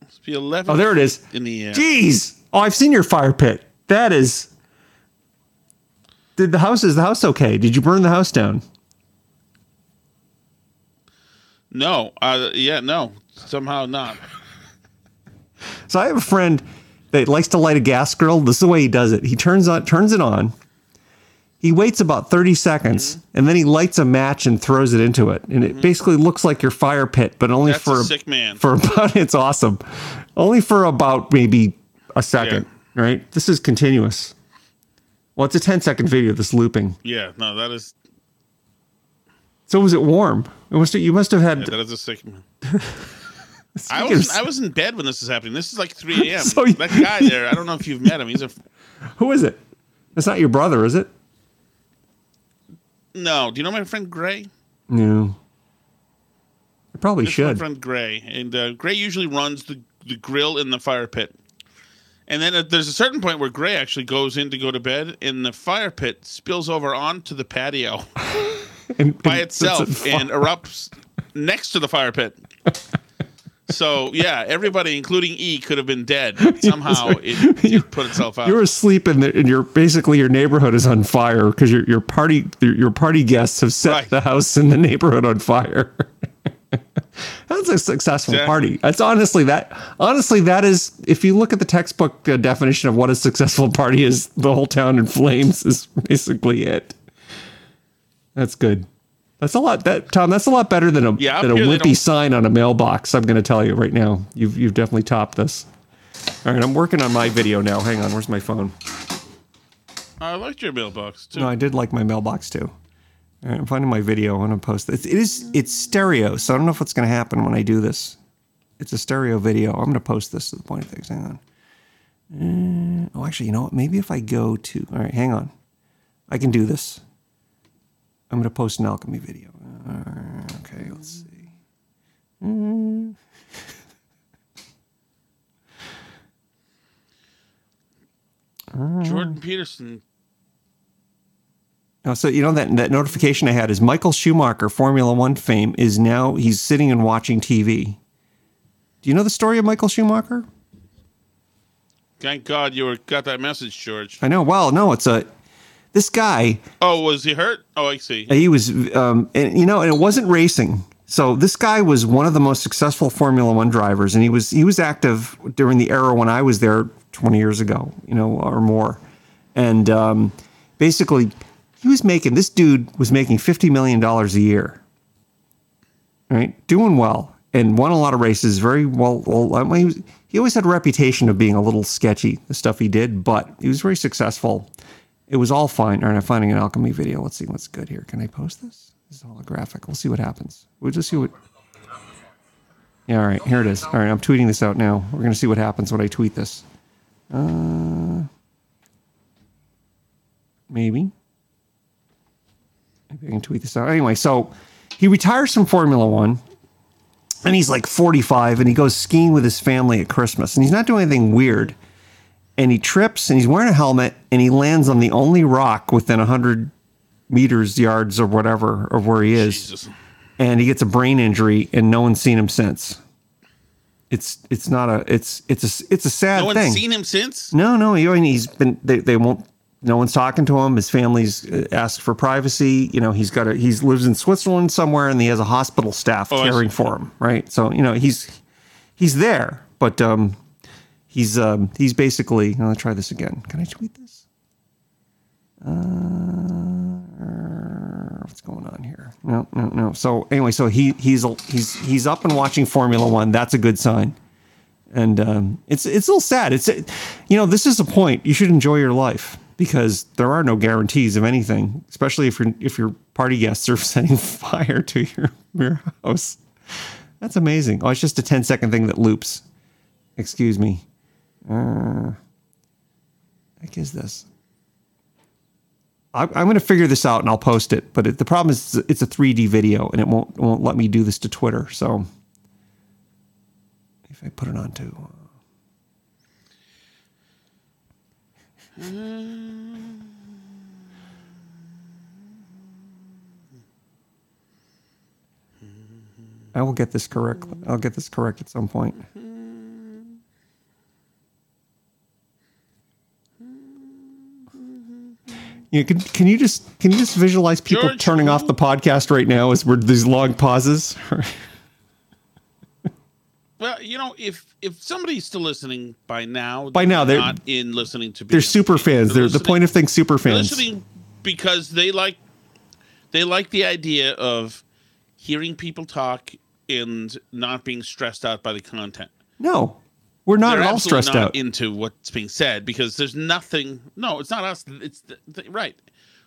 Must 0.03 0.23
be 0.25 0.33
eleven. 0.33 0.71
Oh, 0.71 0.77
there 0.77 0.91
it 0.91 0.97
is. 0.97 1.25
in 1.33 1.43
the 1.43 1.65
air. 1.65 1.73
Jeez. 1.73 2.37
Oh, 2.53 2.59
I've 2.59 2.75
seen 2.75 2.91
your 2.91 3.03
fire 3.03 3.33
pit. 3.33 3.63
That 3.87 4.11
is. 4.13 4.53
Did 6.35 6.51
the 6.51 6.59
house 6.59 6.83
is 6.83 6.95
the 6.95 7.01
house 7.01 7.23
okay? 7.23 7.57
Did 7.57 7.75
you 7.75 7.81
burn 7.81 8.03
the 8.03 8.09
house 8.09 8.31
down? 8.31 8.61
No, 11.71 12.11
uh, 12.21 12.51
yeah, 12.53 12.79
no, 12.79 13.13
somehow 13.33 13.85
not. 13.85 14.17
So 15.87 15.99
I 15.99 16.05
have 16.05 16.17
a 16.17 16.21
friend 16.21 16.61
that 17.11 17.27
likes 17.27 17.47
to 17.49 17.57
light 17.57 17.77
a 17.77 17.79
gas 17.79 18.13
grill. 18.13 18.41
This 18.41 18.57
is 18.57 18.59
the 18.59 18.67
way 18.67 18.81
he 18.81 18.87
does 18.87 19.11
it. 19.11 19.23
He 19.23 19.35
turns 19.35 19.67
on 19.67 19.85
turns 19.85 20.11
it 20.13 20.21
on. 20.21 20.53
He 21.59 21.71
waits 21.71 21.99
about 21.99 22.29
30 22.29 22.53
seconds 22.53 23.15
Mm-hmm. 23.15 23.37
and 23.37 23.47
then 23.47 23.55
he 23.55 23.63
lights 23.63 23.97
a 23.97 24.05
match 24.05 24.45
and 24.45 24.61
throws 24.61 24.93
it 24.93 25.01
into 25.01 25.31
it. 25.31 25.43
And 25.45 25.63
it 25.63 25.81
basically 25.81 26.15
looks 26.15 26.45
like 26.45 26.61
your 26.61 26.71
fire 26.71 27.07
pit, 27.07 27.35
but 27.39 27.49
only 27.51 27.71
That's 27.71 27.83
for 27.83 28.01
a 28.01 28.03
sick 28.03 28.27
man. 28.27 28.55
for 28.59 28.75
about 28.75 29.15
it's 29.15 29.33
awesome. 29.35 29.79
Only 30.35 30.61
for 30.61 30.83
about 30.85 31.33
maybe 31.33 31.77
a 32.15 32.21
second, 32.21 32.65
right? 32.95 33.29
This 33.31 33.49
is 33.49 33.59
continuous. 33.59 34.35
Well, 35.35 35.45
it's 35.45 35.55
a 35.55 35.59
10 35.59 35.81
second 35.81 36.09
video, 36.09 36.33
this 36.33 36.53
looping. 36.53 36.95
Yeah, 37.03 37.31
no, 37.37 37.55
that 37.55 37.71
is 37.71 37.93
So 39.65 39.79
was 39.79 39.93
it 39.93 40.01
warm? 40.01 40.45
It 40.69 40.75
must 40.75 40.93
you 40.93 41.13
must 41.13 41.31
have 41.31 41.41
had 41.41 41.59
yeah, 41.59 41.65
that 41.65 41.79
is 41.79 41.91
a 41.91 41.97
sick 41.97 42.23
man. 42.25 42.43
I 43.91 44.03
was 44.03 44.29
I 44.29 44.41
was 44.41 44.59
in 44.59 44.71
bed 44.71 44.95
when 44.95 45.05
this 45.05 45.21
is 45.21 45.29
happening. 45.29 45.53
This 45.53 45.71
is 45.73 45.79
like 45.79 45.95
3 45.95 46.31
a.m. 46.31 46.39
So 46.43 46.65
that 46.65 46.89
guy 46.89 47.27
there, 47.27 47.47
I 47.47 47.53
don't 47.53 47.65
know 47.65 47.75
if 47.75 47.87
you've 47.87 48.01
met 48.01 48.19
him. 48.21 48.27
He's 48.27 48.41
a 48.41 48.49
Who 49.17 49.31
is 49.31 49.43
it? 49.43 49.59
That's 50.15 50.25
not 50.27 50.39
your 50.39 50.49
brother, 50.49 50.83
is 50.85 50.95
it? 50.95 51.07
No. 53.17 53.51
Do 53.51 53.59
you 53.59 53.63
know 53.63 53.71
my 53.71 53.83
friend 53.83 54.09
Gray? 54.09 54.45
No. 54.89 55.35
I 56.95 56.97
probably 56.99 57.25
This 57.25 57.37
is 57.37 57.45
my 57.45 57.55
friend 57.55 57.79
Gray, 57.81 58.23
and 58.27 58.55
uh, 58.55 58.73
Gray 58.73 58.93
usually 58.93 59.27
runs 59.27 59.65
the 59.65 59.79
the 60.05 60.15
grill 60.15 60.57
in 60.57 60.69
the 60.69 60.79
fire 60.79 61.05
pit. 61.07 61.35
And 62.29 62.41
then 62.41 62.55
uh, 62.55 62.61
there's 62.61 62.87
a 62.87 62.93
certain 62.93 63.19
point 63.21 63.39
where 63.39 63.49
Gray 63.49 63.75
actually 63.75 64.05
goes 64.05 64.37
in 64.37 64.49
to 64.51 64.57
go 64.57 64.71
to 64.71 64.79
bed, 64.79 65.17
and 65.21 65.45
the 65.45 65.51
fire 65.51 65.91
pit 65.91 66.25
spills 66.25 66.69
over 66.69 66.95
onto 66.95 67.35
the 67.35 67.43
patio 67.45 68.03
And- 68.99 69.21
by 69.21 69.33
and 69.35 69.41
itself 69.41 70.05
and 70.05 70.29
erupts 70.29 70.89
next 71.35 71.71
to 71.71 71.79
the 71.79 71.87
fire 71.89 72.11
pit. 72.11 72.37
So 73.69 74.11
yeah, 74.13 74.45
everybody, 74.47 74.95
including 74.97 75.33
E, 75.37 75.57
could 75.59 75.77
have 75.77 75.87
been 75.87 76.05
dead. 76.05 76.37
Somehow 76.63 77.09
it, 77.21 77.65
it 77.65 77.91
put 77.91 78.05
itself 78.05 78.39
out. 78.39 78.47
You're 78.47 78.61
asleep 78.61 79.07
and, 79.07 79.21
the, 79.21 79.37
and 79.37 79.47
you're 79.47 79.63
basically 79.63 80.17
your 80.19 80.29
neighborhood 80.29 80.73
is 80.73 80.87
on 80.87 81.03
fire 81.03 81.49
because 81.49 81.71
your 81.71 81.83
your 81.83 81.99
party 82.01 82.45
your, 82.61 82.91
party 82.91 83.23
guests 83.25 83.59
have 83.61 83.73
set 83.73 83.91
Right. 83.91 84.09
the 84.09 84.21
house 84.21 84.55
in 84.57 84.69
the 84.69 84.77
neighborhood 84.77 85.25
on 85.25 85.39
fire. 85.39 85.93
That's 87.47 87.69
a 87.69 87.77
successful 87.77 88.33
Exactly. 88.35 88.45
party. 88.47 88.77
That's 88.77 89.01
honestly 89.01 89.43
that 89.45 89.71
honestly 89.99 90.39
that 90.41 90.63
is 90.63 90.91
if 91.07 91.23
you 91.25 91.37
look 91.37 91.51
at 91.51 91.59
the 91.59 91.65
textbook 91.65 92.23
definition 92.23 92.89
of 92.89 92.95
what 92.95 93.09
a 93.09 93.15
successful 93.15 93.71
party 93.71 94.03
is, 94.03 94.27
the 94.29 94.53
whole 94.53 94.65
town 94.67 94.97
in 94.99 95.07
flames 95.07 95.65
is 95.65 95.87
basically 96.07 96.65
it. 96.65 96.93
That's 98.33 98.55
good. 98.55 98.85
That's 99.39 99.53
a 99.53 99.59
lot. 99.59 99.83
That 99.83 100.11
Tom. 100.11 100.29
That's 100.29 100.47
a 100.47 100.49
lot 100.51 100.69
better 100.69 100.89
than 100.89 101.05
a 101.05 101.13
Yeah, 101.13 101.41
than 101.41 101.51
a 101.51 101.55
wimpy 101.55 101.95
sign 101.95 102.33
on 102.33 102.45
a 102.45 102.49
mailbox. 102.49 103.13
I'm 103.13 103.23
going 103.23 103.35
to 103.35 103.41
tell 103.41 103.63
you 103.65 103.75
right 103.75 103.93
now. 103.93 104.25
You've 104.33 104.57
you've 104.57 104.73
definitely 104.73 105.03
topped 105.03 105.35
this. 105.35 105.65
All 106.45 106.53
right, 106.53 106.63
I'm 106.63 106.73
working 106.73 107.01
on 107.01 107.13
my 107.13 107.29
video 107.29 107.61
now. 107.61 107.79
Hang 107.79 108.01
on, 108.01 108.11
where's 108.11 108.29
my 108.29 108.39
phone? 108.39 108.71
I 110.19 110.35
liked 110.35 110.61
your 110.63 110.73
mailbox 110.73 111.27
too. 111.27 111.39
No, 111.41 111.47
I 111.47 111.55
did 111.55 111.75
like 111.75 111.93
my 111.93 112.03
mailbox 112.03 112.49
too. 112.49 112.71
All 113.43 113.51
right, 113.51 113.59
I'm 113.59 113.67
finding 113.67 113.89
my 113.89 114.01
video. 114.01 114.35
I 114.35 114.39
want 114.39 114.59
to 114.59 114.65
post 114.65 114.89
it. 114.89 115.05
It 115.05 115.13
is 115.13 115.49
it's 115.53 115.71
stereo, 115.71 116.37
so 116.37 116.53
I 116.53 116.57
don't 116.57 116.65
know 116.65 116.71
if 116.71 116.79
what's 116.79 116.93
going 116.93 117.07
to 117.07 117.13
happen 117.13 117.45
when 117.45 117.53
I 117.53 117.61
do 117.61 117.79
this. 117.79 118.17
It's 118.79 118.93
a 118.93 118.97
stereo 118.97 119.37
video. 119.37 119.71
I'm 119.71 119.85
going 119.85 119.93
to 119.93 119.99
post 119.99 120.31
this 120.31 120.49
to 120.49 120.55
the 120.55 120.63
point 120.63 120.85
of 120.85 120.89
things. 120.89 121.09
Hang 121.09 121.39
on. 122.33 123.07
Uh, 123.13 123.17
oh, 123.17 123.25
actually, 123.25 123.45
you 123.45 123.51
know 123.51 123.63
what? 123.63 123.73
Maybe 123.73 123.99
if 123.99 124.09
I 124.09 124.19
go 124.19 124.55
to 124.57 124.87
all 124.91 124.99
right, 124.99 125.13
hang 125.13 125.31
on. 125.31 125.51
I 126.29 126.37
can 126.37 126.51
do 126.51 126.65
this. 126.65 126.99
I'm 128.29 128.39
going 128.39 128.43
to 128.43 128.49
post 128.49 128.79
an 128.79 128.85
alchemy 128.85 129.19
video. 129.19 129.49
Uh, 129.87 130.43
okay, 130.61 130.89
let's 130.91 131.23
see. 131.23 131.27
Jordan 139.03 139.39
Peterson. 139.41 140.01
Oh, 142.05 142.13
so 142.13 142.27
you 142.27 142.41
know 142.41 142.51
that 142.53 142.73
that 142.77 142.91
notification 142.91 143.47
I 143.47 143.51
had 143.51 143.69
is 143.71 143.81
Michael 143.81 144.11
Schumacher, 144.11 144.69
Formula 144.69 145.13
One 145.13 145.35
fame, 145.35 145.75
is 145.77 145.97
now 145.99 146.35
he's 146.35 146.61
sitting 146.61 146.91
and 146.91 147.03
watching 147.03 147.41
TV. 147.41 147.97
Do 149.01 149.09
you 149.09 149.13
know 149.13 149.23
the 149.23 149.29
story 149.29 149.57
of 149.57 149.65
Michael 149.65 149.89
Schumacher? 149.89 150.45
Thank 152.19 152.45
God 152.45 152.73
you 152.73 152.85
were 152.85 152.97
got 153.05 153.25
that 153.25 153.39
message, 153.39 153.77
George. 153.77 154.19
I 154.21 154.27
know. 154.27 154.41
Well, 154.41 154.71
no, 154.71 154.91
it's 154.91 155.05
a 155.05 155.25
this 155.93 156.09
guy. 156.09 156.59
Oh, 156.81 157.01
was 157.01 157.23
he 157.23 157.33
hurt? 157.33 157.65
Oh, 157.75 157.87
I 157.87 157.97
see. 157.97 158.25
He 158.25 158.47
was, 158.47 158.69
um, 158.95 159.29
and 159.33 159.57
you 159.57 159.65
know, 159.65 159.81
and 159.81 159.93
it 159.93 159.97
wasn't 159.97 160.27
racing. 160.27 160.83
So 161.05 161.35
this 161.35 161.55
guy 161.55 161.81
was 161.81 162.05
one 162.05 162.25
of 162.25 162.33
the 162.33 162.39
most 162.39 162.61
successful 162.61 163.09
Formula 163.09 163.51
One 163.53 163.69
drivers, 163.69 164.13
and 164.13 164.23
he 164.23 164.29
was 164.29 164.49
he 164.49 164.63
was 164.63 164.79
active 164.79 165.37
during 165.55 165.77
the 165.77 165.89
era 165.89 166.13
when 166.13 166.29
I 166.29 166.41
was 166.41 166.59
there 166.59 166.89
20 167.13 167.37
years 167.37 167.59
ago, 167.61 167.91
you 168.05 168.13
know, 168.13 168.39
or 168.39 168.61
more. 168.61 168.99
And 169.55 169.89
um, 169.89 170.31
basically, 170.77 171.31
he 171.79 171.87
was 171.87 172.03
making 172.03 172.35
this 172.35 172.49
dude 172.49 172.95
was 172.99 173.11
making 173.11 173.37
50 173.37 173.69
million 173.69 173.99
dollars 173.99 174.35
a 174.35 174.41
year, 174.41 174.81
right? 176.29 176.55
Doing 176.67 176.97
well 176.97 177.35
and 177.53 177.77
won 177.77 177.91
a 177.91 177.97
lot 177.97 178.13
of 178.13 178.19
races. 178.19 178.59
Very 178.59 178.85
well. 178.85 179.23
well 179.25 179.55
I 179.55 179.63
mean, 179.63 179.79
he, 179.79 179.85
was, 179.85 180.01
he 180.27 180.37
always 180.37 180.53
had 180.53 180.65
a 180.65 180.69
reputation 180.69 181.29
of 181.29 181.37
being 181.37 181.55
a 181.55 181.61
little 181.61 181.83
sketchy, 181.83 182.39
the 182.47 182.53
stuff 182.53 182.79
he 182.79 182.87
did, 182.87 183.23
but 183.23 183.49
he 183.61 183.67
was 183.67 183.81
very 183.81 183.95
successful. 183.95 184.69
It 185.27 185.37
was 185.37 185.51
all 185.51 185.67
fine. 185.67 186.03
All 186.03 186.09
right, 186.09 186.15
I'm 186.15 186.21
finding 186.21 186.51
an 186.51 186.57
alchemy 186.57 186.91
video. 186.91 187.21
Let's 187.21 187.35
see 187.35 187.45
what's 187.45 187.67
good 187.67 187.89
here. 187.89 188.05
Can 188.07 188.21
I 188.21 188.27
post 188.27 188.61
this? 188.61 188.91
This 189.09 189.17
is 189.19 189.23
holographic. 189.23 189.87
We'll 189.87 189.95
see 189.95 190.09
what 190.09 190.19
happens. 190.19 190.67
We'll 190.79 190.91
just 190.91 191.09
see 191.09 191.17
what. 191.17 191.31
Yeah, 193.07 193.21
all 193.21 193.27
right, 193.27 193.41
here 193.43 193.61
it 193.61 193.67
is. 193.67 193.83
All 193.83 193.93
right, 193.93 194.07
I'm 194.09 194.19
tweeting 194.19 194.47
this 194.47 194.61
out 194.61 194.75
now. 194.77 195.05
We're 195.11 195.21
gonna 195.21 195.35
see 195.35 195.47
what 195.47 195.57
happens 195.57 195.91
when 195.91 196.01
I 196.01 196.07
tweet 196.07 196.35
this. 196.35 196.63
Uh, 197.33 198.23
maybe. 200.69 201.11
Maybe 203.09 203.27
I 203.27 203.29
can 203.31 203.41
tweet 203.41 203.61
this 203.61 203.77
out. 203.77 203.87
Anyway, 203.89 204.15
so 204.15 204.51
he 204.97 205.07
retires 205.07 205.53
from 205.53 205.65
Formula 205.65 206.05
One, 206.05 206.39
and 207.45 207.55
he's 207.55 207.69
like 207.69 207.87
45, 207.87 208.59
and 208.59 208.67
he 208.67 208.73
goes 208.73 208.95
skiing 208.95 209.31
with 209.31 209.45
his 209.45 209.59
family 209.59 210.01
at 210.01 210.09
Christmas, 210.09 210.55
and 210.55 210.63
he's 210.63 210.71
not 210.71 210.85
doing 210.85 211.03
anything 211.03 211.31
weird. 211.31 211.75
And 212.57 212.71
he 212.71 212.79
trips, 212.79 213.29
and 213.29 213.37
he's 213.37 213.47
wearing 213.47 213.69
a 213.69 213.73
helmet, 213.73 214.15
and 214.31 214.41
he 214.41 214.49
lands 214.49 214.89
on 214.89 214.99
the 214.99 215.11
only 215.11 215.43
rock 215.43 215.91
within 215.91 216.17
100 216.19 216.71
meters, 217.29 217.77
yards, 217.77 218.19
or 218.19 218.25
whatever 218.25 218.87
of 218.87 219.05
where 219.05 219.21
he 219.21 219.33
is 219.33 219.53
Jesus. 219.69 219.89
and 220.39 220.59
he 220.59 220.65
gets 220.65 220.81
a 220.81 220.85
brain 220.85 221.19
injury 221.19 221.69
and 221.73 221.91
no 221.91 222.01
one's 222.01 222.19
seen 222.21 222.37
him 222.37 222.47
since. 222.49 222.99
It's 224.09 224.37
it's 224.49 224.69
not 224.69 224.89
a 224.89 225.03
it's 225.13 225.41
it's 225.49 225.81
a 225.81 225.93
it's 225.93 226.05
a 226.05 226.09
sad 226.09 226.39
No 226.39 226.45
one's 226.45 226.59
thing. 226.59 226.71
seen 226.71 226.91
him 226.93 227.03
since. 227.03 227.53
no, 227.53 227.75
no, 227.75 227.93
he, 227.93 228.05
he's 228.31 228.47
been 228.47 228.79
they, 228.81 228.99
they 228.99 229.17
won't 229.17 229.45
no 229.81 229.97
one's 229.97 230.13
talking 230.13 230.45
to 230.45 230.57
him. 230.59 230.77
His 230.77 230.89
family's 230.89 231.45
uh, 231.51 231.67
asked 231.73 232.01
for 232.01 232.15
privacy. 232.15 232.89
You 232.93 233.01
know, 233.01 233.11
he's 233.11 233.29
got 233.29 233.47
a 233.49 233.53
he's 233.55 233.83
lives 233.83 234.05
in 234.07 234.15
Switzerland 234.15 234.71
somewhere 234.71 235.09
and 235.09 235.19
he 235.19 235.27
has 235.27 235.41
a 235.41 235.43
hospital 235.43 235.91
staff 235.91 236.31
Oh, 236.31 236.41
caring 236.43 236.69
for 236.69 236.95
him, 236.95 237.11
right? 237.19 237.51
So, 237.51 237.71
you 237.73 237.81
know, 237.81 237.93
he's 237.93 238.39
he's 238.95 239.17
there, 239.17 239.61
but 239.77 239.99
um 240.01 240.37
he's 241.17 241.37
um 241.39 241.71
he's 241.77 241.93
basically, 241.93 242.53
let's 242.53 242.79
try 242.79 242.93
this 242.93 243.09
again. 243.09 243.41
Can 243.49 243.59
I 243.59 243.63
tweet 243.63 243.95
this? 243.95 244.27
Uh, 245.65 245.71
what's 248.21 248.41
going 248.41 248.67
on 248.67 248.83
here? 248.83 249.11
No, 249.23 249.47
no, 249.53 249.69
no. 249.69 249.93
So 249.93 250.27
anyway, 250.29 250.51
so 250.51 250.67
he 250.67 250.91
he's 250.99 251.23
he's 251.47 251.73
he's 251.73 252.05
up 252.05 252.23
and 252.23 252.35
watching 252.35 252.67
Formula 252.67 253.07
One. 253.07 253.31
That's 253.31 253.55
a 253.55 253.57
good 253.57 253.79
sign. 253.79 254.15
And 254.93 255.19
um, 255.19 255.63
it's 255.67 255.87
it's 255.87 256.07
a 256.07 256.11
little 256.11 256.21
sad. 256.21 256.53
It's 256.53 256.67
you 256.67 257.35
know 257.35 257.47
this 257.47 257.65
is 257.65 257.77
the 257.77 257.83
point. 257.83 258.23
You 258.23 258.35
should 258.35 258.49
enjoy 258.49 258.75
your 258.75 258.93
life 258.93 259.37
because 259.57 260.03
there 260.17 260.31
are 260.31 260.43
no 260.43 260.55
guarantees 260.55 261.15
of 261.15 261.23
anything, 261.23 261.83
especially 261.89 262.27
if 262.27 262.37
your 262.37 262.53
if 262.59 262.77
your 262.77 262.93
party 263.15 263.39
guests 263.39 263.67
are 263.69 263.77
setting 263.93 264.17
fire 264.17 264.83
to 264.83 265.07
your 265.17 265.31
your 265.55 265.81
house. 266.03 266.37
That's 267.19 267.35
amazing. 267.35 267.81
Oh, 267.83 267.89
it's 267.89 267.99
just 267.99 268.19
a 268.19 268.21
10 268.21 268.43
second 268.43 268.69
thing 268.69 268.85
that 268.85 268.99
loops. 268.99 269.41
Excuse 270.17 270.59
me. 270.59 270.85
Uh, 271.49 272.11
heck 273.61 273.77
is 273.77 273.91
this? 273.93 274.25
I, 276.13 276.23
I'm 276.23 276.45
going 276.45 276.55
to 276.55 276.59
figure 276.59 276.87
this 276.87 277.05
out 277.05 277.21
and 277.21 277.29
I'll 277.29 277.37
post 277.37 277.73
it. 277.73 277.93
But 277.93 278.07
it, 278.07 278.17
the 278.17 278.25
problem 278.25 278.51
is 278.51 278.75
it's 278.89 279.01
a 279.01 279.07
3D 279.07 279.47
video 279.47 279.89
and 279.89 280.01
it 280.01 280.07
won't 280.07 280.37
won't 280.37 280.63
let 280.63 280.75
me 280.75 280.87
do 280.87 281.03
this 281.03 281.19
to 281.19 281.29
Twitter. 281.29 281.69
So 281.69 282.05
if 284.09 284.23
I 284.23 284.29
put 284.29 284.47
it 284.47 284.57
onto. 284.57 284.95
I 296.55 296.61
will 296.61 296.73
get 296.73 296.91
this 296.91 297.07
correct. 297.07 297.45
I'll 297.67 297.77
get 297.77 297.93
this 297.93 298.09
correct 298.09 298.41
at 298.41 298.49
some 298.49 298.67
point. 298.67 298.95
Yeah, 305.71 305.83
can, 305.83 305.99
can 305.99 306.27
you 306.27 306.37
just 306.37 306.79
can 306.79 306.91
you 306.91 306.97
just 306.97 307.15
visualize 307.15 307.59
people 307.59 307.89
George, 307.89 307.99
turning 307.99 308.29
off 308.29 308.47
the 308.47 308.53
podcast 308.55 309.11
right 309.11 309.27
now 309.27 309.51
as 309.51 309.65
we're 309.65 309.75
these 309.75 310.05
long 310.05 310.33
pauses? 310.33 310.95
Well, 313.59 313.81
you 313.81 313.97
know, 313.97 314.13
if 314.19 314.45
if 314.61 314.81
somebody's 314.81 315.25
still 315.25 315.41
listening 315.41 315.95
by 316.05 316.25
now, 316.25 316.69
By 316.69 316.85
now, 316.85 317.03
they're- 317.05 317.17
not 317.17 317.39
in 317.47 317.73
listening 317.73 318.13
to. 318.13 318.23
They're 318.23 318.39
super 318.41 318.77
fans. 318.77 319.13
They're, 319.13 319.27
the 319.27 319.39
point 319.39 319.63
of 319.63 319.71
things 319.71 319.91
super 319.91 320.17
they're 320.17 320.33
fans. 320.33 320.51
listening 320.51 320.85
because 321.23 321.69
they 321.69 321.91
like 321.91 322.17
they 323.11 323.23
like 323.23 323.49
the 323.49 323.65
idea 323.65 324.11
of 324.13 324.63
hearing 325.15 325.55
people 325.55 325.85
talk 325.85 326.31
and 326.69 327.17
not 327.31 327.63
being 327.63 327.81
stressed 327.81 328.25
out 328.25 328.43
by 328.43 328.53
the 328.53 328.61
content. 328.61 329.09
No, 329.39 329.77
we're 330.27 330.37
not 330.37 330.59
all 330.59 330.77
stressed 330.77 331.13
not 331.13 331.15
out. 331.15 331.35
into 331.35 331.73
what's 331.73 332.11
being 332.11 332.29
said 332.29 332.65
because 332.65 332.97
there's 332.97 333.15
nothing. 333.15 333.79
No, 333.95 334.19
it's 334.19 334.29
not 334.29 334.43
us. 334.43 334.63
It's 334.67 335.01
the, 335.01 335.17
the, 335.27 335.49
right. 335.49 335.75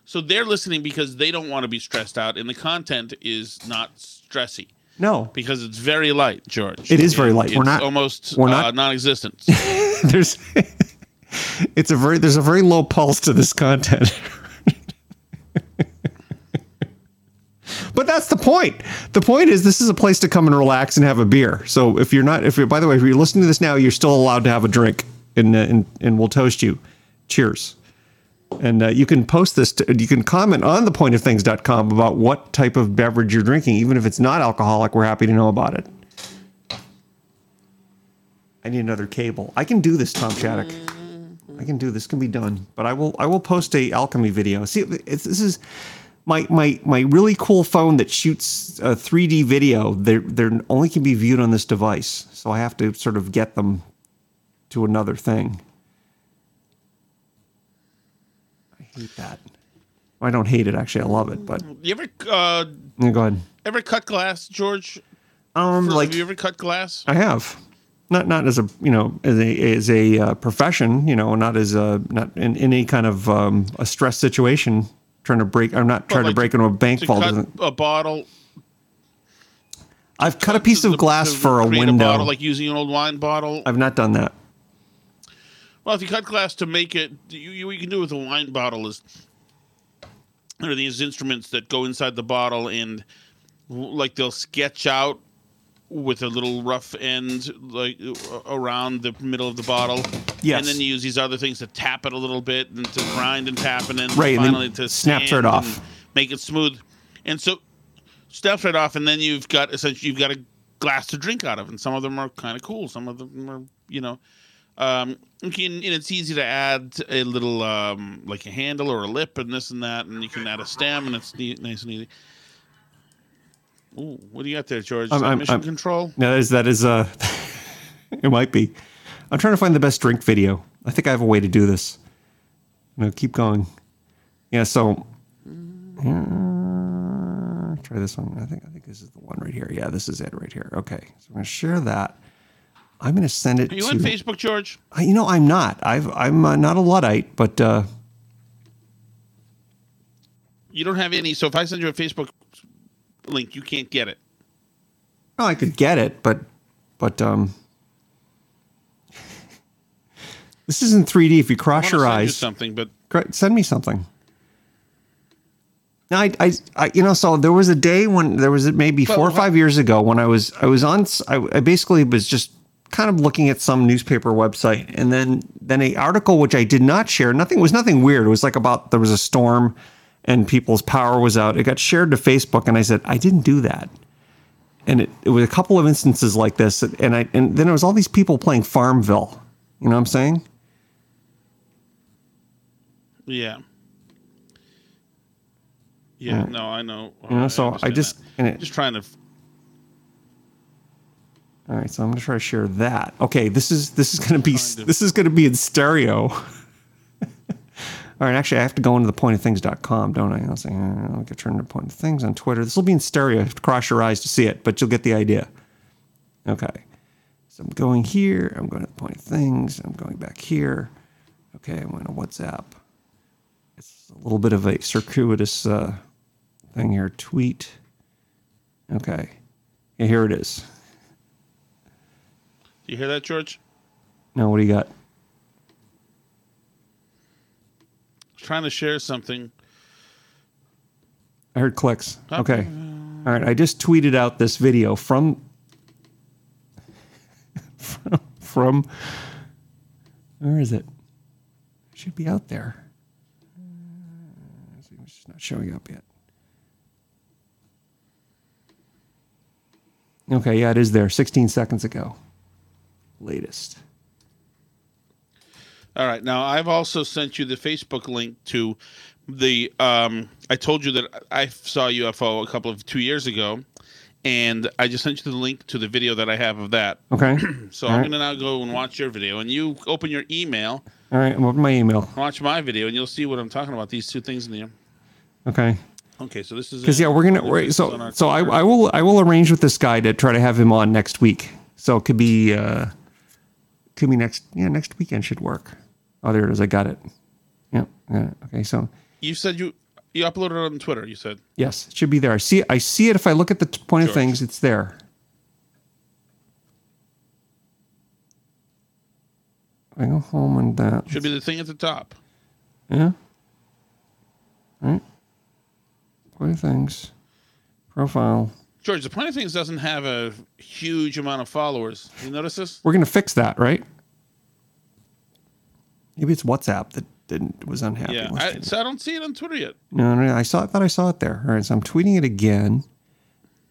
So 0.05 0.19
they're 0.19 0.43
listening 0.43 0.81
because 0.81 1.15
they 1.15 1.31
don't 1.31 1.49
want 1.49 1.63
to 1.63 1.67
be 1.67 1.79
stressed 1.79 2.17
out, 2.17 2.35
and 2.37 2.49
the 2.49 2.55
content 2.55 3.13
is 3.21 3.65
not 3.67 3.95
stressy 3.95 4.67
no, 4.97 5.29
because 5.33 5.63
it's 5.63 5.77
very 5.77 6.11
light, 6.11 6.47
George. 6.47 6.91
It 6.91 6.99
is 6.99 7.13
very 7.13 7.31
light. 7.31 7.49
It's 7.49 7.57
We're 7.57 7.63
not- 7.63 7.83
almost 7.83 8.35
we're 8.37 8.47
uh, 8.49 8.51
not- 8.51 8.75
non-existent. 8.75 9.43
there's 10.03 10.37
it's 11.75 11.91
a 11.91 11.95
very 11.95 12.17
there's 12.17 12.37
a 12.37 12.41
very 12.41 12.63
low 12.63 12.83
pulse 12.83 13.19
to 13.21 13.33
this 13.33 13.53
content. 13.53 14.19
but 17.93 18.07
that's 18.07 18.27
the 18.27 18.37
point. 18.37 18.81
The 19.13 19.21
point 19.21 19.49
is 19.49 19.63
this 19.63 19.81
is 19.81 19.89
a 19.89 19.93
place 19.93 20.19
to 20.19 20.29
come 20.29 20.47
and 20.47 20.55
relax 20.55 20.97
and 20.97 21.05
have 21.05 21.19
a 21.19 21.25
beer. 21.25 21.65
So 21.65 21.97
if 21.97 22.13
you're 22.13 22.23
not 22.23 22.43
if 22.43 22.57
you're 22.57 22.67
by 22.67 22.79
the 22.79 22.87
way 22.87 22.95
if 22.95 23.01
you're 23.01 23.15
listening 23.15 23.43
to 23.43 23.47
this 23.47 23.61
now, 23.61 23.75
you're 23.75 23.91
still 23.91 24.13
allowed 24.13 24.43
to 24.45 24.49
have 24.49 24.65
a 24.65 24.67
drink 24.67 25.03
and 25.35 25.55
uh, 25.55 25.59
and, 25.59 25.85
and 26.01 26.19
we'll 26.19 26.29
toast 26.29 26.61
you. 26.61 26.79
Cheers. 27.27 27.75
And 28.59 28.83
uh, 28.83 28.87
you 28.87 29.05
can 29.05 29.25
post 29.25 29.55
this, 29.55 29.71
to, 29.73 29.95
you 29.97 30.07
can 30.07 30.23
comment 30.23 30.63
on 30.63 30.85
thepointofthings.com 30.85 31.91
about 31.91 32.17
what 32.17 32.51
type 32.51 32.75
of 32.75 32.95
beverage 32.95 33.33
you're 33.33 33.43
drinking. 33.43 33.75
Even 33.77 33.95
if 33.95 34.05
it's 34.05 34.19
not 34.19 34.41
alcoholic, 34.41 34.93
we're 34.93 35.05
happy 35.05 35.25
to 35.25 35.31
know 35.31 35.47
about 35.47 35.77
it. 35.77 35.85
I 38.63 38.69
need 38.69 38.79
another 38.79 39.07
cable. 39.07 39.53
I 39.55 39.63
can 39.63 39.79
do 39.81 39.97
this, 39.97 40.13
Tom 40.13 40.31
Shattuck. 40.31 40.71
I 41.57 41.63
can 41.63 41.77
do 41.77 41.91
this. 41.91 42.07
Can 42.07 42.19
be 42.19 42.27
done. 42.27 42.65
But 42.75 42.85
I 42.85 42.93
will. 42.93 43.15
I 43.19 43.25
will 43.25 43.39
post 43.39 43.75
a 43.75 43.91
alchemy 43.91 44.29
video. 44.29 44.65
See, 44.65 44.83
this 44.83 45.25
is 45.25 45.59
my 46.25 46.45
my 46.49 46.79
my 46.85 47.01
really 47.01 47.35
cool 47.35 47.63
phone 47.63 47.97
that 47.97 48.09
shoots 48.09 48.79
a 48.79 48.95
3D 48.95 49.43
video. 49.45 49.93
They're 49.93 50.19
they're 50.19 50.59
only 50.69 50.89
can 50.89 51.03
be 51.03 51.13
viewed 51.13 51.39
on 51.39 51.51
this 51.51 51.65
device. 51.65 52.27
So 52.31 52.51
I 52.51 52.59
have 52.59 52.77
to 52.77 52.93
sort 52.93 53.17
of 53.17 53.31
get 53.31 53.55
them 53.55 53.83
to 54.69 54.85
another 54.85 55.15
thing. 55.15 55.61
I 58.79 58.83
hate 58.95 59.15
that. 59.17 59.39
I 60.21 60.29
don't 60.29 60.47
hate 60.47 60.67
it 60.67 60.75
actually. 60.75 61.03
I 61.03 61.07
love 61.07 61.29
it. 61.31 61.45
But 61.45 61.63
you 61.81 61.91
ever 61.91 62.07
uh, 62.29 62.65
yeah, 62.99 63.11
go 63.11 63.21
ahead. 63.21 63.41
ever 63.65 63.81
cut 63.81 64.05
glass, 64.05 64.47
George? 64.47 65.01
Um, 65.55 65.87
like 65.87 66.09
have 66.09 66.15
you 66.15 66.23
ever 66.23 66.35
cut 66.35 66.57
glass? 66.57 67.03
I 67.07 67.15
have, 67.15 67.57
not 68.09 68.27
not 68.27 68.47
as 68.47 68.59
a 68.59 68.69
you 68.79 68.91
know 68.91 69.19
as 69.23 69.37
a 69.39 69.73
as 69.73 69.89
a 69.89 70.19
uh, 70.19 70.33
profession, 70.35 71.07
you 71.07 71.15
know, 71.15 71.35
not 71.35 71.57
as 71.57 71.73
a 71.73 72.01
not 72.09 72.35
in, 72.37 72.55
in 72.55 72.57
any 72.57 72.85
kind 72.85 73.07
of 73.07 73.27
um, 73.27 73.65
a 73.79 73.85
stress 73.85 74.17
situation. 74.17 74.87
Trying 75.23 75.39
to 75.39 75.45
break, 75.45 75.73
I'm 75.73 75.87
not 75.87 76.09
trying 76.09 76.23
like 76.23 76.31
to 76.31 76.35
break 76.35 76.53
into 76.53 76.65
a 76.65 76.69
bank 76.69 77.05
vault. 77.05 77.21
Doesn't, 77.21 77.49
a 77.59 77.71
bottle. 77.71 78.25
I've 80.19 80.39
cut 80.39 80.55
a 80.55 80.59
piece 80.59 80.83
of 80.83 80.91
the- 80.91 80.97
glass 80.97 81.33
for 81.33 81.59
a 81.59 81.65
window. 81.65 81.97
bottle, 81.97 82.25
like 82.25 82.41
using 82.41 82.67
an 82.69 82.75
old 82.75 82.89
wine 82.89 83.17
bottle. 83.17 83.63
I've 83.65 83.77
not 83.77 83.95
done 83.95 84.13
that. 84.13 84.33
Well, 85.83 85.95
if 85.95 86.01
you 86.01 86.07
cut 86.07 86.25
glass 86.25 86.53
to 86.55 86.67
make 86.67 86.95
it, 86.95 87.11
you, 87.29 87.51
you, 87.51 87.65
what 87.65 87.71
you 87.73 87.79
can 87.79 87.89
do 87.89 87.99
with 87.99 88.11
a 88.11 88.17
wine 88.17 88.51
bottle 88.51 88.85
is 88.87 89.01
there 90.59 90.69
are 90.69 90.75
these 90.75 91.01
instruments 91.01 91.49
that 91.49 91.69
go 91.69 91.85
inside 91.85 92.15
the 92.15 92.23
bottle 92.23 92.67
and 92.67 93.03
like 93.67 94.13
they'll 94.13 94.29
sketch 94.31 94.85
out 94.85 95.19
with 95.91 96.21
a 96.23 96.27
little 96.27 96.63
rough 96.63 96.95
end 96.99 97.51
like 97.71 97.97
around 98.45 99.01
the 99.01 99.13
middle 99.19 99.47
of 99.47 99.57
the 99.57 99.63
bottle. 99.63 99.99
Yes. 100.41 100.59
And 100.59 100.67
then 100.67 100.77
you 100.77 100.87
use 100.87 101.03
these 101.03 101.17
other 101.17 101.37
things 101.37 101.59
to 101.59 101.67
tap 101.67 102.05
it 102.05 102.13
a 102.13 102.17
little 102.17 102.41
bit 102.41 102.69
and 102.71 102.85
to 102.93 102.99
grind 103.13 103.47
and 103.47 103.57
tap 103.57 103.89
and 103.89 103.99
then 103.99 104.09
Right, 104.15 104.35
and 104.35 104.45
then 104.45 104.53
finally 104.53 104.69
to 104.71 104.87
snaps 104.87 105.29
sand 105.29 105.43
right 105.45 105.53
off. 105.53 105.81
make 106.15 106.31
it 106.31 106.39
smooth. 106.39 106.79
And 107.25 107.39
so 107.39 107.57
snaps 108.29 108.63
it 108.65 108.75
off 108.75 108.95
and 108.95 109.07
then 109.07 109.19
you've 109.19 109.47
got 109.49 109.73
essentially 109.73 110.09
you've 110.09 110.19
got 110.19 110.31
a 110.31 110.39
glass 110.79 111.07
to 111.07 111.17
drink 111.17 111.43
out 111.43 111.59
of 111.59 111.67
and 111.69 111.79
some 111.79 111.93
of 111.93 112.01
them 112.01 112.17
are 112.17 112.29
kind 112.29 112.55
of 112.55 112.63
cool. 112.63 112.87
Some 112.87 113.07
of 113.07 113.17
them 113.17 113.49
are, 113.49 113.61
you 113.89 113.99
know, 114.01 114.17
um, 114.77 115.17
you 115.41 115.51
can, 115.51 115.73
and 115.73 115.83
it's 115.83 116.11
easy 116.11 116.33
to 116.35 116.43
add 116.43 116.95
a 117.09 117.23
little 117.23 117.61
um, 117.61 118.21
like 118.25 118.45
a 118.45 118.49
handle 118.51 118.89
or 118.89 119.03
a 119.03 119.07
lip 119.07 119.37
and 119.37 119.51
this 119.51 119.69
and 119.69 119.83
that, 119.83 120.05
and 120.05 120.23
you 120.23 120.29
can 120.29 120.47
add 120.47 120.59
a 120.59 120.65
stem, 120.65 121.07
and 121.07 121.15
it's 121.15 121.35
neat, 121.35 121.61
nice 121.61 121.83
and 121.83 121.91
easy. 121.91 122.07
Ooh, 123.99 124.17
what 124.31 124.43
do 124.43 124.49
you 124.49 124.55
got 124.55 124.67
there, 124.67 124.81
George? 124.81 125.05
Is 125.07 125.11
I'm- 125.11 125.21
that 125.21 125.27
I'm- 125.27 125.37
mission 125.39 125.53
I'm- 125.53 125.61
control? 125.63 126.13
That 126.17 126.37
is 126.37 126.49
that 126.49 126.67
is 126.67 126.85
uh, 126.85 127.07
it 128.11 128.29
might 128.31 128.51
be. 128.51 128.71
I'm 129.31 129.39
trying 129.39 129.53
to 129.53 129.57
find 129.57 129.73
the 129.75 129.79
best 129.79 130.01
drink 130.01 130.23
video. 130.23 130.63
I 130.85 130.91
think 130.91 131.07
I 131.07 131.11
have 131.11 131.21
a 131.21 131.25
way 131.25 131.39
to 131.39 131.47
do 131.47 131.65
this. 131.65 131.97
No, 132.97 133.11
keep 133.11 133.31
going. 133.31 133.65
Yeah, 134.51 134.63
so 134.63 135.05
uh, 135.99 136.01
try 137.83 137.99
this 137.99 138.17
one. 138.17 138.37
I 138.41 138.45
think 138.45 138.63
I 138.65 138.69
think 138.69 138.85
this 138.85 139.01
is 139.01 139.09
the 139.11 139.19
one 139.19 139.37
right 139.41 139.53
here. 139.53 139.69
Yeah, 139.71 139.87
this 139.89 140.09
is 140.09 140.19
it 140.21 140.29
right 140.33 140.51
here. 140.51 140.69
Okay, 140.73 140.99
so 141.19 141.27
I'm 141.29 141.33
gonna 141.35 141.45
share 141.45 141.79
that. 141.81 142.17
I'm 142.99 143.15
gonna 143.15 143.29
send 143.29 143.59
it 143.59 143.71
Are 143.71 143.75
you 143.75 143.81
to. 143.83 143.89
on 143.89 143.99
Facebook, 143.99 144.37
George? 144.37 144.77
Uh, 144.97 145.01
You 145.01 145.13
know, 145.13 145.27
I'm 145.27 145.47
not. 145.47 145.79
I've 145.83 146.09
I'm 146.11 146.43
uh, 146.45 146.55
not 146.55 146.77
a 146.77 146.81
luddite, 146.81 147.35
but 147.35 147.59
uh, 147.61 147.83
You 150.71 150.83
don't 150.85 150.95
have 150.97 151.13
any. 151.13 151.33
So 151.33 151.47
if 151.47 151.55
I 151.55 151.65
send 151.65 151.81
you 151.81 151.87
a 151.87 151.93
Facebook 151.93 152.29
link, 153.27 153.55
you 153.55 153.61
can't 153.61 153.89
get 153.89 154.07
it. 154.07 154.17
no, 155.37 155.45
I 155.45 155.55
could 155.55 155.75
get 155.75 155.97
it, 155.97 156.23
but 156.23 156.39
but 156.97 157.21
um, 157.21 157.53
this 160.67 160.81
isn't 160.81 161.07
3D. 161.07 161.39
If 161.39 161.49
you 161.49 161.55
cross 161.55 161.91
your 161.91 162.07
eyes, 162.07 162.35
something, 162.35 162.75
but 162.75 162.89
Send 163.31 163.53
me 163.53 163.63
something. 163.63 164.05
No, 166.09 166.17
I, 166.17 166.31
I, 166.39 166.51
I, 166.75 166.91
you 166.93 167.03
know, 167.03 167.13
so 167.13 167.37
there 167.37 167.53
was 167.53 167.69
a 167.69 167.75
day 167.75 168.07
when 168.07 168.37
there 168.37 168.51
was 168.51 168.69
maybe 168.71 169.05
four 169.05 169.27
or 169.27 169.31
five 169.31 169.55
years 169.55 169.77
ago 169.77 170.01
when 170.01 170.19
I 170.19 170.25
was, 170.25 170.51
I 170.61 170.65
was 170.65 170.83
on, 170.83 171.05
I 171.27 171.61
basically 171.61 172.03
was 172.03 172.27
just 172.27 172.51
kind 172.89 173.09
of 173.09 173.21
looking 173.21 173.49
at 173.49 173.61
some 173.61 173.87
newspaper 173.87 174.31
website, 174.31 174.93
and 174.95 175.11
then, 175.11 175.41
then 175.61 175.81
a 175.81 175.95
article 175.95 176.39
which 176.39 176.53
I 176.53 176.65
did 176.65 176.81
not 176.81 177.09
share. 177.09 177.31
Nothing 177.31 177.61
was 177.61 177.71
nothing 177.71 178.01
weird. 178.01 178.25
It 178.25 178.29
was 178.29 178.43
like 178.43 178.57
about 178.57 178.91
there 178.91 178.99
was 178.99 179.11
a 179.11 179.17
storm, 179.17 179.75
and 180.25 180.47
people's 180.47 180.81
power 180.81 181.19
was 181.19 181.37
out. 181.37 181.57
It 181.57 181.63
got 181.63 181.79
shared 181.79 182.11
to 182.11 182.17
Facebook, 182.17 182.67
and 182.67 182.77
I 182.77 182.81
said 182.81 183.01
I 183.05 183.17
didn't 183.17 183.41
do 183.41 183.61
that. 183.61 183.89
And 184.87 185.01
it, 185.01 185.09
it 185.23 185.29
was 185.29 185.43
a 185.43 185.47
couple 185.47 185.77
of 185.77 185.87
instances 185.87 186.35
like 186.35 186.57
this, 186.57 186.81
and 186.81 187.15
I, 187.15 187.27
and 187.33 187.55
then 187.55 187.67
it 187.67 187.71
was 187.71 187.83
all 187.83 187.93
these 187.93 188.07
people 188.07 188.37
playing 188.37 188.63
Farmville. 188.63 189.41
You 189.79 189.89
know 189.89 189.95
what 189.95 189.99
I'm 189.99 190.05
saying? 190.05 190.47
yeah. 193.25 193.57
Yeah, 196.17 196.43
no, 196.43 196.65
I 196.65 196.83
know. 196.83 197.13
You 197.31 197.35
know, 197.35 197.43
I 197.45 197.47
so 197.47 197.75
I 197.81 197.89
just, 197.89 198.19
it, 198.37 198.59
just 198.59 198.73
trying 198.73 198.93
to. 198.93 199.03
All 201.67 201.75
right, 201.75 201.89
so 201.89 202.03
I'm 202.03 202.11
gonna 202.11 202.21
try 202.21 202.35
to 202.35 202.39
share 202.39 202.67
that. 202.67 203.15
Okay, 203.19 203.49
this 203.49 203.71
is 203.71 203.89
this 203.91 204.13
is 204.13 204.19
gonna 204.19 204.37
be 204.37 204.51
this 204.51 205.01
is 205.01 205.11
gonna 205.11 205.31
be 205.31 205.47
in 205.47 205.55
stereo. 205.55 206.31
All 208.21 208.27
right, 208.27 208.35
actually, 208.35 208.59
I 208.59 208.61
have 208.61 208.75
to 208.75 208.83
go 208.83 208.95
into 208.97 209.07
the 209.07 209.13
pointofthings.com, 209.13 210.13
don't 210.13 210.31
I? 210.31 210.45
I'll 210.45 210.55
say, 210.55 210.69
uh, 210.69 211.15
I'll 211.15 211.23
get 211.23 211.39
turned 211.39 211.57
to 211.57 211.63
point 211.63 211.87
of 211.87 211.93
things 211.93 212.23
on 212.23 212.35
Twitter. 212.35 212.63
This 212.63 212.75
will 212.75 212.83
be 212.83 212.91
in 212.91 212.99
stereo. 212.99 213.39
You 213.39 213.43
have 213.45 213.55
to 213.55 213.61
cross 213.63 213.89
your 213.89 214.03
eyes 214.03 214.19
to 214.19 214.27
see 214.27 214.45
it, 214.45 214.63
but 214.63 214.79
you'll 214.79 214.91
get 214.91 215.01
the 215.01 215.15
idea. 215.15 215.47
Okay, 216.47 216.83
so 217.47 217.63
I'm 217.63 217.69
going 217.69 218.03
here. 218.03 218.53
I'm 218.55 218.67
going 218.67 218.83
to 218.83 218.87
the 218.87 218.93
point 218.93 219.15
of 219.15 219.23
things. 219.23 219.79
I'm 219.79 219.93
going 219.93 220.17
back 220.17 220.37
here. 220.37 220.91
Okay, 221.55 221.79
I'm 221.79 221.89
going 221.89 222.05
to 222.05 222.11
WhatsApp. 222.11 222.65
It's 223.77 224.11
a 224.13 224.19
little 224.19 224.37
bit 224.37 224.53
of 224.53 224.67
a 224.67 224.79
circuitous 224.83 225.65
uh, 225.65 225.95
thing 226.75 226.91
here. 226.91 227.09
Tweet. 227.09 227.71
Okay, 228.93 229.31
yeah, 229.97 230.05
here 230.05 230.25
it 230.25 230.31
is. 230.31 230.63
Do 232.85 232.91
you 232.93 232.97
hear 232.97 233.07
that, 233.07 233.23
George? 233.23 233.59
No, 234.35 234.47
what 234.51 234.57
do 234.57 234.63
you 234.63 234.73
got? 234.73 234.87
I 238.30 238.30
was 238.30 238.30
trying 238.41 238.63
to 238.63 238.69
share 238.69 238.99
something. 238.99 239.51
I 241.55 241.59
heard 241.59 241.75
clicks. 241.75 242.17
Okay. 242.31 242.67
All 243.25 243.31
right. 243.33 243.43
I 243.43 243.53
just 243.53 243.79
tweeted 243.79 244.15
out 244.15 244.39
this 244.39 244.57
video 244.57 244.95
from 244.95 245.41
from, 247.77 248.19
from 248.39 248.85
where 250.39 250.59
is 250.59 250.71
it? 250.71 250.85
It 251.91 251.97
should 251.97 252.15
be 252.15 252.27
out 252.27 252.47
there. 252.47 252.75
It's 254.79 254.89
just 255.05 255.27
not 255.27 255.41
showing 255.41 255.73
up 255.73 255.89
yet. 255.89 256.03
Okay, 260.31 260.59
yeah, 260.59 260.71
it 260.71 260.77
is 260.77 260.93
there. 260.93 261.09
16 261.09 261.49
seconds 261.49 261.83
ago. 261.83 262.15
Latest. 263.19 263.79
All 265.95 266.07
right. 266.07 266.23
Now, 266.23 266.43
I've 266.43 266.67
also 266.67 267.03
sent 267.03 267.37
you 267.37 267.45
the 267.45 267.55
Facebook 267.55 268.07
link 268.07 268.35
to 268.45 268.77
the. 269.27 269.71
Um, 269.79 270.29
I 270.49 270.55
told 270.55 270.85
you 270.85 270.91
that 270.93 271.25
I 271.31 271.47
saw 271.47 271.87
UFO 271.89 272.43
a 272.43 272.47
couple 272.49 272.71
of 272.71 272.85
two 272.85 272.99
years 272.99 273.27
ago, 273.27 273.63
and 274.23 274.69
I 274.79 274.87
just 274.87 275.03
sent 275.03 275.25
you 275.25 275.31
the 275.31 275.37
link 275.37 275.65
to 275.67 275.77
the 275.77 275.87
video 275.87 276.15
that 276.15 276.29
I 276.29 276.35
have 276.37 276.59
of 276.59 276.71
that. 276.71 276.99
Okay. 277.11 277.37
So 277.71 277.87
All 277.87 277.93
I'm 277.93 278.01
right. 278.01 278.09
going 278.09 278.11
to 278.13 278.19
now 278.19 278.35
go 278.35 278.61
and 278.63 278.71
watch 278.73 278.99
your 278.99 279.09
video, 279.09 279.39
and 279.39 279.49
you 279.51 279.75
open 279.87 280.09
your 280.09 280.23
email, 280.31 280.83
All 281.11 281.19
right, 281.19 281.33
I'm 281.33 281.43
opening 281.45 281.61
my 281.63 281.71
email. 281.71 282.09
watch 282.17 282.41
my 282.41 282.61
video, 282.61 282.87
and 282.87 282.95
you'll 282.95 283.07
see 283.07 283.25
what 283.25 283.39
I'm 283.39 283.49
talking 283.49 283.73
about. 283.73 283.89
These 283.89 284.07
two 284.07 284.19
things 284.21 284.45
in 284.47 284.51
there. 284.53 284.69
Okay. 285.47 285.77
Okay, 286.19 286.43
so 286.43 286.53
this 286.55 286.71
is 286.71 286.81
Because 286.81 286.99
yeah, 286.99 287.07
we're 287.07 287.23
gonna. 287.23 287.43
We're, 287.43 287.71
so 287.71 288.11
so 288.11 288.29
I, 288.29 288.43
I 288.43 288.61
will 288.63 288.91
I 288.93 289.01
will 289.01 289.19
arrange 289.19 289.49
with 289.49 289.59
this 289.61 289.77
guy 289.77 289.99
to 290.01 290.13
try 290.13 290.31
to 290.33 290.39
have 290.39 290.59
him 290.59 290.71
on 290.71 290.91
next 290.91 291.19
week. 291.19 291.49
So 291.77 291.97
it 291.97 292.05
could 292.05 292.17
be 292.17 292.53
uh 292.53 292.87
could 293.95 294.09
be 294.09 294.17
next 294.17 294.43
yeah 294.53 294.67
next 294.67 294.99
weekend 294.99 295.25
should 295.25 295.39
work. 295.39 295.71
Oh 296.23 296.33
there 296.33 296.45
it 296.45 296.51
is. 296.51 296.61
I 296.61 296.65
got 296.65 296.87
it. 296.87 296.97
Yeah. 297.73 297.85
yeah. 298.11 298.29
Okay. 298.45 298.63
So 298.63 298.87
You 299.21 299.35
said 299.35 299.59
you 299.59 299.73
you 300.13 300.23
uploaded 300.25 300.51
it 300.51 300.73
on 300.73 300.79
Twitter. 300.79 301.07
You 301.07 301.15
said 301.15 301.39
yes, 301.55 301.87
it 301.87 301.95
should 301.95 302.09
be 302.09 302.19
there. 302.19 302.31
I 302.31 302.37
see 302.37 302.63
I 302.69 302.77
see 302.77 303.09
it 303.09 303.15
if 303.15 303.27
I 303.27 303.31
look 303.31 303.51
at 303.51 303.59
the 303.59 303.65
point 303.65 304.07
of 304.07 304.13
things. 304.13 304.41
It's 304.41 304.59
there. 304.59 304.97
I 309.97 310.05
go 310.05 310.19
home 310.19 310.57
and 310.57 310.77
that. 310.77 311.09
should 311.09 311.23
be 311.23 311.31
the 311.33 311.41
thing 311.41 311.59
at 311.59 311.67
the 311.67 311.73
top. 311.73 312.15
Yeah. 312.89 313.11
Right. 314.81 315.01
Point 316.37 316.53
of 316.53 316.59
things. 316.59 317.11
Profile. 317.93 318.51
George, 318.81 319.03
the 319.03 319.09
point 319.09 319.29
of 319.29 319.35
things 319.35 319.53
doesn't 319.53 319.77
have 319.77 320.05
a 320.05 320.33
huge 320.57 321.19
amount 321.19 321.41
of 321.41 321.49
followers. 321.49 322.09
You 322.23 322.31
notice 322.31 322.55
this? 322.55 322.79
We're 322.83 322.93
gonna 322.93 323.05
fix 323.05 323.33
that, 323.33 323.59
right? 323.59 323.83
Maybe 326.17 326.33
it's 326.33 326.43
WhatsApp 326.43 326.91
that 326.93 327.05
didn't 327.27 327.65
was 327.65 327.81
unhappy. 327.81 328.13
Yeah, 328.15 328.29
I, 328.33 328.59
so 328.59 328.79
I 328.79 328.83
don't 328.83 328.99
see 329.01 329.15
it 329.15 329.23
on 329.23 329.33
Twitter 329.33 329.55
yet. 329.55 329.73
no, 329.91 330.13
no, 330.15 330.33
I 330.35 330.41
saw. 330.43 330.63
I 330.63 330.65
thought 330.67 330.81
I 330.83 330.87
saw 330.87 331.09
it 331.09 331.19
there. 331.19 331.43
All 331.47 331.53
right, 331.55 331.63
so 331.63 331.73
I'm 331.73 331.81
tweeting 331.81 332.17
it 332.17 332.23
again, 332.25 332.83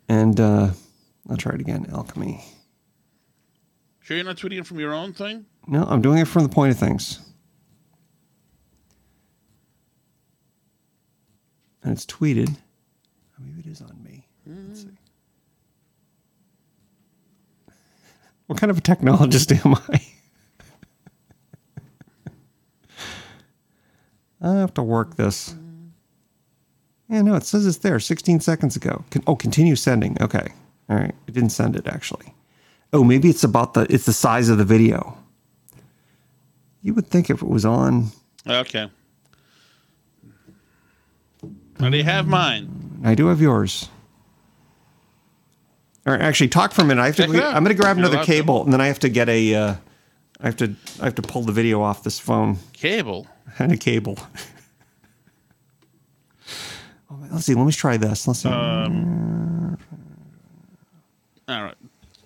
and 0.09 0.41
uh, 0.41 0.71
I'll 1.29 1.37
try 1.37 1.53
it 1.55 1.61
again. 1.61 1.87
Alchemy. 1.93 2.43
Sure, 4.01 4.17
you're 4.17 4.25
not 4.27 4.37
tweeting 4.37 4.59
it 4.61 4.67
from 4.67 4.81
your 4.81 4.95
own 4.95 5.13
thing. 5.13 5.45
No, 5.67 5.85
I'm 5.85 6.01
doing 6.01 6.19
it 6.19 6.27
from 6.27 6.43
the 6.43 6.49
point 6.49 6.73
of 6.73 6.79
things, 6.79 7.21
and 11.83 11.93
it's 11.93 12.07
tweeted. 12.07 12.49
Oh, 12.51 13.43
Maybe 13.45 13.61
it 13.69 13.71
is 13.71 13.81
on 13.83 14.03
me. 14.03 14.27
Let's 14.47 14.83
see. 14.83 14.89
What 18.47 18.59
kind 18.59 18.71
of 18.71 18.79
a 18.79 18.81
technologist 18.81 19.53
am 19.65 19.75
I? 19.75 20.01
I 24.41 24.55
have 24.55 24.75
to 24.75 24.83
work 24.83 25.17
this. 25.17 25.55
Yeah, 27.09 27.23
no, 27.23 27.35
it 27.35 27.45
says 27.45 27.67
it's 27.67 27.79
there 27.79 27.99
16 27.99 28.41
seconds 28.41 28.77
ago. 28.77 29.05
Con- 29.11 29.25
oh, 29.27 29.37
continue 29.37 29.77
sending. 29.77 30.17
Okay. 30.21 30.47
All 30.89 30.97
right. 30.97 31.15
It 31.27 31.35
didn't 31.35 31.51
send 31.51 31.77
it 31.77 31.87
actually. 31.87 32.35
Oh, 32.93 33.05
maybe 33.05 33.29
it's 33.29 33.45
about 33.45 33.75
the 33.75 33.87
it's 33.93 34.07
the 34.07 34.13
size 34.13 34.49
of 34.49 34.59
the 34.59 34.65
video. 34.65 35.17
You 36.83 36.95
would 36.95 37.07
think 37.07 37.29
if 37.31 37.43
it 37.43 37.49
was 37.49 37.65
on 37.65 38.11
Okay. 38.47 38.91
Now, 41.79 41.89
do 41.91 41.97
you 41.97 42.05
have 42.05 42.27
mine? 42.27 43.01
I 43.05 43.15
do 43.15 43.27
have 43.29 43.41
yours. 43.41 43.89
All 46.07 46.13
right, 46.13 46.23
actually 46.23 46.49
talk 46.49 46.73
for 46.73 46.83
a 46.83 46.85
minute. 46.85 47.01
I 47.03 47.07
have 47.07 47.17
to. 47.17 47.27
Check 47.27 47.35
I'm 47.35 47.65
going 47.65 47.67
to 47.67 47.75
grab 47.75 47.97
You're 47.97 48.07
another 48.07 48.25
to. 48.25 48.25
cable 48.25 48.65
and 48.65 48.73
then 48.73 48.81
I 48.81 48.87
have 48.87 48.99
to 49.01 49.09
get 49.09 49.29
a 49.29 49.55
uh, 49.55 49.75
I 50.41 50.47
have 50.47 50.57
to 50.57 50.75
I 51.01 51.05
have 51.05 51.15
to 51.17 51.23
pull 51.23 51.43
the 51.43 51.53
video 51.53 51.83
off 51.83 52.03
this 52.03 52.19
phone 52.19 52.59
Cable. 52.73 53.27
and 53.59 53.73
a 53.73 53.77
cable. 53.77 54.19
Let's 57.31 57.47
see. 57.47 57.55
Let 57.55 57.67
me 57.67 57.73
try 57.73 57.97
this. 57.97 58.27
Let's 58.27 58.41
see. 58.41 58.49
Uh, 58.49 58.89
All 61.49 61.65
right. 61.65 61.75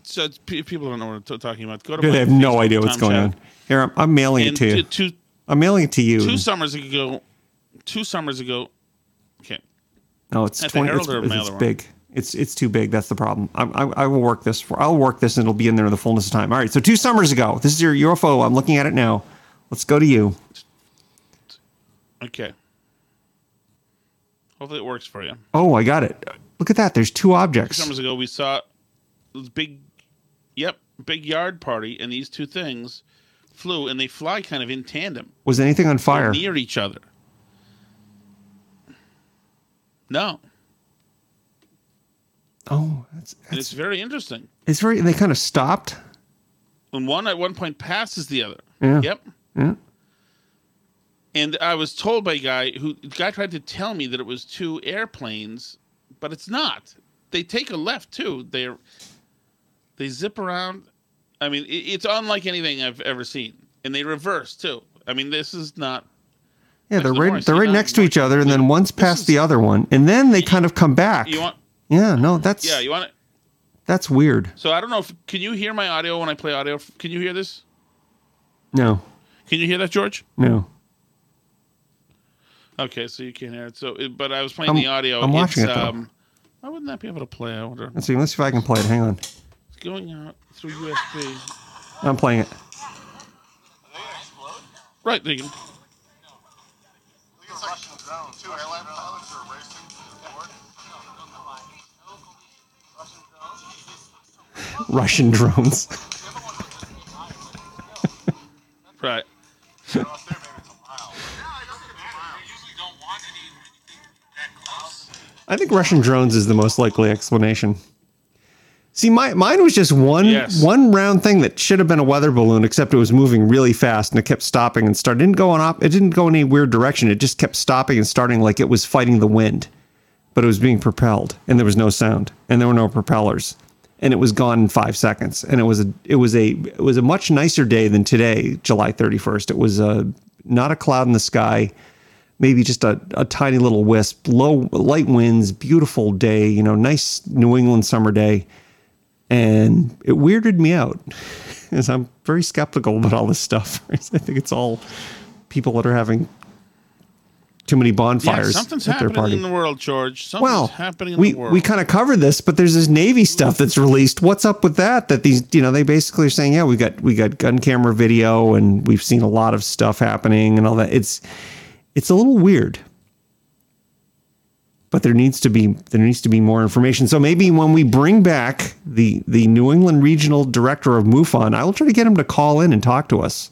So 0.03 0.25
it's, 0.25 0.39
people 0.39 0.91
don't 0.91 0.99
know 0.99 1.07
what 1.07 1.31
I'm 1.31 1.39
talking 1.39 1.65
about. 1.65 1.83
Go 1.83 1.97
to 1.97 2.11
They 2.11 2.19
have 2.19 2.29
no 2.29 2.61
idea 2.61 2.81
what's 2.81 2.97
going 2.97 3.13
Chat. 3.13 3.25
on. 3.25 3.35
Here, 3.69 3.81
I'm, 3.81 3.93
I'm 3.97 4.15
mailing 4.15 4.47
it 4.47 4.57
to 4.57 4.77
you. 4.77 4.83
two, 4.83 5.13
I'm 5.49 5.59
mailing 5.59 5.85
it 5.85 5.93
to 5.93 6.03
you. 6.03 6.21
two 6.21 6.37
summers 6.37 6.75
ago, 6.75 7.23
two 7.85 8.05
summers 8.05 8.41
ago. 8.41 8.69
Okay. 9.41 9.59
No, 10.33 10.45
it's 10.45 10.63
At 10.63 10.71
twenty. 10.71 10.93
It's, 10.93 11.09
or 11.09 11.25
it's 11.25 11.51
big. 11.51 11.85
It's 12.13 12.35
it's 12.35 12.55
too 12.55 12.69
big. 12.69 12.91
That's 12.91 13.09
the 13.09 13.15
problem. 13.15 13.49
I, 13.55 13.65
I, 13.65 14.05
I 14.05 14.07
will 14.07 14.21
work 14.21 14.45
this 14.45 14.61
for. 14.61 14.81
I'll 14.81 14.97
work 14.97 15.21
this, 15.21 15.37
and 15.37 15.45
it'll 15.45 15.55
be 15.55 15.69
in 15.69 15.77
there 15.77 15.87
in 15.87 15.91
the 15.91 15.97
fullness 15.97 16.27
of 16.27 16.33
time. 16.33 16.53
All 16.53 16.59
right. 16.59 16.71
So 16.71 16.81
two 16.81 16.97
summers 16.97 17.33
ago, 17.33 17.59
this 17.63 17.73
is 17.73 17.83
your 17.83 17.95
UFO. 17.95 18.45
I'm 18.45 18.55
looking 18.55 18.77
at 18.77 18.87
it 18.87 18.93
now. 18.93 19.25
Let's 19.71 19.85
go 19.85 19.99
to 19.99 20.07
you. 20.07 20.37
Okay. 22.25 22.53
Hopefully 24.59 24.81
it 24.81 24.85
works 24.85 25.07
for 25.07 25.23
you. 25.23 25.33
Oh, 25.53 25.75
I 25.75 25.83
got 25.83 26.05
it. 26.05 26.29
Look 26.59 26.71
at 26.71 26.77
that. 26.77 26.95
There's 26.95 27.11
two 27.11 27.29
Two 27.29 27.35
objects. 27.35 27.77
summers 27.77 27.99
ago, 27.99 28.15
we 28.15 28.27
saw 28.27 28.61
this 29.35 29.49
big, 29.49 29.81
yep, 30.57 30.79
big 31.05 31.27
yard 31.27 31.61
party, 31.61 31.99
and 32.01 32.11
these 32.13 32.29
two 32.29 32.47
things 32.47 33.03
flew, 33.53 33.89
and 33.89 33.99
they 33.99 34.07
fly 34.07 34.41
kind 34.43 34.63
of 34.63 34.71
in 34.71 34.85
tandem. 34.85 35.33
Was 35.45 35.59
anything 35.61 35.87
on 35.87 35.97
They're 35.97 36.05
fire? 36.05 36.31
near 36.33 36.57
each 36.57 36.79
other. 36.79 36.99
No, 40.11 40.41
Oh, 42.71 43.05
that's, 43.13 43.35
that's 43.35 43.57
it's 43.59 43.73
very 43.73 44.01
interesting. 44.01 44.49
it's 44.67 44.81
very. 44.81 45.01
They 45.03 45.13
kind 45.13 45.31
of 45.31 45.37
stopped. 45.37 45.97
And 46.95 47.07
one 47.07 47.27
at 47.27 47.37
one 47.37 47.55
point 47.55 47.77
passes 47.77 48.29
the 48.29 48.43
other. 48.43 48.61
Yeah. 48.81 49.01
Yep. 49.03 49.29
Yeah. 49.57 49.75
And 51.35 51.57
I 51.61 51.75
was 51.75 51.95
told 51.95 52.25
by 52.25 52.35
a 52.35 52.39
guy 52.39 52.71
who 52.73 52.95
the 52.95 53.09
guy 53.09 53.31
tried 53.33 53.51
to 53.53 53.61
tell 53.61 53.95
me 53.95 54.07
that 54.07 54.21
it 54.21 54.27
was 54.27 54.45
two 54.45 54.81
airplanes, 54.85 55.79
but 56.21 56.33
it's 56.33 56.49
not. 56.49 56.95
They 57.33 57.43
take 57.43 57.71
a 57.71 57.77
left 57.77 58.13
too. 58.13 58.47
They're 58.51 58.79
they 59.97 60.09
zip 60.09 60.39
around. 60.39 60.85
I 61.41 61.49
mean, 61.49 61.65
it, 61.65 61.69
it's 61.69 62.07
unlike 62.09 62.47
anything 62.47 62.83
I've 62.83 63.01
ever 63.01 63.25
seen, 63.25 63.55
and 63.85 63.95
they 63.95 64.05
reverse 64.05 64.55
too. 64.55 64.83
I 65.07 65.13
mean, 65.15 65.31
this 65.31 65.55
is 65.55 65.77
not. 65.77 66.07
Yeah, 66.91 67.01
they're 67.01 67.13
the 67.13 67.21
right. 67.21 67.45
They're 67.45 67.55
right 67.57 67.69
next 67.71 67.93
to 67.95 68.03
each 68.03 68.17
other, 68.19 68.39
and 68.41 68.49
then 68.51 68.69
one's 68.69 68.91
past 68.93 69.23
is- 69.23 69.27
the 69.27 69.39
other 69.39 69.59
one, 69.59 69.89
and 69.91 70.09
then 70.09 70.31
they 70.31 70.43
kind 70.43 70.65
of 70.65 70.75
come 70.75 70.95
back. 70.95 71.27
You 71.29 71.41
want? 71.41 71.57
yeah, 71.89 72.15
no, 72.15 72.39
that's 72.39 72.65
Yeah, 72.65 72.79
you 72.79 72.91
want 72.91 73.05
it. 73.07 73.13
that's 73.87 74.09
weird. 74.09 74.53
So 74.55 74.71
I 74.73 74.81
don't 74.81 74.91
know 74.91 74.99
if 75.01 75.13
can 75.27 75.41
you 75.41 75.53
hear 75.53 75.75
my 75.75 75.89
audio 75.89 76.21
when 76.21 76.29
I 76.29 76.35
play 76.35 76.53
audio. 76.53 76.79
Can 76.99 77.11
you 77.11 77.19
hear 77.19 77.33
this? 77.33 77.63
No, 78.73 79.01
Can 79.49 79.59
you 79.61 79.67
hear 79.67 79.79
that, 79.79 79.91
George? 79.91 80.25
no. 80.37 80.67
Okay, 82.79 83.07
so 83.07 83.23
you 83.23 83.33
can't 83.33 83.53
hear 83.55 83.67
it. 83.67 83.77
So, 83.77 83.95
it- 83.95 84.17
but 84.17 84.33
I 84.33 84.43
was 84.43 84.53
playing 84.53 84.71
I'm- 84.71 84.77
the 84.77 84.87
audio. 84.87 85.21
I'm 85.21 85.33
watching 85.33 85.65
it, 85.65 85.67
though. 85.69 85.75
Um, 85.75 86.11
why 86.61 86.69
wouldn't 86.71 86.87
that 86.89 86.99
be 87.01 87.09
able 87.09 87.21
to 87.21 87.27
play? 87.27 87.53
I 87.53 87.65
wonder. 87.65 87.91
Let's 87.95 88.07
see. 88.07 88.17
Let's 88.17 88.33
see 88.33 88.37
if 88.37 88.47
I 88.47 88.51
can 88.51 88.63
play 88.63 88.81
it. 88.81 88.87
Hang 88.87 89.03
on. 89.03 89.19
It's 89.19 89.37
going 89.81 90.11
out 90.11 90.35
through 90.55 90.71
USB. 90.71 91.37
I'm 92.03 92.17
playing 92.17 92.41
it. 92.41 92.49
Right, 95.05 95.23
there 95.23 95.35
you 95.35 95.43
go. 95.43 95.49
Two 98.41 98.51
airline 98.51 98.85
pilots 98.85 99.33
are 99.35 99.53
racing 99.53 99.89
forward. 99.91 100.49
Russian 104.89 105.31
drones. 105.31 105.89
Right. 109.03 109.25
I 115.55 115.57
think 115.57 115.71
Russian 115.71 116.01
drones 116.01 116.35
is 116.35 116.47
the 116.49 116.55
most 116.55 116.81
likely 116.81 117.11
explanation. 117.11 117.77
See, 118.93 119.09
my 119.09 119.35
mine 119.35 119.63
was 119.63 119.73
just 119.73 119.93
one 119.93 120.25
Yes. 120.27 120.61
one 120.63 120.91
round 120.91 121.23
thing 121.23 121.41
that 121.43 121.59
should 121.61 121.79
have 121.79 121.87
been 121.87 122.01
a 122.01 122.05
weather 122.05 122.33
balloon, 122.33 122.65
except 122.65 122.93
it 122.93 122.97
was 122.97 123.13
moving 123.13 123.47
really 123.49 123.73
fast 123.73 124.11
and 124.13 124.19
it 124.19 124.25
kept 124.25 124.43
stopping 124.43 124.85
and 124.87 124.97
started. 124.97 125.21
It 125.23 125.27
didn't 125.27 125.37
go 125.37 125.51
on 125.51 125.61
up. 125.61 125.83
It 125.83 125.91
didn't 125.91 126.11
go 126.11 126.27
in 126.27 126.35
any 126.35 126.43
weird 126.45 126.71
direction. 126.71 127.09
It 127.09 127.21
just 127.21 127.39
kept 127.39 127.55
stopping 127.55 127.99
and 127.99 128.07
starting 128.07 128.41
like 128.41 128.59
it 128.59 128.69
was 128.69 128.85
fighting 128.85 129.21
the 129.21 129.29
wind, 129.29 129.69
but 130.35 130.43
it 130.43 130.47
was 130.49 130.59
being 130.59 130.81
propelled 130.81 131.37
and 131.47 131.57
there 131.59 131.65
was 131.67 131.77
no 131.77 131.89
sound 131.91 132.33
and 132.49 132.61
there 132.61 132.67
were 132.69 132.75
no 132.75 132.89
propellers, 132.89 133.57
and 134.01 134.13
it 134.13 134.17
was 134.17 134.33
gone 134.33 134.59
in 134.61 134.69
five 134.69 134.97
seconds. 134.97 135.45
And 135.45 135.61
it 135.61 135.65
was 135.65 135.81
a 135.81 135.93
it 136.05 136.17
was 136.17 136.35
a 136.35 136.51
it 136.51 136.81
was 136.81 136.97
a 136.97 137.03
much 137.03 137.31
nicer 137.31 137.65
day 137.65 137.87
than 137.87 138.03
today, 138.03 138.59
July 138.65 138.91
thirty 138.91 139.19
first. 139.19 139.51
It 139.53 139.59
was 139.59 139.81
uh, 139.81 140.03
not 140.45 140.73
a 140.73 140.77
cloud 140.77 141.07
in 141.07 141.13
the 141.13 141.21
sky 141.21 141.71
maybe 142.39 142.63
just 142.63 142.85
a, 142.85 143.01
a 143.15 143.25
tiny 143.25 143.59
little 143.59 143.85
wisp, 143.85 144.27
low 144.29 144.69
light 144.73 145.07
winds, 145.07 145.53
beautiful 145.53 146.13
day, 146.13 146.49
you 146.49 146.63
know, 146.63 146.75
nice 146.75 147.27
New 147.27 147.57
England 147.57 147.87
summer 147.87 148.13
day. 148.13 148.47
And 149.31 149.97
it 150.05 150.13
weirded 150.15 150.59
me 150.59 150.73
out 150.73 151.01
as 151.71 151.89
I'm 151.89 152.09
very 152.25 152.43
skeptical 152.43 152.97
about 152.99 153.13
all 153.13 153.27
this 153.27 153.39
stuff. 153.39 153.83
I 153.91 153.97
think 153.97 154.39
it's 154.39 154.53
all 154.53 154.81
people 155.49 155.73
that 155.75 155.87
are 155.87 155.95
having 155.95 156.29
too 157.67 157.77
many 157.77 157.91
Yeah, 157.91 157.95
bonfires 157.97 158.53
something's 158.53 158.87
at 158.87 158.99
their 158.99 159.09
happening 159.09 159.15
party. 159.15 159.37
in 159.37 159.43
the 159.43 159.51
world, 159.51 159.79
George. 159.79 160.27
Something's 160.27 160.43
well, 160.43 160.67
happening 160.67 161.15
in 161.15 161.21
we 161.21 161.33
the 161.33 161.39
world. 161.39 161.53
we 161.55 161.63
kind 161.63 161.81
of 161.81 161.87
covered 161.87 162.19
this, 162.19 162.43
but 162.43 162.59
there's 162.59 162.75
this 162.75 162.89
Navy 162.89 163.25
stuff 163.25 163.57
that's 163.57 163.79
released. 163.79 164.21
What's 164.21 164.45
up 164.45 164.63
with 164.63 164.77
that? 164.77 165.09
That 165.09 165.23
these, 165.23 165.43
you 165.53 165.63
know, 165.63 165.73
they 165.73 165.83
basically 165.83 166.27
are 166.27 166.31
saying, 166.31 166.53
yeah, 166.53 166.65
we 166.65 166.77
got 166.77 167.01
we 167.01 167.15
got 167.15 167.39
gun 167.39 167.59
camera 167.59 167.95
video, 167.95 168.53
and 168.53 168.87
we've 168.87 169.03
seen 169.03 169.23
a 169.23 169.29
lot 169.29 169.55
of 169.55 169.65
stuff 169.65 169.99
happening 169.99 170.59
and 170.59 170.67
all 170.67 170.75
that. 170.75 170.93
It's 170.93 171.23
it's 171.95 172.11
a 172.11 172.15
little 172.15 172.39
weird, 172.39 172.79
but 174.91 175.03
there 175.03 175.15
needs 175.15 175.41
to 175.41 175.51
be 175.51 175.69
there 175.91 176.01
needs 176.01 176.21
to 176.23 176.29
be 176.29 176.41
more 176.41 176.63
information. 176.63 177.09
So 177.09 177.19
maybe 177.19 177.51
when 177.51 177.73
we 177.73 177.83
bring 177.83 178.23
back 178.23 178.75
the 178.87 179.23
the 179.27 179.47
New 179.47 179.73
England 179.73 180.03
regional 180.03 180.45
director 180.45 180.97
of 180.97 181.05
MUFON, 181.05 181.55
I 181.55 181.65
will 181.65 181.73
try 181.73 181.87
to 181.87 181.93
get 181.93 182.07
him 182.07 182.17
to 182.17 182.25
call 182.25 182.61
in 182.61 182.73
and 182.73 182.83
talk 182.83 183.09
to 183.09 183.21
us. 183.21 183.51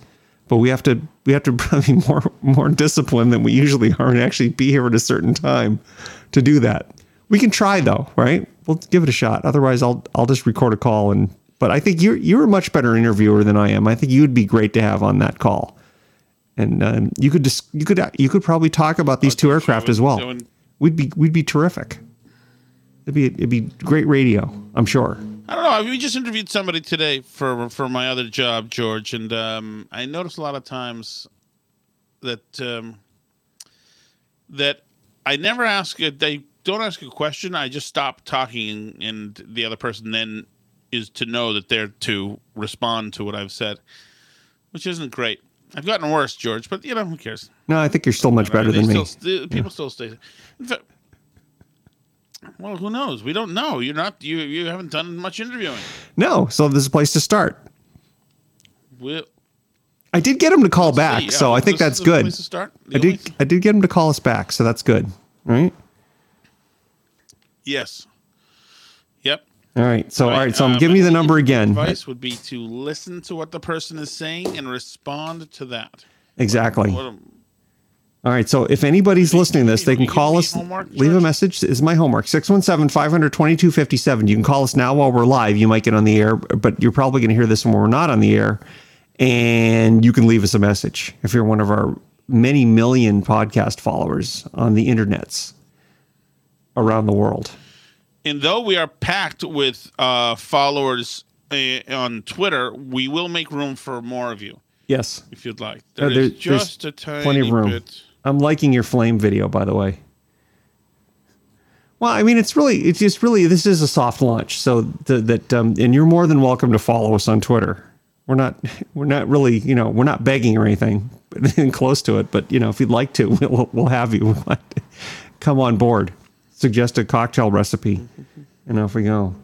But 0.48 0.58
we 0.58 0.68
have 0.68 0.82
to 0.84 1.00
we 1.24 1.32
have 1.32 1.42
to 1.44 1.52
be 1.86 1.94
more 2.08 2.22
more 2.42 2.68
disciplined 2.68 3.32
than 3.32 3.42
we 3.42 3.52
usually 3.52 3.92
are 3.98 4.08
and 4.08 4.20
actually 4.20 4.50
be 4.50 4.70
here 4.70 4.86
at 4.86 4.94
a 4.94 5.00
certain 5.00 5.34
time 5.34 5.80
to 6.32 6.42
do 6.42 6.60
that. 6.60 6.90
We 7.28 7.38
can 7.38 7.50
try 7.50 7.80
though, 7.80 8.08
right? 8.16 8.46
We'll 8.66 8.76
give 8.76 9.02
it 9.02 9.08
a 9.08 9.12
shot. 9.12 9.44
Otherwise, 9.44 9.82
I'll 9.82 10.04
I'll 10.14 10.26
just 10.26 10.46
record 10.46 10.72
a 10.72 10.76
call 10.76 11.10
and. 11.12 11.34
But 11.58 11.70
I 11.70 11.78
think 11.78 12.02
you're 12.02 12.16
you're 12.16 12.42
a 12.42 12.48
much 12.48 12.72
better 12.72 12.96
interviewer 12.96 13.44
than 13.44 13.56
I 13.56 13.70
am. 13.70 13.86
I 13.86 13.94
think 13.94 14.10
you 14.10 14.20
would 14.22 14.34
be 14.34 14.44
great 14.44 14.72
to 14.72 14.82
have 14.82 15.00
on 15.00 15.20
that 15.20 15.38
call, 15.38 15.76
and 16.56 16.82
um, 16.82 17.10
you 17.18 17.30
could 17.30 17.44
just 17.44 17.66
you 17.72 17.84
could 17.84 17.98
you 18.18 18.28
could 18.28 18.42
probably 18.42 18.70
talk 18.70 18.98
about 18.98 19.20
these 19.20 19.34
two 19.34 19.50
aircraft 19.50 19.88
as 19.88 20.00
well. 20.00 20.18
doing- 20.18 20.46
We'd 20.78 20.96
be 20.96 21.12
we'd 21.16 21.32
be 21.32 21.44
terrific. 21.44 21.98
It'd 23.04 23.14
be 23.14 23.26
it'd 23.26 23.48
be 23.50 23.60
great 23.84 24.06
radio. 24.08 24.52
I'm 24.74 24.86
sure. 24.86 25.16
I 25.48 25.54
don't 25.54 25.64
know. 25.84 25.90
We 25.90 25.98
just 25.98 26.16
interviewed 26.16 26.48
somebody 26.48 26.80
today 26.80 27.20
for 27.20 27.68
for 27.68 27.88
my 27.88 28.08
other 28.08 28.28
job, 28.28 28.68
George, 28.70 29.14
and 29.14 29.32
um, 29.32 29.86
I 29.92 30.06
noticed 30.06 30.38
a 30.38 30.42
lot 30.42 30.54
of 30.56 30.64
times 30.64 31.26
that 32.20 32.60
um, 32.60 32.98
that 34.48 34.82
I 35.24 35.36
never 35.36 35.64
ask 35.64 36.00
it. 36.00 36.18
They 36.18 36.42
don't 36.64 36.82
ask 36.82 37.00
a 37.02 37.08
question. 37.08 37.54
I 37.54 37.68
just 37.68 37.86
stop 37.86 38.22
talking, 38.24 38.68
and, 38.68 39.02
and 39.02 39.42
the 39.54 39.64
other 39.64 39.76
person 39.76 40.10
then 40.10 40.46
is 40.90 41.08
to 41.10 41.26
know 41.26 41.52
that 41.52 41.68
they're 41.68 41.88
to 41.88 42.38
respond 42.54 43.12
to 43.14 43.24
what 43.24 43.34
I've 43.34 43.52
said, 43.52 43.78
which 44.72 44.86
isn't 44.86 45.10
great. 45.10 45.40
I've 45.74 45.86
gotten 45.86 46.10
worse, 46.10 46.36
George, 46.36 46.68
but 46.68 46.84
you 46.84 46.94
know 46.94 47.04
who 47.04 47.16
cares? 47.16 47.50
No, 47.68 47.80
I 47.80 47.88
think 47.88 48.04
you're 48.04 48.12
still 48.12 48.30
much 48.30 48.52
better 48.52 48.70
than 48.72 48.86
me. 48.86 49.04
still, 49.04 49.48
people 49.48 49.70
still 49.70 49.90
stay. 49.90 50.18
In 50.60 50.66
fact, 50.66 50.82
well, 52.58 52.76
who 52.76 52.90
knows? 52.90 53.22
We 53.22 53.32
don't 53.32 53.54
know. 53.54 53.78
You're 53.78 53.94
not. 53.94 54.22
You 54.22 54.38
you 54.38 54.66
haven't 54.66 54.90
done 54.90 55.16
much 55.16 55.40
interviewing. 55.40 55.78
No, 56.16 56.46
so 56.48 56.68
there's 56.68 56.86
a 56.86 56.90
place 56.90 57.12
to 57.14 57.20
start. 57.20 57.58
We'll, 59.00 59.24
I 60.12 60.20
did 60.20 60.38
get 60.38 60.52
him 60.52 60.62
to 60.62 60.68
call 60.68 60.92
back, 60.92 61.22
see. 61.22 61.30
so 61.30 61.54
I 61.54 61.60
think 61.60 61.78
that's 61.78 62.00
good. 62.00 62.22
place 62.22 62.36
to 62.36 62.42
start. 62.42 62.72
The 62.86 62.96
I 62.96 62.98
did 63.00 63.12
only- 63.20 63.36
I 63.40 63.44
did 63.44 63.62
get 63.62 63.74
him 63.74 63.82
to 63.82 63.88
call 63.88 64.10
us 64.10 64.18
back, 64.18 64.52
so 64.52 64.62
that's 64.64 64.82
good. 64.82 65.06
Right? 65.44 65.72
Yes. 67.64 68.06
All 69.74 69.84
right. 69.84 70.12
So 70.12 70.28
all 70.28 70.36
right, 70.38 70.54
so 70.54 70.66
I'm 70.66 70.72
uh, 70.72 70.78
giving 70.78 70.96
you 70.96 71.04
the 71.04 71.10
number 71.10 71.38
again. 71.38 71.70
Advice 71.70 72.06
would 72.06 72.20
be 72.20 72.32
to 72.32 72.60
listen 72.60 73.22
to 73.22 73.34
what 73.34 73.50
the 73.52 73.60
person 73.60 73.98
is 73.98 74.10
saying 74.10 74.58
and 74.58 74.68
respond 74.68 75.50
to 75.52 75.64
that. 75.66 76.04
Exactly. 76.36 76.90
What 76.90 77.04
a- 77.06 77.18
All 78.24 78.32
right. 78.32 78.46
So 78.48 78.64
if 78.66 78.84
anybody's 78.84 79.32
listening 79.32 79.64
to 79.66 79.72
this, 79.72 79.84
they 79.84 79.96
can 79.96 80.06
call 80.06 80.36
us, 80.36 80.54
leave 80.54 81.14
a 81.14 81.20
message. 81.22 81.60
This 81.60 81.70
is 81.70 81.82
my 81.82 81.94
homework 81.94 82.28
617 82.28 82.90
500 82.90 83.32
2257. 83.32 84.28
You 84.28 84.36
can 84.36 84.44
call 84.44 84.62
us 84.62 84.76
now 84.76 84.92
while 84.94 85.10
we're 85.10 85.24
live. 85.24 85.56
You 85.56 85.68
might 85.68 85.84
get 85.84 85.94
on 85.94 86.04
the 86.04 86.20
air, 86.20 86.36
but 86.36 86.82
you're 86.82 86.92
probably 86.92 87.22
going 87.22 87.30
to 87.30 87.34
hear 87.34 87.46
this 87.46 87.64
when 87.64 87.72
we're 87.74 87.86
not 87.86 88.10
on 88.10 88.20
the 88.20 88.36
air. 88.36 88.60
And 89.18 90.04
you 90.04 90.12
can 90.12 90.26
leave 90.26 90.42
us 90.44 90.52
a 90.52 90.58
message 90.58 91.14
if 91.22 91.32
you're 91.32 91.44
one 91.44 91.60
of 91.60 91.70
our 91.70 91.96
many 92.28 92.64
million 92.66 93.22
podcast 93.22 93.80
followers 93.80 94.46
on 94.54 94.74
the 94.74 94.88
internets 94.88 95.52
around 96.76 97.06
the 97.06 97.12
world. 97.12 97.50
And 98.24 98.40
though 98.40 98.60
we 98.60 98.76
are 98.76 98.86
packed 98.86 99.42
with 99.44 99.90
uh, 99.98 100.36
followers 100.36 101.24
uh, 101.50 101.78
on 101.88 102.22
Twitter, 102.22 102.72
we 102.72 103.08
will 103.08 103.28
make 103.28 103.50
room 103.50 103.74
for 103.76 104.00
more 104.02 104.30
of 104.32 104.40
you 104.42 104.60
Yes. 104.86 105.22
if 105.32 105.44
you'd 105.44 105.60
like. 105.60 105.82
There 105.94 106.08
is 106.10 106.14
there- 106.14 106.28
there's 106.28 106.38
just 106.38 106.84
a 106.84 106.92
tiny 106.92 107.22
plenty 107.24 107.40
of 107.40 107.50
room. 107.50 107.70
bit. 107.70 108.02
I'm 108.24 108.38
liking 108.38 108.72
your 108.72 108.84
flame 108.84 109.18
video, 109.18 109.48
by 109.48 109.64
the 109.64 109.74
way. 109.74 109.98
Well, 111.98 112.10
I 112.12 112.22
mean, 112.22 112.36
it's 112.38 112.56
really, 112.56 112.78
it's 112.82 112.98
just 112.98 113.22
really, 113.22 113.46
this 113.46 113.64
is 113.66 113.80
a 113.82 113.88
soft 113.88 114.22
launch. 114.22 114.58
So 114.60 114.82
the, 114.82 115.20
that, 115.20 115.52
um, 115.52 115.74
and 115.78 115.94
you're 115.94 116.06
more 116.06 116.26
than 116.26 116.40
welcome 116.40 116.72
to 116.72 116.78
follow 116.78 117.14
us 117.14 117.28
on 117.28 117.40
Twitter. 117.40 117.84
We're 118.26 118.34
not, 118.34 118.56
we're 118.94 119.04
not 119.04 119.28
really, 119.28 119.58
you 119.58 119.74
know, 119.74 119.88
we're 119.88 120.04
not 120.04 120.24
begging 120.24 120.56
or 120.56 120.64
anything, 120.64 121.10
close 121.72 122.02
to 122.02 122.18
it. 122.18 122.30
But 122.30 122.50
you 122.50 122.58
know, 122.60 122.68
if 122.70 122.80
you'd 122.80 122.90
like 122.90 123.12
to, 123.14 123.28
we'll, 123.40 123.68
we'll 123.72 123.86
have 123.88 124.14
you 124.14 124.36
come 125.40 125.60
on 125.60 125.76
board. 125.76 126.12
Suggest 126.54 126.96
a 126.98 127.04
cocktail 127.04 127.50
recipe, 127.50 128.06
and 128.66 128.78
off 128.78 128.94
we 128.94 129.02
go. 129.04 129.34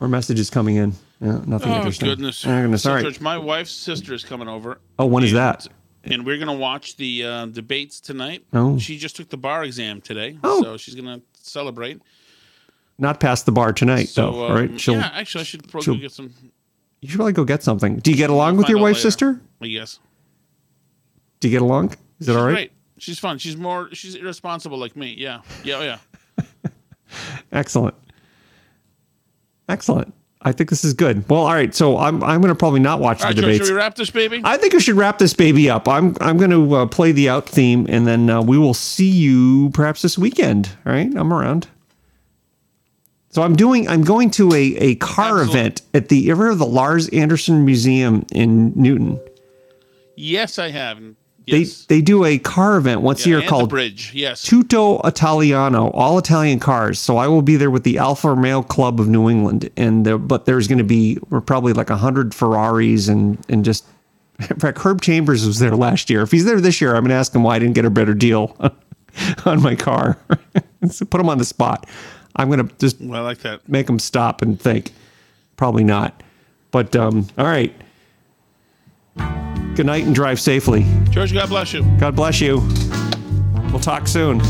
Or 0.00 0.08
messages 0.08 0.50
coming 0.50 0.76
in. 0.76 0.92
Yeah, 1.20 1.40
nothing 1.46 1.72
Oh 1.72 1.76
interesting. 1.76 2.08
goodness! 2.08 2.44
Oh, 2.44 2.48
goodness. 2.62 2.84
All 2.86 2.94
right. 2.94 3.20
My 3.20 3.38
wife's 3.38 3.70
sister 3.72 4.12
is 4.14 4.24
coming 4.24 4.48
over. 4.48 4.78
Oh, 4.98 5.06
when 5.06 5.22
is 5.24 5.30
and- 5.32 5.38
that? 5.38 5.68
And 6.06 6.26
we're 6.26 6.36
gonna 6.38 6.52
watch 6.52 6.96
the 6.96 7.24
uh, 7.24 7.46
debates 7.46 7.98
tonight. 7.98 8.44
Oh. 8.52 8.78
She 8.78 8.98
just 8.98 9.16
took 9.16 9.30
the 9.30 9.38
bar 9.38 9.64
exam 9.64 10.02
today, 10.02 10.38
Oh. 10.44 10.62
so 10.62 10.76
she's 10.76 10.94
gonna 10.94 11.22
celebrate. 11.32 12.02
Not 12.98 13.20
past 13.20 13.46
the 13.46 13.52
bar 13.52 13.72
tonight, 13.72 14.10
So, 14.10 14.30
though. 14.30 14.44
um, 14.44 14.50
all 14.50 14.56
right. 14.56 14.78
She'll, 14.80 14.94
yeah, 14.96 15.10
actually, 15.14 15.40
I 15.40 15.44
should 15.44 15.66
probably 15.66 15.96
get 15.98 16.12
some. 16.12 16.30
you 17.00 17.08
should 17.08 17.16
probably 17.16 17.32
go 17.32 17.44
get 17.44 17.62
something. 17.62 17.96
Do 18.00 18.10
you 18.10 18.18
get 18.18 18.28
along 18.28 18.58
with 18.58 18.68
your 18.68 18.78
wife's 18.80 18.98
later. 18.98 19.10
sister? 19.10 19.40
Yes, 19.60 19.98
Do 21.40 21.48
you 21.48 21.52
get 21.52 21.62
along? 21.62 21.94
Is 22.20 22.28
it 22.28 22.36
all 22.36 22.44
right? 22.44 22.52
great. 22.52 22.72
She's 23.04 23.18
fun. 23.18 23.36
She's 23.36 23.56
more. 23.58 23.90
She's 23.92 24.14
irresponsible 24.14 24.78
like 24.78 24.96
me. 24.96 25.14
Yeah, 25.18 25.42
yeah, 25.62 25.74
oh, 25.76 25.98
yeah. 26.38 26.44
Excellent. 27.52 27.94
Excellent. 29.68 30.14
I 30.40 30.52
think 30.52 30.70
this 30.70 30.84
is 30.84 30.94
good. 30.94 31.28
Well, 31.28 31.40
all 31.40 31.52
right. 31.52 31.74
So 31.74 31.98
I'm 31.98 32.24
I'm 32.24 32.40
going 32.40 32.48
to 32.52 32.54
probably 32.54 32.80
not 32.80 33.00
watch 33.00 33.20
All 33.20 33.26
right, 33.26 33.36
the 33.36 33.42
George, 33.42 33.52
debates. 33.52 33.66
should 33.66 33.74
we 33.74 33.78
wrap 33.78 33.94
this 33.94 34.08
baby? 34.08 34.40
I 34.42 34.56
think 34.56 34.72
we 34.72 34.80
should 34.80 34.96
wrap 34.96 35.18
this 35.18 35.34
baby 35.34 35.68
up. 35.68 35.86
I'm 35.86 36.16
I'm 36.22 36.38
going 36.38 36.50
to 36.50 36.74
uh, 36.76 36.86
play 36.86 37.12
the 37.12 37.28
out 37.28 37.46
theme, 37.46 37.84
and 37.90 38.06
then 38.06 38.30
uh, 38.30 38.40
we 38.40 38.56
will 38.56 38.72
see 38.74 39.10
you 39.10 39.68
perhaps 39.74 40.00
this 40.00 40.16
weekend. 40.16 40.70
All 40.86 40.92
right, 40.94 41.14
I'm 41.14 41.30
around. 41.30 41.66
So 43.28 43.42
I'm 43.42 43.54
doing. 43.54 43.86
I'm 43.86 44.02
going 44.02 44.30
to 44.32 44.50
a 44.54 44.76
a 44.78 44.94
car 44.94 45.40
Absolutely. 45.40 45.60
event 45.60 45.82
at 45.92 46.08
the. 46.08 46.30
Ever 46.30 46.48
of 46.48 46.58
the 46.58 46.66
Larz 46.66 47.10
Anderson 47.10 47.66
Museum 47.66 48.24
in 48.32 48.72
Newton? 48.74 49.20
yes, 50.16 50.58
I 50.58 50.70
have. 50.70 51.02
They 51.46 51.64
they 51.64 52.00
do 52.00 52.24
a 52.24 52.38
car 52.38 52.76
event 52.76 53.02
once 53.02 53.26
a 53.26 53.28
year 53.28 53.42
called 53.42 53.68
bridge. 53.70 54.12
Yes. 54.14 54.42
Tutto 54.42 55.00
Italiano, 55.06 55.90
all 55.90 56.16
Italian 56.18 56.58
cars. 56.58 56.98
So 56.98 57.18
I 57.18 57.28
will 57.28 57.42
be 57.42 57.56
there 57.56 57.70
with 57.70 57.84
the 57.84 57.98
Alfa 57.98 58.30
Romeo 58.30 58.62
Club 58.62 58.98
of 58.98 59.08
New 59.08 59.28
England, 59.28 59.68
and 59.76 60.06
there, 60.06 60.16
but 60.16 60.46
there's 60.46 60.68
going 60.68 60.78
to 60.78 60.84
be 60.84 61.18
we're 61.28 61.42
probably 61.42 61.72
like 61.74 61.90
a 61.90 61.96
hundred 61.96 62.34
Ferraris 62.34 63.08
and 63.08 63.38
and 63.48 63.64
just. 63.64 63.84
In 64.50 64.58
fact, 64.58 64.78
Herb 64.78 65.00
Chambers 65.00 65.46
was 65.46 65.60
there 65.60 65.76
last 65.76 66.10
year. 66.10 66.22
If 66.22 66.32
he's 66.32 66.44
there 66.44 66.60
this 66.60 66.80
year, 66.80 66.96
I'm 66.96 67.02
going 67.02 67.10
to 67.10 67.14
ask 67.14 67.32
him 67.32 67.44
why 67.44 67.54
I 67.54 67.58
didn't 67.60 67.74
get 67.76 67.84
a 67.84 67.90
better 67.90 68.14
deal 68.14 68.56
on 69.46 69.62
my 69.62 69.76
car. 69.76 70.18
so 70.90 71.04
put 71.10 71.20
him 71.20 71.28
on 71.28 71.38
the 71.38 71.44
spot. 71.44 71.88
I'm 72.34 72.48
going 72.50 72.66
to 72.66 72.74
just 72.78 73.00
Well, 73.00 73.20
I 73.20 73.24
like 73.24 73.38
that. 73.42 73.68
make 73.68 73.88
him 73.88 74.00
stop 74.00 74.42
and 74.42 74.60
think. 74.60 74.90
Probably 75.56 75.84
not. 75.84 76.20
But 76.72 76.96
um, 76.96 77.28
all 77.38 77.46
right. 77.46 77.72
Good 79.74 79.86
night 79.86 80.04
and 80.04 80.14
drive 80.14 80.40
safely. 80.40 80.86
George, 81.10 81.32
God 81.32 81.48
bless 81.48 81.72
you. 81.72 81.82
God 81.98 82.14
bless 82.14 82.40
you. 82.40 82.60
We'll 83.72 83.80
talk 83.80 84.06
soon. 84.06 84.40